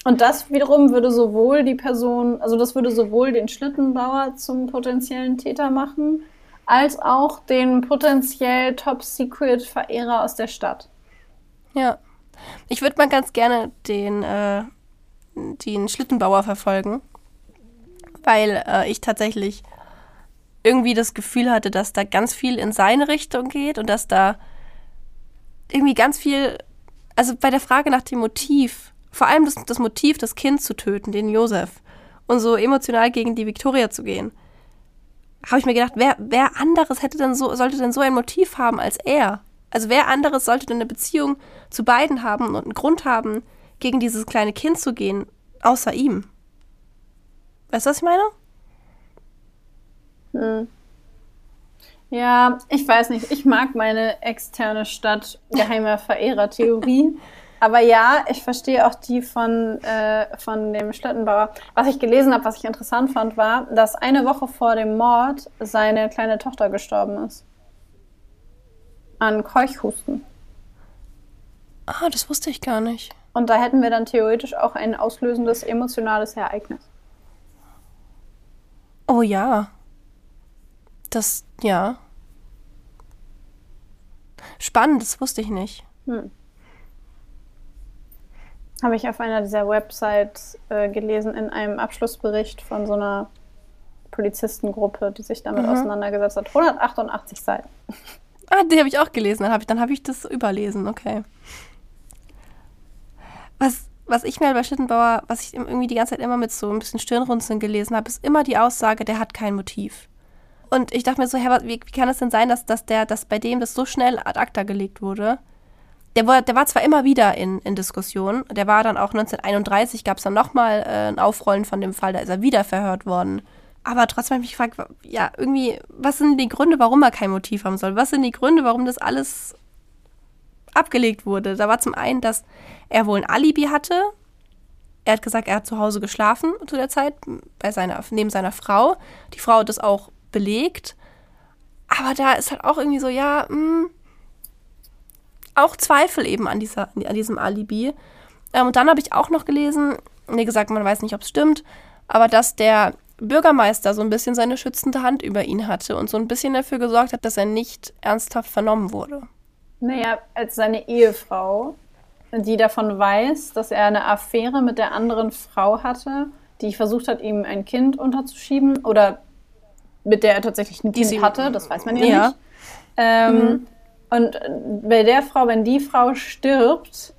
Und 0.04 0.22
das 0.22 0.50
wiederum 0.50 0.92
würde 0.92 1.12
sowohl 1.12 1.64
die 1.64 1.76
Person, 1.76 2.42
also 2.42 2.58
das 2.58 2.74
würde 2.74 2.92
sowohl 2.92 3.32
den 3.32 3.48
Schlittenbauer 3.48 4.36
zum 4.36 4.68
potenziellen 4.68 5.38
Täter 5.38 5.70
machen, 5.70 6.24
als 6.66 7.00
auch 7.00 7.40
den 7.40 7.82
potenziell 7.82 8.76
Top-Secret-Verehrer 8.76 10.24
aus 10.24 10.36
der 10.36 10.48
Stadt. 10.48 10.90
Ja. 11.74 12.00
Ich 12.68 12.82
würde 12.82 12.96
mal 12.98 13.10
ganz 13.10 13.34
gerne 13.34 13.72
den, 13.88 14.24
äh, 14.24 14.64
den 15.36 15.88
Schlittenbauer 15.88 16.42
verfolgen, 16.42 17.02
weil 18.24 18.64
äh, 18.66 18.90
ich 18.90 19.02
tatsächlich 19.02 19.62
irgendwie 20.64 20.96
das 20.96 21.14
Gefühl 21.14 21.52
hatte, 21.52 21.70
dass 21.70 21.94
da 21.94 22.04
ganz 22.04 22.34
viel 22.34 22.58
in 22.58 22.72
seine 22.72 23.08
Richtung 23.08 23.50
geht 23.50 23.78
und 23.78 23.88
dass 23.88 24.08
da 24.08 24.38
irgendwie 25.72 25.94
ganz 25.94 26.18
viel, 26.18 26.58
also 27.16 27.36
bei 27.36 27.50
der 27.50 27.60
Frage 27.60 27.92
nach 27.92 28.02
dem 28.02 28.20
Motiv 28.20 28.91
vor 29.12 29.28
allem 29.28 29.46
das, 29.46 29.56
das 29.66 29.80
Motiv, 29.80 30.18
das 30.18 30.36
Kind 30.36 30.62
zu 30.62 30.76
töten, 30.76 31.12
den 31.12 31.30
Josef, 31.30 31.82
und 32.28 32.40
so 32.40 32.56
emotional 32.56 33.12
gegen 33.12 33.36
die 33.36 33.46
Victoria 33.46 33.90
zu 33.90 34.04
gehen, 34.04 34.32
habe 35.46 35.60
ich 35.60 35.66
mir 35.66 35.74
gedacht, 35.74 35.94
wer, 35.96 36.16
wer 36.18 36.56
anderes 36.58 37.02
hätte 37.02 37.18
denn 37.18 37.36
so, 37.36 37.54
sollte 37.56 37.78
denn 37.78 37.92
so 37.92 38.02
ein 38.02 38.14
Motiv 38.14 38.58
haben 38.58 38.80
als 38.80 38.98
er? 38.98 39.42
Also 39.70 39.90
wer 39.90 40.08
anderes 40.08 40.46
sollte 40.46 40.66
denn 40.66 40.78
eine 40.78 40.86
Beziehung 40.86 41.38
zu 41.70 41.84
beiden 41.84 42.24
haben 42.24 42.56
und 42.56 42.64
einen 42.64 42.74
Grund 42.74 43.06
haben, 43.06 43.44
gegen 43.80 44.00
dieses 44.00 44.26
kleine 44.26 44.54
Kind 44.54 44.80
zu 44.80 44.94
gehen, 44.94 45.26
außer 45.62 45.94
ihm? 45.94 46.26
Weißt 47.72 47.86
du, 47.86 47.90
was 47.90 47.98
ich 47.98 48.04
meine? 48.04 48.24
Hm. 50.34 50.68
Ja, 52.12 52.60
ich 52.70 52.88
weiß 52.88 53.10
nicht. 53.10 53.32
Ich 53.32 53.46
mag 53.46 53.74
meine 53.74 54.22
externe 54.22 54.86
Stadt 54.86 55.40
geheimer 55.50 55.98
Verehrer-Theorie. 55.98 57.18
Aber 57.62 57.80
ja, 57.80 58.26
ich 58.28 58.42
verstehe 58.42 58.88
auch 58.88 58.96
die 58.96 59.22
von, 59.22 59.80
äh, 59.84 60.36
von 60.40 60.74
dem 60.74 60.94
Schlittenbauer. 60.94 61.54
Was 61.76 61.86
ich 61.86 62.00
gelesen 62.00 62.34
habe, 62.34 62.44
was 62.44 62.58
ich 62.58 62.66
interessant 62.66 63.14
fand, 63.14 63.38
war, 63.38 63.66
dass 63.66 63.94
eine 63.94 64.26
Woche 64.26 64.48
vor 64.48 64.76
dem 64.76 64.98
Mord 64.98 65.48
seine 65.60 66.10
kleine 66.10 66.40
Tochter 66.40 66.72
gestorben 66.72 67.24
ist. 67.24 67.46
An 69.20 69.44
Keuchhusten. 69.44 70.26
Ah, 71.86 72.10
das 72.10 72.28
wusste 72.32 72.50
ich 72.50 72.62
gar 72.62 72.82
nicht. 72.82 73.14
Und 73.32 73.52
da 73.52 73.62
hätten 73.62 73.84
wir 73.84 73.92
dann 73.92 74.08
theoretisch 74.08 74.56
auch 74.56 74.74
ein 74.74 74.96
auslösendes 74.96 75.62
emotionales 75.62 76.34
Ereignis. 76.34 76.82
Oh 79.08 79.22
ja. 79.22 79.70
Das, 81.12 81.46
ja. 81.62 81.98
Spannend, 84.58 85.04
das 85.04 85.22
wusste 85.22 85.42
ich 85.42 85.50
nicht. 85.50 85.84
Hm. 86.08 86.32
Habe 88.82 88.96
ich 88.96 89.08
auf 89.08 89.20
einer 89.20 89.42
dieser 89.42 89.68
Websites 89.68 90.58
äh, 90.70 90.90
gelesen, 90.90 91.36
in 91.36 91.50
einem 91.50 91.80
Abschlussbericht 91.80 92.62
von 92.62 92.88
so 92.88 92.94
einer 92.94 93.30
Polizistengruppe, 94.12 95.12
die 95.12 95.24
sich 95.24 95.44
damit 95.44 95.64
mhm. 95.64 95.70
auseinandergesetzt 95.70 96.38
hat. 96.38 96.48
188 96.48 97.42
Seiten. 97.42 97.70
Ah, 98.50 98.64
die 98.70 98.78
habe 98.78 98.90
ich 98.90 99.00
auch 99.00 99.12
gelesen. 99.12 99.44
Dann 99.44 99.54
habe 99.54 99.64
ich, 99.64 99.80
hab 99.80 99.90
ich 99.90 100.04
das 100.04 100.26
überlesen, 100.26 100.88
okay. 100.88 101.24
Was, 103.60 103.86
was 104.06 104.24
ich 104.24 104.40
mir 104.40 104.54
bei 104.54 104.64
Schlittenbauer, 104.64 105.24
was 105.28 105.42
ich 105.42 105.54
irgendwie 105.54 105.88
die 105.88 105.96
ganze 105.96 106.16
Zeit 106.16 106.20
immer 106.20 106.38
mit 106.38 106.52
so 106.52 106.70
ein 106.70 106.80
bisschen 106.80 107.00
Stirnrunzeln 107.00 107.60
gelesen 107.60 107.96
habe, 107.96 108.10
ist 108.10 108.26
immer 108.26 108.44
die 108.44 108.58
Aussage, 108.58 109.06
der 109.06 109.20
hat 109.20 109.34
kein 109.34 109.56
Motiv. 109.56 110.10
Und 110.70 110.94
ich 110.94 111.04
dachte 111.04 111.22
mir 111.22 111.28
so, 111.28 111.38
Herbert, 111.38 111.64
wie, 111.64 111.80
wie 111.86 111.92
kann 111.92 112.10
es 112.10 112.18
denn 112.18 112.32
sein, 112.32 112.50
dass, 112.50 112.66
dass, 112.66 112.86
der, 112.86 113.06
dass 113.06 113.26
bei 113.26 113.40
dem 113.40 113.60
das 113.60 113.74
so 113.74 113.86
schnell 113.86 114.20
ad 114.20 114.40
acta 114.40 114.64
gelegt 114.64 115.02
wurde? 115.02 115.40
Der 116.16 116.28
war, 116.28 116.42
der 116.42 116.56
war 116.56 116.66
zwar 116.66 116.84
immer 116.84 117.04
wieder 117.04 117.38
in, 117.38 117.60
in 117.60 117.76
Diskussion, 117.76 118.44
der 118.52 118.68
war 118.68 118.84
dann 118.84 118.98
auch 118.98 119.14
1931, 119.14 120.04
gab 120.04 120.18
es 120.18 120.24
dann 120.24 120.34
nochmal 120.34 120.84
äh, 120.86 121.08
ein 121.08 121.20
Aufrollen 121.20 121.66
von 121.66 121.80
dem 121.80 121.94
Fall, 121.94 122.14
da 122.14 122.20
ist 122.20 122.30
er 122.30 122.42
wieder 122.42 122.64
verhört 122.64 123.06
worden 123.06 123.42
Aber 123.84 124.08
trotzdem 124.08 124.36
habe 124.36 124.44
ich 124.44 124.60
mich 124.60 124.68
gefragt, 124.68 124.92
ja, 125.04 125.32
irgendwie, 125.38 125.80
was 125.88 126.18
sind 126.18 126.38
die 126.38 126.50
Gründe, 126.50 126.80
warum 126.80 127.02
er 127.04 127.12
kein 127.12 127.32
Motiv 127.32 127.64
haben 127.64 127.78
soll? 127.78 127.96
Was 127.96 128.10
sind 128.10 128.24
die 128.24 128.32
Gründe, 128.32 128.64
warum 128.64 128.86
das 128.86 128.98
alles 128.98 129.56
abgelegt 130.74 131.26
wurde? 131.26 131.56
Da 131.56 131.68
war 131.68 131.80
zum 131.80 131.94
einen, 131.94 132.22
dass 132.22 132.44
er 132.90 133.06
wohl 133.06 133.20
ein 133.20 133.26
Alibi 133.26 133.64
hatte. 133.64 133.96
Er 135.06 135.14
hat 135.14 135.22
gesagt, 135.22 135.48
er 135.48 135.56
hat 135.56 135.66
zu 135.66 135.80
Hause 135.80 136.00
geschlafen 136.00 136.54
zu 136.68 136.76
der 136.76 136.90
Zeit, 136.90 137.16
bei 137.58 137.72
seiner, 137.72 138.04
neben 138.12 138.30
seiner 138.30 138.52
Frau. 138.52 138.98
Die 139.34 139.40
Frau 139.40 139.60
hat 139.60 139.70
das 139.70 139.80
auch 139.80 140.12
belegt. 140.32 140.96
Aber 141.88 142.14
da 142.14 142.34
ist 142.34 142.52
halt 142.52 142.64
auch 142.64 142.78
irgendwie 142.78 143.00
so, 143.00 143.08
ja, 143.08 143.46
mh, 143.50 143.56
hm, 143.56 143.90
auch 145.56 145.76
Zweifel 145.76 146.26
eben 146.26 146.48
an, 146.48 146.60
dieser, 146.60 146.90
an 146.96 147.14
diesem 147.14 147.38
Alibi. 147.38 147.94
Ähm, 148.54 148.68
und 148.68 148.76
dann 148.76 148.90
habe 148.90 149.00
ich 149.00 149.14
auch 149.14 149.30
noch 149.30 149.46
gelesen, 149.46 149.98
wie 150.28 150.46
gesagt, 150.46 150.70
man 150.70 150.84
weiß 150.84 151.02
nicht, 151.02 151.14
ob 151.14 151.22
es 151.22 151.30
stimmt, 151.30 151.64
aber 152.08 152.28
dass 152.28 152.56
der 152.56 152.94
Bürgermeister 153.18 153.94
so 153.94 154.02
ein 154.02 154.10
bisschen 154.10 154.34
seine 154.34 154.58
schützende 154.58 155.04
Hand 155.04 155.22
über 155.22 155.44
ihn 155.44 155.68
hatte 155.68 155.96
und 155.96 156.10
so 156.10 156.18
ein 156.18 156.28
bisschen 156.28 156.54
dafür 156.54 156.80
gesorgt 156.80 157.14
hat, 157.14 157.24
dass 157.24 157.38
er 157.38 157.46
nicht 157.46 157.94
ernsthaft 158.02 158.50
vernommen 158.50 158.92
wurde. 158.92 159.22
Naja, 159.80 160.20
als 160.34 160.56
seine 160.56 160.88
Ehefrau, 160.88 161.76
die 162.32 162.58
davon 162.58 162.98
weiß, 162.98 163.54
dass 163.54 163.72
er 163.72 163.86
eine 163.86 164.06
Affäre 164.06 164.62
mit 164.62 164.78
der 164.78 164.92
anderen 164.92 165.32
Frau 165.32 165.84
hatte, 165.84 166.28
die 166.62 166.74
versucht 166.74 167.08
hat, 167.08 167.22
ihm 167.22 167.44
ein 167.44 167.66
Kind 167.66 167.98
unterzuschieben 167.98 168.86
oder 168.86 169.22
mit 170.04 170.24
der 170.24 170.36
er 170.36 170.42
tatsächlich 170.42 170.84
ein 170.84 170.92
Kind 170.92 171.22
hatte, 171.22 171.52
das 171.52 171.70
weiß 171.70 171.86
man 171.86 171.96
ja, 171.98 172.06
ja. 172.06 172.28
nicht. 172.28 172.38
Ähm, 172.98 173.36
mhm. 173.36 173.68
Und 174.12 174.38
bei 174.84 175.04
der 175.04 175.24
Frau, 175.24 175.48
wenn 175.48 175.64
die 175.64 175.80
Frau 175.80 176.14
stirbt, 176.16 177.14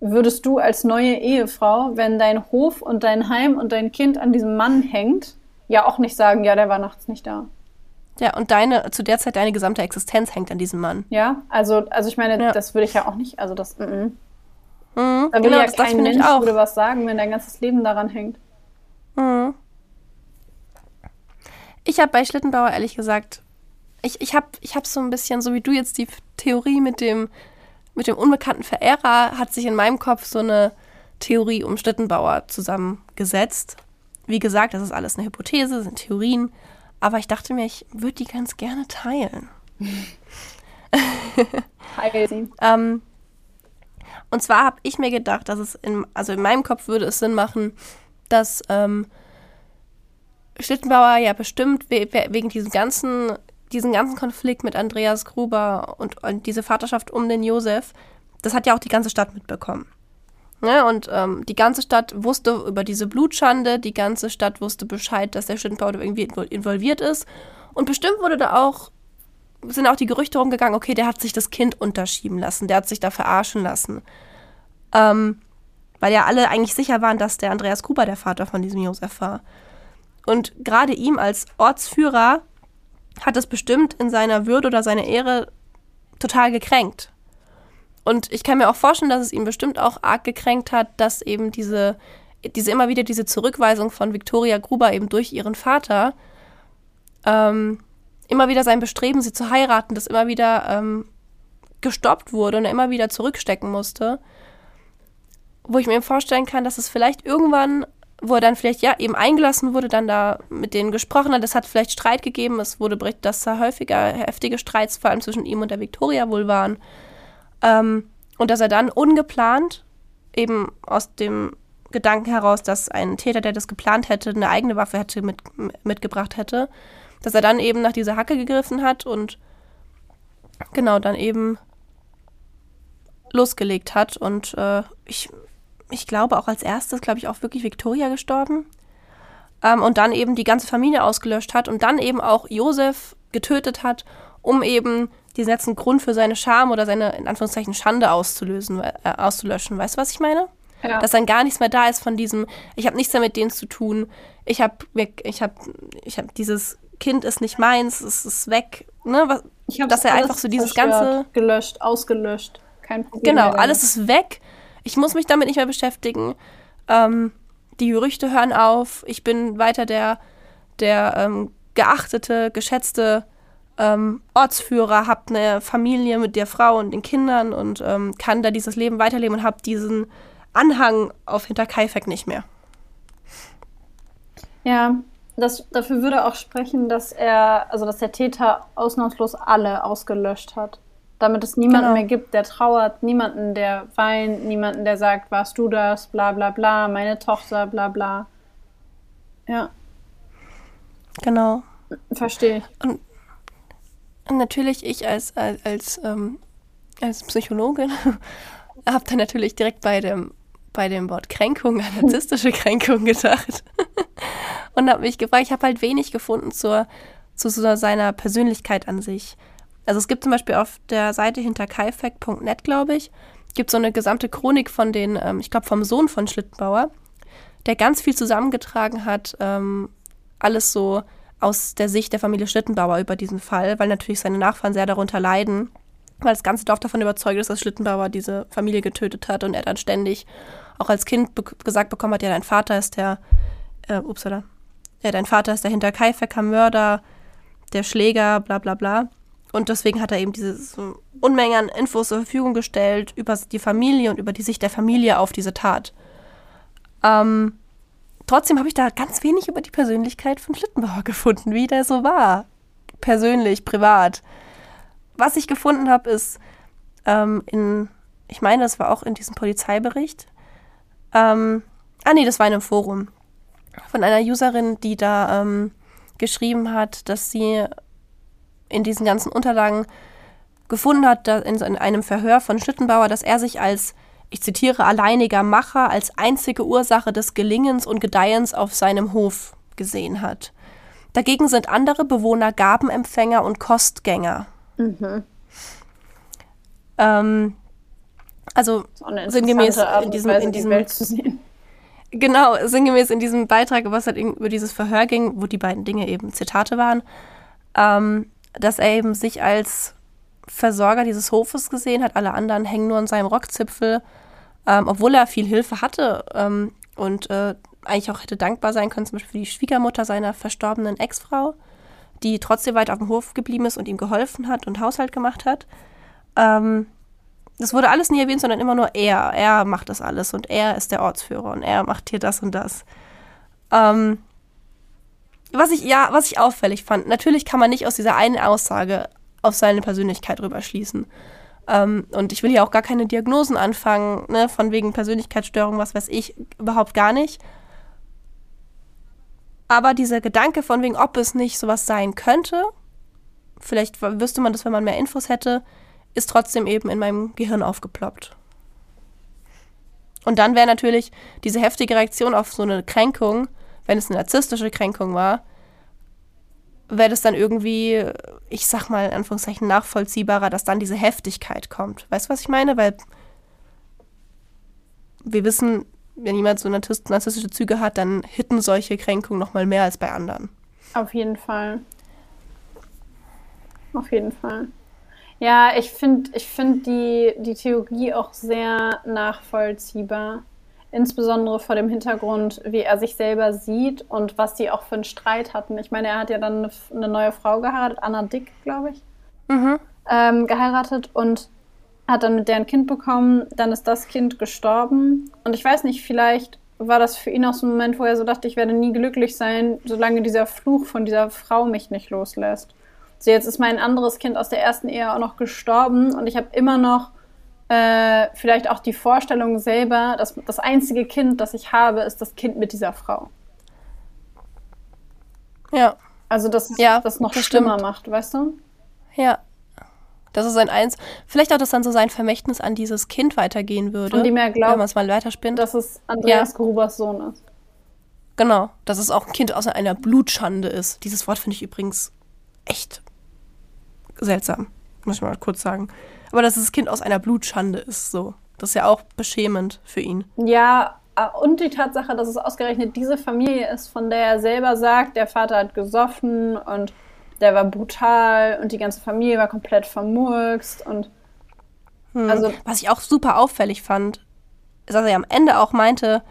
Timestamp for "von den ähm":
224.70-225.40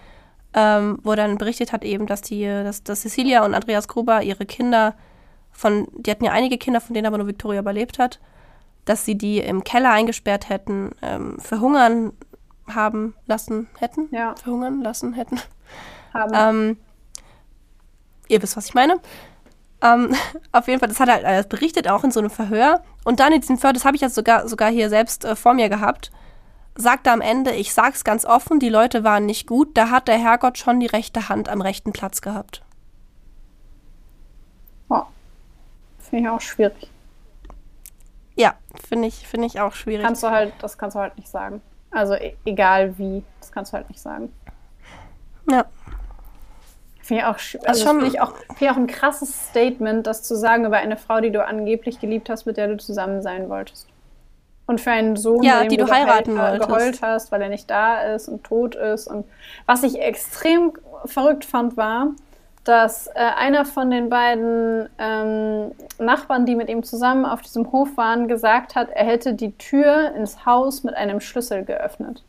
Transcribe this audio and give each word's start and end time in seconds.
ähm, 0.56 1.00
wo 1.04 1.12
er 1.12 1.18
dann 1.18 1.38
berichtet 1.38 1.74
hat 1.74 1.84
eben, 1.84 2.08
dass 2.08 2.22
die, 2.22 2.46
dass, 2.46 2.84
dass 2.84 3.02
Cecilia 3.02 3.46
und 3.46 3.54
Andreas 3.54 3.88
Gruber 3.88 4.24
ihre 4.24 4.46
Kinder 4.46 4.96
von, 5.52 5.88
die 5.94 6.10
hatten 6.10 6.26
ja 6.26 6.32
einige 6.32 6.58
Kinder, 6.58 6.82
von 6.82 6.94
denen 6.94 7.06
aber 7.06 7.18
nur 7.18 7.28
Victoria 7.28 7.60
überlebt 7.60 8.00
hat, 8.00 8.20
dass 8.86 9.06
sie 9.06 9.18
die 9.18 9.40
im 9.40 9.64
Keller 9.64 9.91
eingesperrt 9.91 10.49
hätten, 10.49 10.91
ähm, 11.02 11.40
verhungern 11.40 12.14
haben 12.74 13.16
lassen 13.26 13.68
hätten. 13.78 14.07
Ja. 14.12 14.36
Verhungern 14.36 14.82
lassen 14.82 15.14
hätten. 15.14 15.40
Haben. 16.14 16.32
Ähm, 16.36 16.78
ihr 18.28 18.41
wisst, 18.41 18.57
was 18.57 18.68
ich 18.68 18.74
meine. 18.74 18.98
Ähm, 19.82 20.16
auf 20.52 20.68
jeden 20.68 20.80
Fall, 20.80 20.90
das 20.90 20.99
hat 20.99 21.10
er 21.10 21.26
alles 21.26 21.48
berichtet, 21.48 21.88
auch 21.90 22.03
in 22.03 22.12
so 22.12 22.20
einem 22.20 22.30
Verhör. 22.30 22.82
Und 23.03 23.20
dann 23.20 23.34
in 23.34 23.41
diesem 23.41 23.57
Verhör, 23.57 23.74
das 23.74 23.86
habe 23.86 23.95
ich 23.95 24.02
jetzt 24.02 24.16
sogar, 24.16 24.48
sogar 24.48 24.72
hier 24.72 24.90
selbst 24.90 25.26
äh, 25.26 25.36
vor 25.36 25.53
mir 25.53 25.70
gehabt, 25.70 26.12
sagt 26.76 27.07
er 27.07 27.14
am 27.14 27.22
Ende, 27.22 27.52
ich 27.52 27.74
sag's 27.74 28.03
ganz 28.03 28.26
offen, 28.26 28.60
die 28.60 28.70
Leute 28.70 29.03
waren 29.03 29.26
nicht 29.26 29.48
gut, 29.48 29.78
da 29.78 29.90
hat 29.90 30.07
der 30.07 30.18
Herrgott 30.18 30.57
schon 30.57 30.80
die 30.80 30.88
rechte 30.88 31.30
Hand 31.30 31.49
am 31.49 31.62
rechten 31.62 31.94
Platz 31.94 32.22
gehabt. 32.22 32.66
Finde 36.10 36.30
ich 36.30 36.30
auch 36.30 36.41
schwierig. 36.41 36.91
Finde 38.88 39.07
ich, 39.07 39.27
find 39.27 39.45
ich 39.45 39.60
auch 39.60 39.73
schwierig. 39.73 40.06
Kannst 40.06 40.23
du 40.23 40.30
halt, 40.30 40.53
das 40.60 40.77
kannst 40.77 40.95
du 40.95 40.99
halt 40.99 41.18
nicht 41.18 41.30
sagen. 41.30 41.61
Also 41.91 42.14
e 42.14 42.35
egal 42.45 42.97
wie, 42.97 43.23
das 43.39 43.52
kannst 43.52 43.72
du 43.72 43.77
halt 43.77 43.89
nicht 43.89 44.02
sagen. 44.02 44.31
Ja. 45.49 45.65
Finde 47.02 47.22
ich 47.22 47.27
auch, 47.27 47.68
also 47.68 47.88
finde 47.88 48.07
ich, 48.07 48.19
auch, 48.19 48.34
ich 48.60 48.69
auch 48.69 48.77
ein 48.77 48.88
krasses 48.88 49.49
Statement, 49.49 50.07
das 50.07 50.23
zu 50.23 50.35
sagen 50.35 50.65
über 50.65 50.77
eine 50.77 50.97
Frau, 50.97 51.22
die 51.22 51.31
du 51.31 51.45
angeblich 51.45 51.99
geliebt 51.99 52.30
hast, 52.30 52.45
mit 52.45 52.57
der 52.57 52.68
du 52.68 52.77
zusammen 52.77 53.22
sein 53.22 53.47
wolltest. 53.47 53.88
Und 54.65 54.81
für 54.81 54.89
einen 54.89 55.15
Sohn, 55.15 55.43
ja, 55.43 55.65
die 55.65 55.77
du 55.77 55.88
heiraten 55.88 56.35
geheult, 56.35 56.61
wolltest. 56.61 56.68
geheult 56.68 57.02
hast, 57.03 57.31
weil 57.31 57.43
er 57.43 57.49
nicht 57.49 57.69
da 57.69 58.02
ist 58.15 58.27
und 58.27 58.43
tot 58.43 58.73
ist. 58.73 59.07
Und 59.07 59.27
was 59.68 59.84
ich 59.84 59.99
extrem 60.02 60.73
verrückt 61.06 61.45
fand, 61.45 61.77
war, 61.77 62.07
dass 62.66 63.08
äh, 63.08 63.12
einer 63.14 63.64
von 63.64 63.92
den 63.92 64.10
beiden 64.10 64.90
ähm, 64.98 65.72
Nachbarn, 66.00 66.46
die 66.46 66.56
mit 66.56 66.68
ihm 66.68 66.84
zusammen 66.84 67.26
auf 67.26 67.42
diesem 67.42 67.72
Hof 67.72 67.96
waren, 67.96 68.28
gesagt 68.28 68.76
hat, 68.76 68.90
er 68.90 69.06
hätte 69.06 69.34
die 69.34 69.52
Tür 69.58 70.14
ins 70.16 70.46
Haus 70.46 70.84
mit 70.84 70.96
einem 70.96 71.22
Schlüssel 71.22 71.64
geöffnet. 71.64 72.24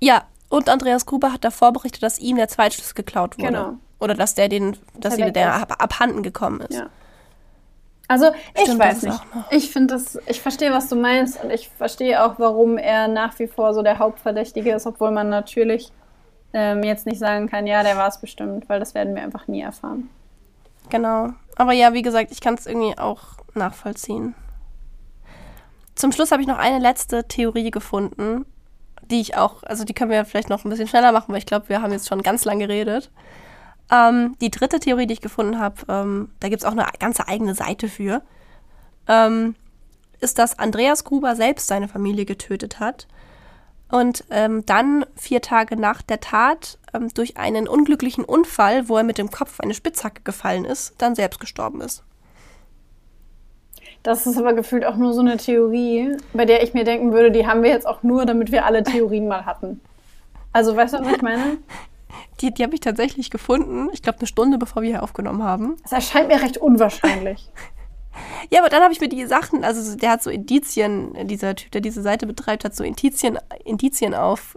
Ja, 0.00 0.24
und 0.48 0.68
Andreas 0.68 1.06
Gruber 1.06 1.32
hat 1.32 1.44
davor 1.44 1.72
berichtet, 1.72 2.02
dass 2.02 2.18
ihm 2.18 2.36
der 2.36 2.48
Zweitschlüssel 2.48 2.94
geklaut 2.94 3.38
wurde. 3.38 3.48
Genau. 3.48 3.72
Oder 4.00 4.14
dass 4.14 4.34
der 4.34 4.48
den, 4.48 4.76
dass 4.98 5.16
sie 5.16 5.32
der 5.32 5.54
ab, 5.54 5.82
abhanden 5.82 6.22
gekommen 6.22 6.60
ist. 6.60 6.74
Ja. 6.74 6.86
Also, 8.06 8.26
ich 8.54 8.62
Stimmt, 8.62 8.80
weiß 8.80 9.02
nicht. 9.02 9.20
Ich 9.50 9.70
finde 9.70 9.94
das, 9.94 10.18
ich 10.26 10.40
verstehe, 10.40 10.72
was 10.72 10.88
du 10.88 10.96
meinst 10.96 11.42
und 11.42 11.50
ich 11.50 11.70
verstehe 11.70 12.22
auch, 12.22 12.34
warum 12.38 12.76
er 12.76 13.08
nach 13.08 13.38
wie 13.38 13.46
vor 13.46 13.72
so 13.72 13.82
der 13.82 13.98
Hauptverdächtige 13.98 14.72
ist, 14.74 14.86
obwohl 14.86 15.10
man 15.10 15.30
natürlich 15.30 15.90
ähm, 16.54 16.84
jetzt 16.84 17.04
nicht 17.04 17.18
sagen 17.18 17.48
kann, 17.48 17.66
ja, 17.66 17.82
der 17.82 17.96
war 17.96 18.08
es 18.08 18.20
bestimmt, 18.20 18.68
weil 18.68 18.80
das 18.80 18.94
werden 18.94 19.14
wir 19.14 19.22
einfach 19.22 19.48
nie 19.48 19.60
erfahren. 19.60 20.08
Genau. 20.88 21.30
Aber 21.56 21.72
ja, 21.72 21.92
wie 21.92 22.02
gesagt, 22.02 22.30
ich 22.30 22.40
kann 22.40 22.54
es 22.54 22.66
irgendwie 22.66 22.96
auch 22.96 23.20
nachvollziehen. 23.54 24.34
Zum 25.94 26.12
Schluss 26.12 26.32
habe 26.32 26.42
ich 26.42 26.48
noch 26.48 26.58
eine 26.58 26.78
letzte 26.78 27.24
Theorie 27.24 27.70
gefunden, 27.70 28.46
die 29.10 29.20
ich 29.20 29.36
auch, 29.36 29.62
also 29.64 29.84
die 29.84 29.94
können 29.94 30.10
wir 30.10 30.24
vielleicht 30.24 30.48
noch 30.48 30.64
ein 30.64 30.70
bisschen 30.70 30.88
schneller 30.88 31.12
machen, 31.12 31.32
weil 31.32 31.38
ich 31.38 31.46
glaube, 31.46 31.68
wir 31.68 31.82
haben 31.82 31.92
jetzt 31.92 32.08
schon 32.08 32.22
ganz 32.22 32.44
lange 32.44 32.66
geredet. 32.66 33.10
Ähm, 33.90 34.36
die 34.40 34.50
dritte 34.50 34.80
Theorie, 34.80 35.06
die 35.06 35.14
ich 35.14 35.20
gefunden 35.20 35.58
habe, 35.58 35.76
ähm, 35.88 36.30
da 36.40 36.48
gibt 36.48 36.62
es 36.62 36.66
auch 36.66 36.72
eine 36.72 36.86
ganze 36.98 37.28
eigene 37.28 37.54
Seite 37.54 37.88
für, 37.88 38.22
ähm, 39.08 39.56
ist, 40.20 40.38
dass 40.38 40.58
Andreas 40.58 41.04
Gruber 41.04 41.36
selbst 41.36 41.66
seine 41.66 41.88
Familie 41.88 42.24
getötet 42.24 42.80
hat 42.80 43.06
und 43.90 44.24
ähm, 44.30 44.64
dann 44.66 45.04
vier 45.16 45.40
Tage 45.40 45.76
nach 45.76 46.02
der 46.02 46.20
Tat 46.20 46.78
ähm, 46.92 47.08
durch 47.14 47.36
einen 47.36 47.68
unglücklichen 47.68 48.24
Unfall, 48.24 48.88
wo 48.88 48.96
er 48.96 49.04
mit 49.04 49.18
dem 49.18 49.30
Kopf 49.30 49.60
eine 49.60 49.74
Spitzhacke 49.74 50.22
gefallen 50.22 50.64
ist, 50.64 50.94
dann 50.98 51.14
selbst 51.14 51.40
gestorben 51.40 51.80
ist. 51.80 52.02
Das 54.02 54.26
ist 54.26 54.36
aber 54.36 54.52
gefühlt 54.52 54.84
auch 54.84 54.96
nur 54.96 55.14
so 55.14 55.20
eine 55.20 55.38
Theorie, 55.38 56.16
bei 56.34 56.44
der 56.44 56.62
ich 56.62 56.74
mir 56.74 56.84
denken 56.84 57.12
würde, 57.12 57.30
die 57.30 57.46
haben 57.46 57.62
wir 57.62 57.70
jetzt 57.70 57.86
auch 57.86 58.02
nur, 58.02 58.26
damit 58.26 58.52
wir 58.52 58.66
alle 58.66 58.82
Theorien 58.82 59.28
mal 59.28 59.46
hatten. 59.46 59.80
Also, 60.52 60.76
weißt 60.76 60.94
du, 60.94 60.98
was 61.00 61.12
ich 61.12 61.22
meine? 61.22 61.58
Die, 62.40 62.52
die 62.52 62.64
habe 62.64 62.74
ich 62.74 62.80
tatsächlich 62.80 63.30
gefunden, 63.30 63.88
ich 63.92 64.02
glaube 64.02 64.18
eine 64.18 64.26
Stunde 64.26 64.58
bevor 64.58 64.82
wir 64.82 64.90
hier 64.90 65.02
aufgenommen 65.04 65.42
haben. 65.42 65.76
Das 65.84 65.92
erscheint 65.92 66.28
mir 66.28 66.40
recht 66.40 66.58
unwahrscheinlich. 66.58 67.48
Ja, 68.50 68.60
aber 68.60 68.68
dann 68.68 68.82
habe 68.82 68.92
ich 68.92 69.00
mir 69.00 69.08
die 69.08 69.26
Sachen, 69.26 69.64
also 69.64 69.96
der 69.96 70.10
hat 70.10 70.22
so 70.22 70.30
Indizien, 70.30 71.14
dieser 71.26 71.54
Typ, 71.56 71.70
der 71.72 71.80
diese 71.80 72.02
Seite 72.02 72.26
betreibt, 72.26 72.64
hat 72.64 72.74
so 72.74 72.84
Indizien, 72.84 73.38
Indizien 73.64 74.14
aufgezählt. 74.14 74.56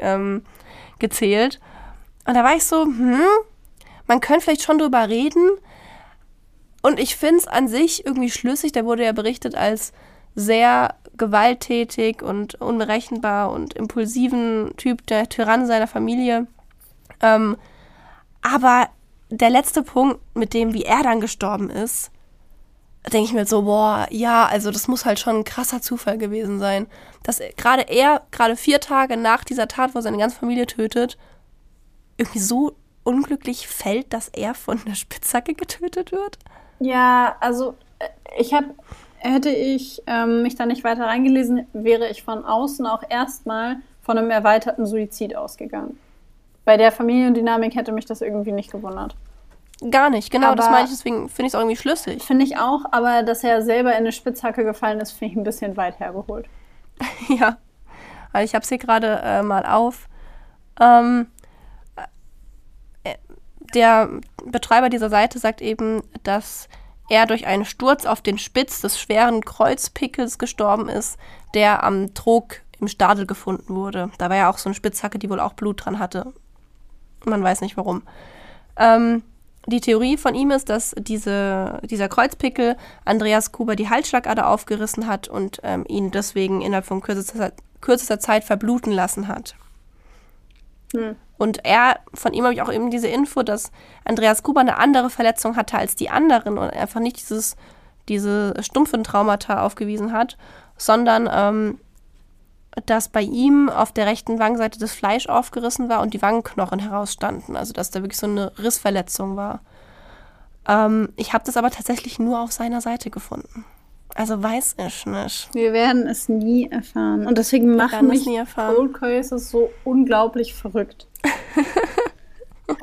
Ähm, 0.00 0.42
und 2.26 2.34
da 2.34 2.44
war 2.44 2.54
ich 2.54 2.64
so, 2.64 2.84
hm, 2.84 3.20
man 4.06 4.20
könnte 4.20 4.42
vielleicht 4.42 4.62
schon 4.62 4.78
drüber 4.78 5.08
reden. 5.08 5.48
Und 6.82 7.00
ich 7.00 7.16
finde 7.16 7.38
es 7.38 7.46
an 7.46 7.68
sich 7.68 8.04
irgendwie 8.06 8.30
schlüssig. 8.30 8.72
Der 8.72 8.84
wurde 8.84 9.04
ja 9.04 9.12
berichtet 9.12 9.54
als 9.54 9.92
sehr 10.34 10.94
gewalttätig 11.16 12.22
und 12.22 12.54
unberechenbar 12.60 13.50
und 13.50 13.74
impulsiven 13.74 14.72
Typ, 14.76 15.06
der 15.06 15.28
Tyrann 15.28 15.66
seiner 15.66 15.88
Familie. 15.88 16.46
Ähm, 17.20 17.56
aber 18.40 18.88
der 19.30 19.50
letzte 19.50 19.82
Punkt, 19.82 20.20
mit 20.34 20.54
dem, 20.54 20.72
wie 20.72 20.84
er 20.84 21.02
dann 21.02 21.20
gestorben 21.20 21.70
ist, 21.70 22.10
denke 23.08 23.28
ich 23.28 23.34
mir 23.34 23.46
so, 23.46 23.62
boah, 23.62 24.06
ja, 24.10 24.46
also 24.46 24.70
das 24.70 24.88
muss 24.88 25.04
halt 25.04 25.18
schon 25.18 25.36
ein 25.36 25.44
krasser 25.44 25.80
Zufall 25.80 26.18
gewesen 26.18 26.58
sein. 26.58 26.86
Dass 27.22 27.40
gerade 27.56 27.82
er, 27.82 28.22
gerade 28.30 28.56
vier 28.56 28.80
Tage 28.80 29.16
nach 29.16 29.44
dieser 29.44 29.68
Tat, 29.68 29.94
wo 29.94 29.98
er 29.98 30.02
seine 30.02 30.18
ganze 30.18 30.38
Familie 30.38 30.66
tötet, 30.66 31.18
irgendwie 32.16 32.40
so 32.40 32.74
unglücklich 33.04 33.68
fällt, 33.68 34.12
dass 34.12 34.28
er 34.28 34.54
von 34.54 34.80
einer 34.84 34.94
Spitzhacke 34.94 35.54
getötet 35.54 36.12
wird. 36.12 36.38
Ja, 36.80 37.36
also 37.40 37.74
äh, 37.98 38.08
ich 38.38 38.52
habe, 38.52 38.66
hätte 39.18 39.50
ich 39.50 40.02
ähm, 40.06 40.42
mich 40.42 40.56
da 40.56 40.66
nicht 40.66 40.84
weiter 40.84 41.04
reingelesen, 41.04 41.66
wäre 41.72 42.08
ich 42.08 42.22
von 42.22 42.44
außen 42.44 42.86
auch 42.86 43.02
erstmal 43.08 43.76
von 44.02 44.18
einem 44.18 44.30
erweiterten 44.30 44.86
Suizid 44.86 45.36
ausgegangen. 45.36 45.98
Bei 46.64 46.76
der 46.76 46.92
Familiendynamik 46.92 47.74
hätte 47.74 47.92
mich 47.92 48.04
das 48.04 48.20
irgendwie 48.20 48.52
nicht 48.52 48.70
gewundert. 48.70 49.16
Gar 49.90 50.10
nicht, 50.10 50.30
genau, 50.30 50.54
das 50.54 50.66
Aber- 50.66 50.74
meine 50.74 50.84
ich, 50.86 50.90
deswegen 50.90 51.28
finde 51.28 51.46
ich 51.48 51.54
es 51.54 51.58
irgendwie 51.58 51.76
schlüssig. 51.76 52.22
Finde 52.22 52.44
ich 52.44 52.58
auch, 52.58 52.84
aber 52.90 53.22
dass 53.22 53.44
er 53.44 53.62
selber 53.62 53.92
in 53.92 53.98
eine 53.98 54.12
Spitzhacke 54.12 54.64
gefallen 54.64 55.00
ist, 55.00 55.12
finde 55.12 55.32
ich 55.32 55.38
ein 55.38 55.44
bisschen 55.44 55.76
weit 55.76 56.00
hergeholt. 56.00 56.46
ja, 57.28 57.58
also 58.32 58.44
ich 58.44 58.54
habe 58.54 58.64
es 58.64 58.68
hier 58.68 58.78
gerade 58.78 59.20
äh, 59.22 59.42
mal 59.42 59.64
auf. 59.64 60.08
Ähm, 60.80 61.28
äh, 63.04 63.14
der 63.74 64.08
Betreiber 64.44 64.88
dieser 64.88 65.10
Seite 65.10 65.38
sagt 65.38 65.60
eben, 65.60 66.02
dass 66.24 66.68
er 67.08 67.26
durch 67.26 67.46
einen 67.46 67.64
Sturz 67.64 68.04
auf 68.04 68.20
den 68.20 68.38
Spitz 68.38 68.80
des 68.80 69.00
schweren 69.00 69.44
Kreuzpickels 69.44 70.38
gestorben 70.38 70.88
ist, 70.88 71.18
der 71.54 71.84
am 71.84 72.14
Trog 72.14 72.56
im 72.80 72.88
Stadel 72.88 73.26
gefunden 73.26 73.74
wurde. 73.74 74.10
Da 74.18 74.28
war 74.28 74.36
ja 74.36 74.50
auch 74.50 74.58
so 74.58 74.68
eine 74.68 74.74
Spitzhacke, 74.74 75.18
die 75.18 75.30
wohl 75.30 75.40
auch 75.40 75.54
Blut 75.54 75.84
dran 75.84 75.98
hatte. 75.98 76.32
Man 77.24 77.42
weiß 77.42 77.60
nicht 77.60 77.76
warum. 77.76 78.02
Ähm, 78.76 79.22
die 79.68 79.80
Theorie 79.80 80.16
von 80.16 80.34
ihm 80.34 80.50
ist, 80.50 80.70
dass 80.70 80.94
diese, 80.98 81.80
dieser 81.84 82.08
Kreuzpickel 82.08 82.76
Andreas 83.04 83.52
Kuber 83.52 83.76
die 83.76 83.90
Halsschlagader 83.90 84.48
aufgerissen 84.48 85.06
hat 85.06 85.28
und 85.28 85.60
ähm, 85.62 85.84
ihn 85.88 86.10
deswegen 86.10 86.62
innerhalb 86.62 86.86
von 86.86 87.02
kürzester, 87.02 87.52
kürzester 87.80 88.18
Zeit 88.18 88.44
verbluten 88.44 88.92
lassen 88.92 89.28
hat. 89.28 89.56
Hm. 90.94 91.16
Und 91.36 91.64
er, 91.64 92.00
von 92.14 92.32
ihm 92.32 92.44
habe 92.44 92.54
ich 92.54 92.62
auch 92.62 92.72
eben 92.72 92.90
diese 92.90 93.08
Info, 93.08 93.42
dass 93.42 93.70
Andreas 94.04 94.42
Kuber 94.42 94.60
eine 94.60 94.78
andere 94.78 95.10
Verletzung 95.10 95.54
hatte 95.54 95.76
als 95.76 95.94
die 95.94 96.08
anderen 96.08 96.56
und 96.56 96.70
einfach 96.70 97.00
nicht 97.00 97.18
dieses, 97.18 97.56
diese 98.08 98.54
stumpfen 98.60 99.04
Traumata 99.04 99.62
aufgewiesen 99.62 100.12
hat, 100.12 100.38
sondern 100.78 101.28
ähm, 101.30 101.78
dass 102.86 103.08
bei 103.08 103.22
ihm 103.22 103.68
auf 103.68 103.92
der 103.92 104.06
rechten 104.06 104.38
Wangenseite 104.38 104.78
das 104.78 104.92
Fleisch 104.92 105.28
aufgerissen 105.28 105.88
war 105.88 106.00
und 106.00 106.14
die 106.14 106.22
Wangenknochen 106.22 106.78
herausstanden. 106.78 107.56
Also 107.56 107.72
dass 107.72 107.90
da 107.90 108.02
wirklich 108.02 108.18
so 108.18 108.26
eine 108.26 108.52
Rissverletzung 108.58 109.36
war. 109.36 109.60
Ähm, 110.66 111.10
ich 111.16 111.32
habe 111.32 111.44
das 111.44 111.56
aber 111.56 111.70
tatsächlich 111.70 112.18
nur 112.18 112.40
auf 112.40 112.52
seiner 112.52 112.80
Seite 112.80 113.10
gefunden. 113.10 113.64
Also 114.14 114.42
weiß 114.42 114.76
ich 114.86 115.06
nicht. 115.06 115.48
Wir 115.54 115.72
werden 115.72 116.06
es 116.06 116.28
nie 116.28 116.68
erfahren. 116.70 117.26
Und 117.26 117.38
deswegen 117.38 117.76
machen 117.76 118.08
mich 118.08 118.26
nie 118.26 118.36
erfahren. 118.36 118.74
Cold 118.74 118.94
Cases 118.94 119.50
so 119.50 119.70
unglaublich 119.84 120.54
verrückt. 120.54 121.06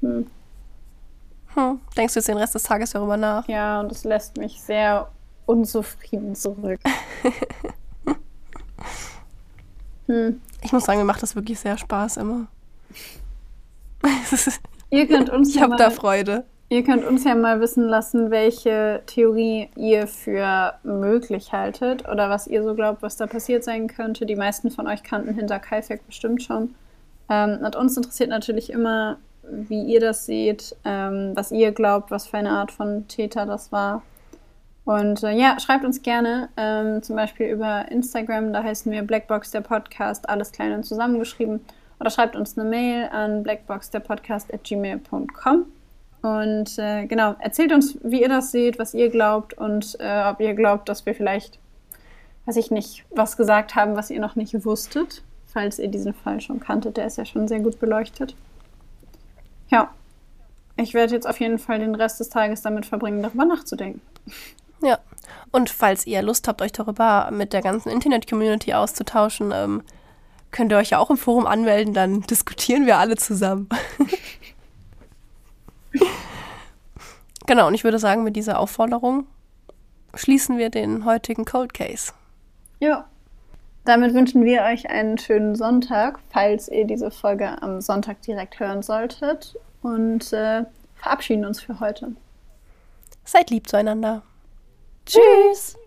Hm. 0.00 1.80
Denkst 1.96 2.14
du 2.14 2.20
jetzt 2.20 2.28
den 2.28 2.36
Rest 2.36 2.54
des 2.54 2.62
Tages 2.62 2.90
darüber 2.90 3.16
nach? 3.16 3.48
Ja, 3.48 3.80
und 3.80 3.90
es 3.90 4.04
lässt 4.04 4.36
mich 4.36 4.60
sehr 4.60 5.08
unzufrieden 5.48 6.34
zurück. 6.34 6.80
hm. 10.06 10.40
Ich 10.62 10.72
muss 10.72 10.84
sagen, 10.84 10.98
mir 10.98 11.04
macht 11.04 11.22
das 11.22 11.34
wirklich 11.34 11.58
sehr 11.58 11.78
Spaß 11.78 12.18
immer. 12.18 12.46
Ihr 14.90 15.06
könnt 15.06 15.30
uns 15.30 15.50
ich 15.50 15.56
ja 15.56 15.62
habe 15.62 15.76
da 15.76 15.88
mal, 15.88 15.94
Freude. 15.94 16.44
ihr 16.70 16.82
könnt 16.82 17.04
uns 17.04 17.24
ja 17.24 17.34
mal 17.34 17.60
wissen 17.60 17.88
lassen, 17.88 18.30
welche 18.30 19.02
Theorie 19.04 19.68
ihr 19.76 20.06
für 20.06 20.74
möglich 20.82 21.52
haltet 21.52 22.08
oder 22.08 22.30
was 22.30 22.46
ihr 22.46 22.62
so 22.62 22.74
glaubt, 22.74 23.02
was 23.02 23.16
da 23.16 23.26
passiert 23.26 23.64
sein 23.64 23.86
könnte. 23.86 24.24
Die 24.24 24.36
meisten 24.36 24.70
von 24.70 24.86
euch 24.86 25.02
kannten 25.02 25.34
hinter 25.34 25.58
Kaifek 25.58 26.06
bestimmt 26.06 26.42
schon. 26.42 26.74
Ähm, 27.28 27.58
und 27.62 27.76
uns 27.76 27.96
interessiert 27.96 28.30
natürlich 28.30 28.70
immer, 28.70 29.18
wie 29.42 29.84
ihr 29.84 30.00
das 30.00 30.24
seht, 30.24 30.74
ähm, 30.84 31.32
was 31.34 31.52
ihr 31.52 31.72
glaubt, 31.72 32.10
was 32.10 32.26
für 32.26 32.38
eine 32.38 32.50
Art 32.50 32.72
von 32.72 33.06
Täter 33.08 33.44
das 33.44 33.72
war. 33.72 34.02
Und 34.88 35.22
äh, 35.22 35.32
ja, 35.32 35.60
schreibt 35.60 35.84
uns 35.84 36.00
gerne, 36.00 36.48
ähm, 36.56 37.02
zum 37.02 37.14
Beispiel 37.14 37.48
über 37.48 37.90
Instagram, 37.90 38.54
da 38.54 38.62
heißen 38.62 38.90
wir 38.90 39.02
Blackbox 39.02 39.50
der 39.50 39.60
Podcast, 39.60 40.26
alles 40.30 40.50
klein 40.50 40.72
und 40.72 40.84
zusammengeschrieben. 40.84 41.60
Oder 42.00 42.08
schreibt 42.08 42.36
uns 42.36 42.56
eine 42.56 42.66
Mail 42.66 43.10
an 43.12 43.42
blackboxderpodcast.gmail.com. 43.42 45.66
Und 46.22 46.78
äh, 46.78 47.04
genau, 47.04 47.36
erzählt 47.38 47.74
uns, 47.74 47.98
wie 48.02 48.22
ihr 48.22 48.30
das 48.30 48.50
seht, 48.50 48.78
was 48.78 48.94
ihr 48.94 49.10
glaubt 49.10 49.52
und 49.52 49.98
äh, 50.00 50.22
ob 50.24 50.40
ihr 50.40 50.54
glaubt, 50.54 50.88
dass 50.88 51.04
wir 51.04 51.14
vielleicht, 51.14 51.58
weiß 52.46 52.56
ich 52.56 52.70
nicht, 52.70 53.04
was 53.10 53.36
gesagt 53.36 53.74
haben, 53.74 53.94
was 53.94 54.08
ihr 54.08 54.20
noch 54.20 54.36
nicht 54.36 54.64
wusstet, 54.64 55.22
falls 55.48 55.78
ihr 55.78 55.88
diesen 55.88 56.14
Fall 56.14 56.40
schon 56.40 56.60
kanntet. 56.60 56.96
Der 56.96 57.06
ist 57.06 57.18
ja 57.18 57.26
schon 57.26 57.46
sehr 57.46 57.60
gut 57.60 57.78
beleuchtet. 57.78 58.34
Ja, 59.68 59.90
ich 60.78 60.94
werde 60.94 61.12
jetzt 61.12 61.28
auf 61.28 61.40
jeden 61.40 61.58
Fall 61.58 61.78
den 61.78 61.94
Rest 61.94 62.20
des 62.20 62.30
Tages 62.30 62.62
damit 62.62 62.86
verbringen, 62.86 63.22
darüber 63.22 63.44
nachzudenken. 63.44 64.00
Ja. 64.82 64.98
Und 65.50 65.70
falls 65.70 66.06
ihr 66.06 66.22
Lust 66.22 66.48
habt, 66.48 66.62
euch 66.62 66.72
darüber 66.72 67.30
mit 67.32 67.52
der 67.52 67.62
ganzen 67.62 67.90
Internet-Community 67.90 68.74
auszutauschen, 68.74 69.52
ähm, 69.52 69.82
könnt 70.50 70.72
ihr 70.72 70.78
euch 70.78 70.90
ja 70.90 70.98
auch 70.98 71.10
im 71.10 71.16
Forum 71.16 71.46
anmelden, 71.46 71.94
dann 71.94 72.20
diskutieren 72.22 72.86
wir 72.86 72.98
alle 72.98 73.16
zusammen. 73.16 73.68
genau, 77.46 77.66
und 77.66 77.74
ich 77.74 77.84
würde 77.84 77.98
sagen, 77.98 78.24
mit 78.24 78.36
dieser 78.36 78.58
Aufforderung 78.58 79.26
schließen 80.14 80.58
wir 80.58 80.70
den 80.70 81.04
heutigen 81.04 81.44
Cold 81.44 81.74
Case. 81.74 82.12
Ja. 82.80 83.06
Damit 83.84 84.12
wünschen 84.12 84.44
wir 84.44 84.64
euch 84.64 84.90
einen 84.90 85.16
schönen 85.16 85.54
Sonntag, 85.54 86.18
falls 86.28 86.68
ihr 86.68 86.84
diese 86.84 87.10
Folge 87.10 87.62
am 87.62 87.80
Sonntag 87.80 88.20
direkt 88.20 88.60
hören 88.60 88.82
solltet. 88.82 89.56
Und 89.80 90.30
äh, 90.34 90.64
verabschieden 90.96 91.46
uns 91.46 91.62
für 91.62 91.80
heute. 91.80 92.12
Seid 93.24 93.48
lieb 93.48 93.66
zueinander. 93.66 94.22
Tschüss! 95.08 95.78